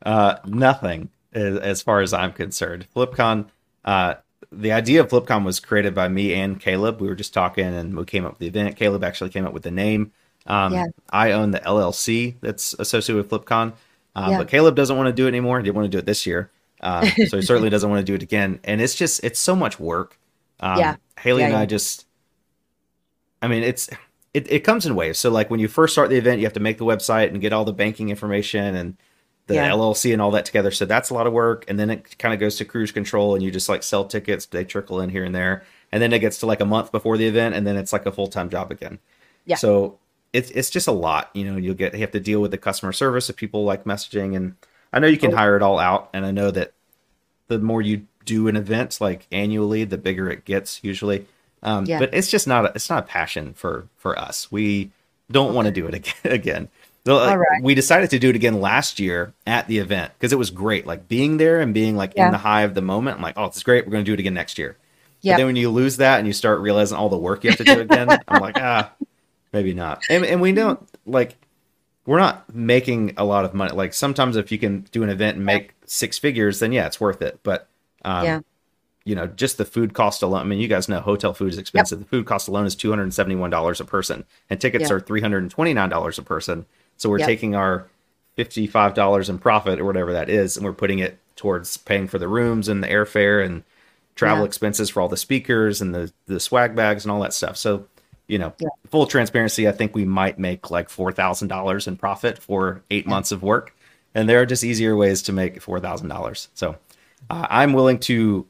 Uh, 0.05 0.37
nothing 0.45 1.09
as, 1.33 1.81
far 1.81 2.01
as 2.01 2.13
I'm 2.13 2.31
concerned. 2.31 2.85
FlipCon, 2.95 3.47
uh, 3.85 4.13
the 4.51 4.71
idea 4.71 5.01
of 5.01 5.07
FlipCon 5.07 5.43
was 5.43 5.59
created 5.59 5.95
by 5.95 6.07
me 6.07 6.35
and 6.35 6.59
Caleb. 6.59 7.01
We 7.01 7.07
were 7.07 7.15
just 7.15 7.33
talking 7.33 7.65
and 7.65 7.97
we 7.97 8.05
came 8.05 8.23
up 8.23 8.33
with 8.33 8.39
the 8.39 8.45
event. 8.45 8.75
Caleb 8.75 9.03
actually 9.03 9.31
came 9.31 9.47
up 9.47 9.53
with 9.53 9.63
the 9.63 9.71
name. 9.71 10.11
Um, 10.45 10.73
Yeah. 10.73 10.85
I 11.09 11.31
own 11.31 11.49
the 11.51 11.59
LLC 11.61 12.35
that's 12.41 12.75
associated 12.77 13.27
with 13.27 13.31
FlipCon, 13.31 13.73
um, 14.15 14.31
Yeah. 14.31 14.37
but 14.37 14.47
Caleb 14.47 14.75
doesn't 14.75 14.95
want 14.95 15.07
to 15.07 15.13
do 15.13 15.25
it 15.25 15.29
anymore. 15.29 15.57
He 15.57 15.63
didn't 15.63 15.75
want 15.77 15.87
to 15.87 15.91
do 15.91 15.97
it 15.97 16.05
this 16.05 16.27
year. 16.27 16.51
Um, 16.81 17.07
so 17.27 17.37
he 17.37 17.41
certainly 17.41 17.69
doesn't 17.71 17.89
want 17.89 17.99
to 17.99 18.05
do 18.05 18.13
it 18.13 18.21
again. 18.21 18.59
And 18.63 18.81
it's 18.81 18.93
just, 18.93 19.23
it's 19.23 19.39
so 19.39 19.55
much 19.55 19.79
work. 19.79 20.19
Um, 20.59 20.79
Yeah. 20.79 20.95
Hayley 21.19 21.41
Yeah, 21.41 21.47
and 21.49 21.55
I 21.57 21.65
just, 21.65 22.05
I 23.41 23.47
mean, 23.47 23.63
it's, 23.63 23.89
it, 24.33 24.51
it 24.51 24.59
comes 24.63 24.85
in 24.85 24.95
waves. 24.95 25.19
So 25.19 25.29
like 25.29 25.49
when 25.49 25.59
you 25.59 25.67
first 25.67 25.93
start 25.93 26.09
the 26.09 26.17
event, 26.17 26.39
you 26.39 26.45
have 26.45 26.53
to 26.53 26.59
make 26.59 26.77
the 26.77 26.85
website 26.85 27.29
and 27.29 27.39
get 27.41 27.53
all 27.53 27.65
the 27.65 27.73
banking 27.73 28.09
information 28.09 28.75
and 28.75 28.97
the 29.47 29.55
Yeah. 29.55 29.69
LLC 29.71 30.11
and 30.13 30.21
all 30.21 30.31
that 30.31 30.45
together. 30.45 30.71
So 30.71 30.85
that's 30.85 31.09
a 31.09 31.13
lot 31.13 31.27
of 31.27 31.33
work. 31.33 31.65
And 31.67 31.79
then 31.79 31.89
it 31.89 32.17
kind 32.17 32.33
of 32.33 32.39
goes 32.39 32.55
to 32.57 32.65
cruise 32.65 32.91
control 32.91 33.35
and 33.35 33.43
you 33.43 33.51
just 33.51 33.69
like 33.69 33.83
sell 33.83 34.05
tickets. 34.05 34.45
They 34.47 34.65
trickle 34.65 34.99
in 35.01 35.09
here 35.09 35.23
and 35.23 35.33
there. 35.35 35.63
And 35.91 36.01
then 36.01 36.11
it 36.11 36.19
gets 36.19 36.39
to 36.39 36.45
like 36.47 36.59
a 36.61 36.65
month 36.65 36.91
before 36.91 37.17
the 37.17 37.27
event 37.27 37.55
and 37.55 37.65
then 37.65 37.77
it's 37.77 37.93
like 37.93 38.05
a 38.05 38.11
full 38.11 38.27
time 38.27 38.49
job 38.49 38.71
again. 38.71 38.99
Yeah. 39.45 39.55
So 39.55 39.99
it's 40.33 40.49
it's 40.51 40.69
just 40.69 40.87
a 40.87 40.91
lot. 40.91 41.29
You 41.33 41.45
know, 41.45 41.57
you'll 41.57 41.75
get 41.75 41.93
you 41.93 41.99
have 42.01 42.11
to 42.11 42.19
deal 42.19 42.41
with 42.41 42.51
the 42.51 42.57
customer 42.57 42.91
service 42.91 43.29
of 43.29 43.35
people 43.37 43.63
like 43.63 43.85
messaging 43.85 44.35
and 44.35 44.55
I 44.91 44.99
know 44.99 45.07
you 45.07 45.17
can 45.17 45.33
Oh. 45.33 45.37
hire 45.37 45.55
it 45.55 45.61
all 45.61 45.79
out 45.79 46.09
and 46.13 46.25
I 46.25 46.31
know 46.31 46.51
that 46.51 46.73
the 47.47 47.59
more 47.59 47.81
you 47.81 48.07
do 48.25 48.47
an 48.47 48.55
event 48.55 48.99
like 48.99 49.27
annually, 49.31 49.83
the 49.83 49.97
bigger 49.97 50.29
it 50.29 50.45
gets 50.45 50.83
usually. 50.83 51.25
Um, 51.63 51.85
Yeah. 51.85 51.99
but 51.99 52.13
it's 52.13 52.29
just 52.29 52.47
not 52.47 52.65
a, 52.65 52.71
it's 52.75 52.89
not 52.89 52.99
a 53.03 53.07
passion 53.07 53.53
for 53.53 53.87
for 53.97 54.17
us. 54.19 54.51
We 54.51 54.91
don't 55.31 55.53
want 55.55 55.65
to 55.67 55.71
do 55.71 55.87
it 55.87 55.95
ag- 55.95 56.13
again. 56.31 56.67
So, 57.05 57.17
like, 57.17 57.37
right. 57.37 57.61
We 57.63 57.75
decided 57.75 58.09
to 58.11 58.19
do 58.19 58.29
it 58.31 58.35
again 58.35 58.59
last 58.59 58.99
year 58.99 59.33
at 59.45 59.67
the 59.67 59.77
event 59.77 60.11
because 60.17 60.33
it 60.33 60.37
was 60.39 60.49
great. 60.49 60.87
Like 60.87 61.07
being 61.07 61.37
there 61.37 61.61
and 61.61 61.73
being 61.73 61.95
like 61.95 62.13
Yeah. 62.15 62.25
in 62.27 62.31
the 62.31 62.39
high 62.39 62.63
of 62.63 62.73
the 62.73 62.81
moment. 62.81 63.17
I'm 63.17 63.23
like, 63.23 63.37
oh, 63.37 63.45
it's 63.45 63.61
great. 63.61 63.85
We're 63.85 63.91
going 63.91 64.03
to 64.03 64.09
do 64.09 64.13
it 64.13 64.19
again 64.19 64.33
next 64.33 64.57
year. 64.57 64.75
But 65.23 65.37
then 65.37 65.45
when 65.47 65.55
you 65.55 65.69
lose 65.71 65.97
that 65.97 66.17
and 66.19 66.27
you 66.27 66.33
start 66.33 66.59
realizing 66.61 66.97
all 66.97 67.09
the 67.09 67.17
work 67.17 67.43
you 67.43 67.49
have 67.51 67.57
to 67.57 67.63
do 67.63 67.79
again, 67.79 68.09
I'm 68.27 68.41
like, 68.41 68.59
ah, 68.59 68.91
maybe 69.53 69.73
not. 69.73 70.03
And, 70.09 70.23
and 70.25 70.39
we 70.41 70.51
don't 70.51 70.87
like 71.07 71.35
we're 72.05 72.19
not 72.19 72.53
making 72.53 73.13
a 73.17 73.25
lot 73.25 73.45
of 73.45 73.53
money. 73.55 73.71
Like 73.73 73.93
sometimes 73.95 74.35
if 74.35 74.51
you 74.51 74.59
can 74.59 74.81
do 74.91 75.01
an 75.01 75.09
event 75.09 75.37
and 75.37 75.45
make 75.45 75.73
six 75.85 76.19
figures, 76.19 76.59
then 76.59 76.71
yeah, 76.71 76.85
it's 76.85 76.99
worth 77.01 77.21
it. 77.23 77.39
But 77.41 77.67
um, 78.05 78.23
Yeah. 78.23 78.39
you 79.03 79.15
know, 79.15 79.27
just 79.27 79.57
the 79.57 79.65
food 79.65 79.93
cost 79.93 80.21
alone. 80.23 80.41
I 80.41 80.43
mean, 80.45 80.59
you 80.59 80.67
guys 80.67 80.87
know 80.87 80.99
hotel 81.01 81.33
food 81.33 81.51
is 81.51 81.57
expensive. 81.57 81.99
The 81.99 82.05
food 82.05 82.25
cost 82.25 82.47
alone 82.47 82.65
is 82.65 82.75
two 82.75 82.89
hundred 82.89 83.03
and 83.03 83.13
seventy 83.13 83.35
one 83.35 83.49
dollars 83.49 83.79
a 83.81 83.85
person, 83.85 84.23
and 84.49 84.59
tickets 84.61 84.89
Yeah. 84.89 84.95
are 84.95 84.99
three 84.99 85.21
hundred 85.21 85.43
and 85.43 85.51
twenty 85.51 85.73
nine 85.73 85.89
dollars 85.89 86.17
a 86.17 86.23
person. 86.23 86.65
So 86.97 87.09
we're 87.09 87.19
Yep. 87.19 87.27
taking 87.27 87.55
our 87.55 87.87
fifty 88.35 88.67
five 88.67 88.93
dollars 88.93 89.29
in 89.29 89.37
profit 89.39 89.79
or 89.79 89.85
whatever 89.85 90.13
that 90.13 90.29
is, 90.29 90.55
and 90.57 90.65
we're 90.65 90.73
putting 90.73 90.99
it 90.99 91.17
towards 91.35 91.77
paying 91.77 92.07
for 92.07 92.17
the 92.17 92.27
rooms 92.27 92.67
and 92.69 92.81
the 92.83 92.87
airfare 92.87 93.45
and 93.45 93.63
travel 94.15 94.43
Yeah. 94.43 94.47
expenses 94.47 94.89
for 94.89 95.01
all 95.01 95.09
the 95.09 95.17
speakers 95.17 95.81
and 95.81 95.93
the 95.93 96.11
the 96.27 96.39
swag 96.39 96.75
bags 96.75 97.03
and 97.05 97.11
all 97.11 97.19
that 97.21 97.33
stuff. 97.33 97.57
So 97.57 97.85
you 98.27 98.39
know, 98.39 98.53
Yeah. 98.59 98.69
full 98.89 99.05
transparency, 99.05 99.67
I 99.67 99.71
think 99.71 99.93
we 99.93 100.03
might 100.03 100.39
make 100.39 100.71
like 100.71 100.89
four 100.89 101.11
thousand 101.11 101.49
dollars 101.49 101.85
in 101.85 101.95
profit 101.95 102.39
for 102.39 102.81
eight 102.89 103.05
months 103.05 103.31
of 103.31 103.43
work, 103.43 103.75
and 104.15 104.27
there 104.27 104.41
are 104.41 104.45
just 104.47 104.63
easier 104.63 104.95
ways 104.95 105.21
to 105.23 105.31
make 105.33 105.61
four 105.61 105.79
thousand 105.79 106.07
dollars. 106.07 106.47
So 106.55 106.75
uh, 107.29 107.47
I'm 107.49 107.73
willing 107.73 107.99
to. 107.99 108.45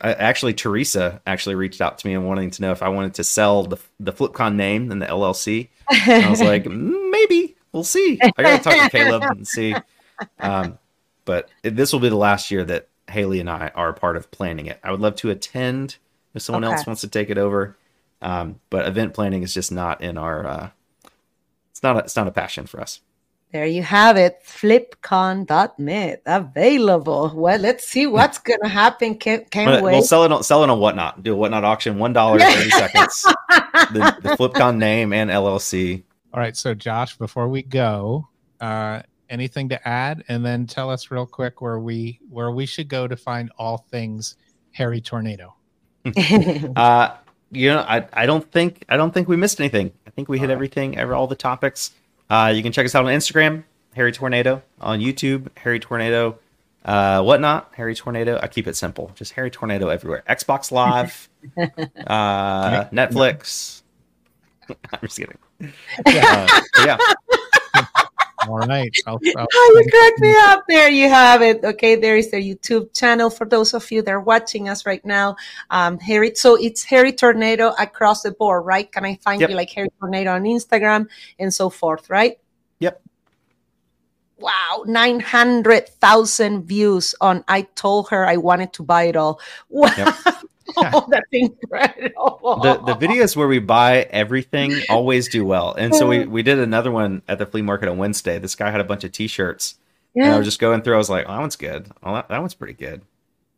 Uh, 0.00 0.14
actually, 0.18 0.52
Teresa 0.52 1.22
actually 1.26 1.54
reached 1.54 1.80
out 1.80 1.98
to 1.98 2.06
me 2.06 2.14
and 2.14 2.26
wanting 2.26 2.50
to 2.50 2.62
know 2.62 2.70
if 2.72 2.82
I 2.82 2.88
wanted 2.88 3.14
to 3.14 3.24
sell 3.24 3.64
the 3.64 3.78
the 3.98 4.12
FlipCon 4.12 4.54
name 4.56 4.92
and 4.92 5.00
the 5.00 5.06
LLC. 5.06 5.68
And 5.90 6.24
I 6.24 6.30
was 6.30 6.42
like, 6.42 6.64
"Mm, 6.66 7.10
maybe 7.10 7.56
we'll 7.72 7.84
see. 7.84 8.18
I 8.36 8.42
got 8.42 8.58
to 8.58 8.62
talk 8.62 8.90
to 8.90 8.90
Caleb 8.90 9.22
and 9.24 9.46
see. 9.46 9.74
Um, 10.38 10.78
but 11.24 11.48
this 11.62 11.92
will 11.92 12.00
be 12.00 12.08
the 12.08 12.16
last 12.16 12.50
year 12.50 12.64
that 12.64 12.88
Hayley 13.08 13.40
and 13.40 13.48
I 13.50 13.70
are 13.74 13.88
a 13.88 13.94
part 13.94 14.16
of 14.16 14.30
planning 14.30 14.66
it. 14.66 14.78
I 14.82 14.90
would 14.90 15.00
love 15.00 15.16
to 15.16 15.30
attend 15.30 15.96
if 16.34 16.42
someone 16.42 16.64
Okay. 16.64 16.74
else 16.74 16.86
wants 16.86 17.00
to 17.02 17.08
take 17.08 17.30
it 17.30 17.38
over. 17.38 17.76
Um, 18.22 18.60
but 18.70 18.86
event 18.86 19.14
planning 19.14 19.42
is 19.42 19.52
just 19.54 19.72
not 19.72 20.02
in 20.02 20.18
our. 20.18 20.46
Uh, 20.46 20.70
it's 21.70 21.82
not. 21.82 21.96
A, 21.96 21.98
it's 22.00 22.16
not 22.16 22.26
a 22.28 22.32
passion 22.32 22.66
for 22.66 22.80
us. 22.80 23.00
There 23.56 23.64
you 23.64 23.82
have 23.84 24.18
it, 24.18 24.42
flipcon.net 24.44 26.22
available. 26.26 27.32
Well, 27.34 27.58
let's 27.58 27.88
see 27.88 28.06
what's 28.06 28.36
going 28.48 28.60
to 28.62 28.68
happen. 28.68 29.14
Can't, 29.14 29.50
can't 29.50 29.70
But 29.70 29.82
wait. 29.82 29.92
we'll 29.92 30.02
sell 30.02 30.24
it. 30.24 30.30
On, 30.30 30.42
sell 30.42 30.62
it 30.62 30.68
on 30.68 30.78
whatnot. 30.78 31.22
Do 31.22 31.32
a 31.32 31.36
whatnot 31.36 31.64
auction. 31.64 31.98
One 31.98 32.12
dollar 32.12 32.38
thirty 32.38 32.68
seconds. 32.68 33.26
The, 33.92 34.16
the 34.22 34.28
FlipCon 34.36 34.76
name 34.76 35.12
and 35.14 35.30
LLC. 35.30 36.02
All 36.34 36.40
right. 36.40 36.54
So, 36.56 36.74
Josh, 36.74 37.16
before 37.16 37.48
we 37.48 37.62
go, 37.62 38.28
uh, 38.60 39.00
anything 39.30 39.70
to 39.70 39.88
add, 39.88 40.24
and 40.28 40.44
then 40.44 40.66
tell 40.66 40.90
us 40.90 41.10
real 41.10 41.24
quick 41.26 41.62
where 41.62 41.78
we 41.78 42.20
where 42.28 42.50
we 42.50 42.66
should 42.66 42.88
go 42.88 43.08
to 43.08 43.16
find 43.16 43.50
all 43.58 43.86
things 43.90 44.36
Hairy 44.72 45.00
Tornado. 45.00 45.54
Uh, 46.76 47.16
you 47.50 47.68
know, 47.70 47.80
I, 47.80 48.06
I 48.12 48.26
don't 48.26 48.50
think 48.52 48.84
I 48.90 48.98
don't 48.98 49.14
think 49.14 49.28
we 49.28 49.36
missed 49.36 49.60
anything. 49.60 49.92
I 50.06 50.10
think 50.10 50.28
we 50.28 50.38
hit 50.38 50.44
All 50.44 50.48
right. 50.48 50.52
everything, 50.54 50.98
ever 50.98 51.14
all 51.14 51.26
the 51.26 51.36
topics. 51.36 51.92
Uh, 52.28 52.52
you 52.54 52.62
can 52.62 52.72
check 52.72 52.84
us 52.84 52.94
out 52.94 53.04
on 53.04 53.12
Instagram, 53.12 53.64
Hairy 53.94 54.12
Tornado, 54.12 54.62
on 54.80 55.00
YouTube, 55.00 55.48
Hairy 55.56 55.80
Tornado, 55.80 56.38
uh, 56.84 57.22
whatnot, 57.22 57.72
Hairy 57.74 57.94
Tornado. 57.94 58.38
I 58.42 58.48
keep 58.48 58.66
it 58.66 58.76
simple, 58.76 59.12
just 59.14 59.32
Hairy 59.32 59.50
Tornado 59.50 59.88
everywhere. 59.88 60.22
Xbox 60.28 60.70
Live, 60.72 61.28
uh, 61.56 62.84
Netflix. 62.86 63.82
I'm 64.68 65.00
just 65.02 65.18
kidding. 65.18 65.38
Uh, 66.04 66.60
yeah, 66.78 66.98
All 68.48 68.58
right. 68.58 68.94
I'll, 69.06 69.18
I'll- 69.36 69.46
Oh, 69.52 69.82
you 69.84 69.90
cracked 69.90 70.20
me 70.20 70.34
up. 70.38 70.64
There 70.68 70.88
you 70.88 71.08
have 71.08 71.42
it. 71.42 71.64
Okay, 71.64 71.96
there 71.96 72.16
is 72.16 72.30
their 72.30 72.40
YouTube 72.40 72.92
channel 72.94 73.30
for 73.30 73.46
those 73.46 73.74
of 73.74 73.90
you 73.90 74.02
that 74.02 74.10
are 74.10 74.20
watching 74.20 74.68
us 74.68 74.86
right 74.86 75.04
now. 75.04 75.36
Um, 75.70 75.98
Harry, 75.98 76.34
so 76.34 76.54
it's 76.56 76.82
Hairy 76.84 77.12
Tornado 77.12 77.74
across 77.78 78.22
the 78.22 78.30
board, 78.32 78.64
right? 78.64 78.90
Can 78.90 79.04
I 79.04 79.16
find 79.16 79.40
Yep. 79.40 79.50
you 79.50 79.56
like 79.56 79.70
Hairy 79.70 79.88
Tornado 80.00 80.32
on 80.34 80.42
Instagram 80.44 81.08
and 81.38 81.52
so 81.52 81.70
forth, 81.70 82.08
right? 82.10 82.38
Yep. 82.80 83.00
Wow, 84.38 84.84
900,000 84.86 86.64
views 86.64 87.14
on 87.20 87.42
I 87.48 87.62
told 87.74 88.10
her 88.10 88.26
I 88.26 88.36
wanted 88.36 88.72
to 88.74 88.82
buy 88.82 89.04
it 89.04 89.16
all. 89.16 89.40
Wow. 89.70 89.92
Yep. 89.96 90.14
Oh, 90.76 91.06
that's 91.08 91.26
incredible. 91.32 92.60
the 92.62 92.80
the 92.86 92.94
videos 93.06 93.36
where 93.36 93.48
we 93.48 93.58
buy 93.58 94.02
everything 94.10 94.72
always 94.88 95.28
do 95.28 95.44
well, 95.44 95.74
and 95.74 95.94
so 95.94 96.06
we 96.08 96.24
we 96.26 96.42
did 96.42 96.58
another 96.58 96.90
one 96.90 97.22
at 97.28 97.38
the 97.38 97.46
flea 97.46 97.62
market 97.62 97.88
on 97.88 97.98
Wednesday. 97.98 98.38
This 98.38 98.54
guy 98.54 98.70
had 98.70 98.80
a 98.80 98.84
bunch 98.84 99.04
of 99.04 99.12
T-shirts. 99.12 99.76
And 100.14 100.24
I 100.32 100.38
was 100.38 100.46
just 100.46 100.60
going 100.60 100.80
through. 100.80 100.94
I 100.94 100.96
was 100.98 101.10
like, 101.10 101.26
oh, 101.28 101.32
that 101.32 101.40
one's 101.40 101.56
good. 101.56 101.90
Oh, 102.02 102.14
that, 102.14 102.30
that 102.30 102.40
one's 102.40 102.54
pretty 102.54 102.72
good. 102.72 103.02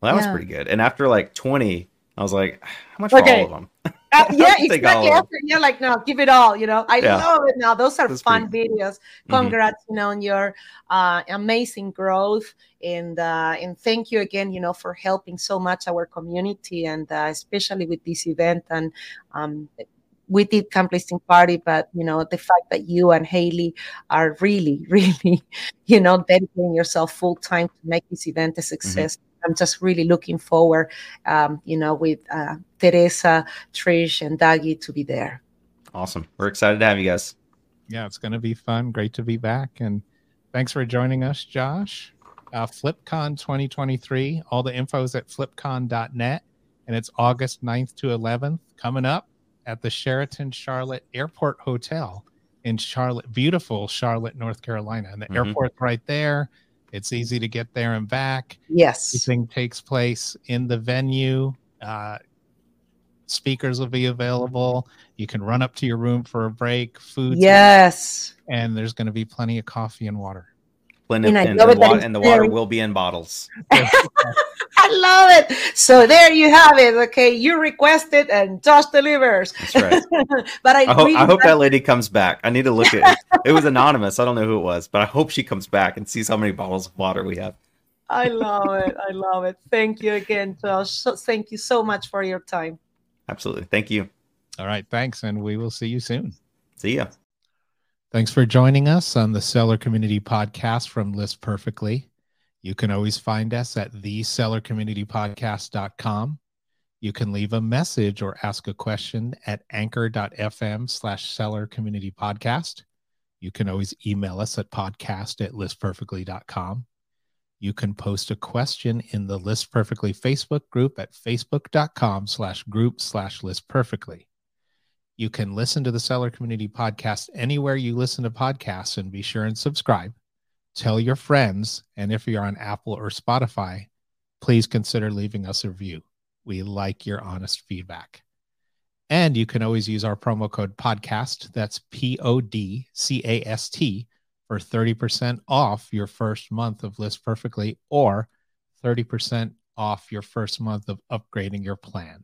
Well, 0.01 0.11
that 0.13 0.19
Yeah. 0.19 0.25
one's 0.27 0.37
pretty 0.37 0.51
good. 0.53 0.67
And 0.67 0.81
after 0.81 1.07
like 1.07 1.33
20, 1.33 1.87
I 2.17 2.21
was 2.21 2.33
like, 2.33 2.61
how 2.61 2.97
much 2.99 3.13
Okay. 3.13 3.45
for 3.45 3.49
all 3.53 3.55
of 3.55 3.69
them? 3.85 3.93
Uh, 4.11 4.25
yeah, 4.33 4.55
exactly. 4.57 5.09
After, 5.09 5.35
yeah, 5.43 5.59
like 5.59 5.79
no, 5.79 6.01
give 6.05 6.19
it 6.19 6.29
all. 6.29 6.55
You 6.55 6.65
know, 6.65 6.85
I 6.89 6.97
yeah. 6.99 7.17
love 7.17 7.41
it. 7.47 7.55
Now 7.57 7.75
those 7.75 7.99
are 7.99 8.07
That's 8.07 8.21
fun 8.21 8.49
pretty... 8.49 8.69
videos. 8.69 8.97
Mm-hmm. 8.97 9.33
Congrats, 9.35 9.83
mm-hmm. 9.83 9.93
you 9.93 9.99
know, 9.99 10.09
on 10.09 10.21
your 10.21 10.55
uh, 10.89 11.21
amazing 11.29 11.91
growth, 11.91 12.55
and 12.83 13.19
uh, 13.19 13.55
and 13.61 13.77
thank 13.77 14.11
you 14.11 14.21
again, 14.21 14.51
you 14.51 14.61
know, 14.61 14.73
for 14.73 14.93
helping 14.93 15.37
so 15.37 15.59
much 15.59 15.87
our 15.87 16.07
community, 16.07 16.85
and 16.85 17.11
uh, 17.11 17.27
especially 17.29 17.85
with 17.85 18.03
this 18.03 18.25
event. 18.25 18.65
And 18.71 18.91
um, 19.33 19.69
we 20.27 20.43
did 20.43 20.71
Camp 20.71 20.91
Listing 20.91 21.19
Party, 21.27 21.57
but 21.57 21.89
you 21.93 22.03
know, 22.03 22.23
the 22.23 22.37
fact 22.37 22.71
that 22.71 22.89
you 22.89 23.11
and 23.11 23.27
Hayley 23.27 23.75
are 24.09 24.37
really, 24.41 24.85
really, 24.89 25.43
you 25.85 25.99
know, 25.99 26.25
dedicating 26.27 26.73
yourself 26.73 27.13
full 27.13 27.35
time 27.35 27.67
to 27.67 27.73
make 27.83 28.03
this 28.09 28.27
event 28.27 28.57
a 28.57 28.61
mm-hmm. 28.61 28.65
success. 28.65 29.17
Mm-hmm 29.17 29.28
I'm 29.45 29.55
just 29.55 29.81
really 29.81 30.03
looking 30.03 30.37
forward, 30.37 30.91
um, 31.25 31.61
you 31.65 31.77
know, 31.77 31.93
with 31.93 32.19
uh, 32.31 32.55
Teresa, 32.79 33.45
Trish, 33.73 34.25
and 34.25 34.39
Daggy 34.39 34.79
to 34.81 34.93
be 34.93 35.03
there. 35.03 35.41
Awesome. 35.93 36.27
We're 36.37 36.47
excited 36.47 36.79
to 36.79 36.85
have 36.85 36.99
you 36.99 37.05
guys. 37.05 37.35
Yeah, 37.87 38.05
it's 38.05 38.17
going 38.17 38.33
to 38.33 38.39
be 38.39 38.53
fun. 38.53 38.91
Great 38.91 39.13
to 39.13 39.23
be 39.23 39.37
back. 39.37 39.79
And 39.79 40.01
thanks 40.53 40.71
for 40.71 40.85
joining 40.85 41.23
us, 41.23 41.43
Josh. 41.43 42.13
Uh, 42.53 42.67
FlipCon 42.67 43.37
2023. 43.39 44.43
All 44.51 44.63
the 44.63 44.73
info 44.73 45.03
is 45.03 45.15
at 45.15 45.27
flipcon.net. 45.27 46.43
And 46.87 46.95
it's 46.95 47.09
August 47.17 47.63
9th 47.63 47.95
to 47.95 48.07
11th 48.07 48.59
coming 48.77 49.05
up 49.05 49.27
at 49.65 49.81
the 49.81 49.89
Sheraton 49.89 50.51
Charlotte 50.51 51.05
Airport 51.13 51.59
Hotel 51.59 52.25
in 52.63 52.77
Charlotte, 52.77 53.31
beautiful 53.31 53.87
Charlotte, 53.87 54.35
North 54.35 54.61
Carolina. 54.61 55.09
And 55.11 55.21
the 55.21 55.27
mm-hmm. 55.27 55.47
airport's 55.47 55.79
right 55.79 56.01
there. 56.05 56.49
It's 56.91 57.13
easy 57.13 57.39
to 57.39 57.47
get 57.47 57.73
there 57.73 57.93
and 57.93 58.07
back. 58.07 58.57
Yes. 58.67 59.13
Everything 59.13 59.47
takes 59.47 59.81
place 59.81 60.35
in 60.47 60.67
the 60.67 60.77
venue. 60.77 61.53
Uh, 61.81 62.17
speakers 63.27 63.79
will 63.79 63.87
be 63.87 64.05
available. 64.05 64.87
You 65.17 65.27
can 65.27 65.41
run 65.41 65.61
up 65.61 65.75
to 65.75 65.85
your 65.85 65.97
room 65.97 66.23
for 66.23 66.45
a 66.45 66.51
break, 66.51 66.99
food. 66.99 67.37
Yes. 67.37 68.35
And 68.49 68.75
there's 68.75 68.93
going 68.93 69.07
to 69.07 69.13
be 69.13 69.25
plenty 69.25 69.59
of 69.59 69.65
coffee 69.65 70.07
and 70.07 70.17
water. 70.19 70.47
Plenty, 71.09 71.29
and, 71.29 71.37
and, 71.37 71.59
the, 71.59 71.75
water, 71.75 71.99
and 71.99 72.13
the 72.13 72.19
water 72.19 72.45
will 72.45 72.67
be 72.67 72.79
in 72.79 72.93
bottles. 72.93 73.49
I 73.71 74.89
love 74.91 75.31
it. 75.31 75.57
So 75.75 76.05
there 76.05 76.31
you 76.31 76.51
have 76.51 76.77
it. 76.77 76.93
Okay, 76.93 77.31
you 77.31 77.59
requested 77.59 78.29
and 78.29 78.61
Josh 78.61 78.85
delivers. 78.85 79.51
That's 79.53 79.75
right. 79.75 80.03
but 80.61 80.75
I, 80.75 80.83
I, 80.83 80.93
hope, 80.93 81.15
I 81.15 81.25
hope 81.25 81.41
that 81.41 81.57
lady 81.57 81.79
comes 81.79 82.09
back. 82.09 82.39
I 82.43 82.51
need 82.51 82.65
to 82.65 82.71
look 82.71 82.93
at 82.93 83.17
it. 83.17 83.39
It 83.43 83.53
was 83.53 83.65
anonymous. 83.65 84.19
I 84.19 84.25
don't 84.25 84.35
know 84.35 84.45
who 84.45 84.57
it 84.57 84.61
was, 84.61 84.87
but 84.87 85.01
I 85.01 85.05
hope 85.05 85.31
she 85.31 85.41
comes 85.41 85.65
back 85.65 85.97
and 85.97 86.07
sees 86.07 86.27
how 86.27 86.37
many 86.37 86.51
bottles 86.51 86.85
of 86.85 86.95
water 86.95 87.23
we 87.23 87.37
have. 87.37 87.55
I 88.07 88.27
love 88.27 88.75
it. 88.75 88.95
I 88.95 89.11
love 89.11 89.45
it. 89.45 89.57
Thank 89.71 90.03
you 90.03 90.13
again, 90.13 90.57
Josh. 90.61 90.91
So, 90.91 91.15
thank 91.15 91.49
you 91.49 91.57
so 91.57 91.81
much 91.81 92.11
for 92.11 92.21
your 92.21 92.41
time. 92.41 92.77
Absolutely. 93.27 93.63
Thank 93.63 93.89
you. 93.89 94.07
All 94.59 94.67
right. 94.67 94.85
Thanks. 94.91 95.23
And 95.23 95.41
we 95.41 95.57
will 95.57 95.71
see 95.71 95.87
you 95.87 95.99
soon. 95.99 96.33
See 96.75 96.97
ya. 96.97 97.07
Thanks 98.11 98.31
for 98.31 98.43
joining 98.43 98.87
us 98.87 99.15
on 99.15 99.33
the 99.33 99.41
Seller 99.41 99.77
Community 99.77 100.19
Podcast 100.19 100.89
from 100.89 101.13
List 101.13 101.41
Perfectly. 101.41 102.09
You 102.63 102.73
can 102.73 102.89
always 102.89 103.19
find 103.19 103.53
us 103.53 103.77
at 103.77 103.93
thesellercommunitypodcast.com. 103.93 106.39
You 107.01 107.13
can 107.13 107.31
leave 107.31 107.53
a 107.53 107.61
message 107.61 108.23
or 108.23 108.35
ask 108.41 108.67
a 108.67 108.73
question 108.73 109.35
at 109.45 109.61
anchor.fm 109.71 110.89
slash 110.89 111.29
seller 111.29 111.67
community 111.67 112.09
podcast. 112.09 112.81
You 113.41 113.51
can 113.51 113.69
always 113.69 113.93
email 114.05 114.41
us 114.41 114.57
at 114.57 114.71
podcast 114.71 115.45
at 115.45 115.51
listperfectly.com. 115.51 116.87
You 117.59 117.73
can 117.73 117.93
post 117.93 118.31
a 118.31 118.35
question 118.35 119.03
in 119.11 119.27
the 119.27 119.37
List 119.37 119.71
Perfectly 119.71 120.13
Facebook 120.13 120.61
group 120.71 120.97
at 120.97 121.13
facebook.com 121.13 122.25
slash 122.25 122.63
group 122.63 123.01
slash 123.01 123.43
list 123.43 123.67
perfectly. 123.67 124.28
You 125.19 125.29
can 125.29 125.53
listen 125.53 125.83
to 125.83 125.91
the 125.91 125.99
Seller 125.99 126.29
Community 126.29 126.69
Podcast 126.69 127.27
anywhere 127.35 127.75
you 127.75 127.93
listen 127.93 128.23
to 128.23 128.29
podcasts 128.29 128.97
and 128.97 129.11
be 129.11 129.21
sure 129.21 129.43
and 129.43 129.57
subscribe 129.57 130.13
tell 130.75 130.97
your 130.97 131.17
friends, 131.17 131.83
and 131.97 132.09
if 132.09 132.25
you're 132.25 132.45
on 132.45 132.55
Apple 132.55 132.93
or 132.93 133.09
Spotify, 133.09 133.87
please 134.39 134.65
consider 134.65 135.11
leaving 135.11 135.45
us 135.45 135.65
a 135.65 135.67
review. 135.67 136.01
We 136.45 136.63
like 136.63 137.05
your 137.05 137.19
honest 137.19 137.63
feedback. 137.67 138.23
And 139.09 139.35
you 139.35 139.45
can 139.45 139.61
always 139.61 139.89
use 139.89 140.05
our 140.05 140.15
promo 140.15 140.49
code 140.49 140.77
podcast. 140.77 141.51
That's 141.51 141.81
P 141.91 142.17
O 142.21 142.39
D 142.39 142.87
C 142.93 143.21
A 143.25 143.41
S 143.43 143.69
T 143.69 144.07
for 144.47 144.57
30% 144.57 145.39
off 145.49 145.89
your 145.91 146.07
first 146.07 146.49
month 146.49 146.83
of 146.85 146.97
List 146.97 147.25
Perfectly 147.25 147.77
or 147.89 148.29
30% 148.85 149.51
off 149.75 150.13
your 150.13 150.21
first 150.21 150.61
month 150.61 150.87
of 150.87 151.01
upgrading 151.11 151.65
your 151.65 151.75
plan. 151.75 152.23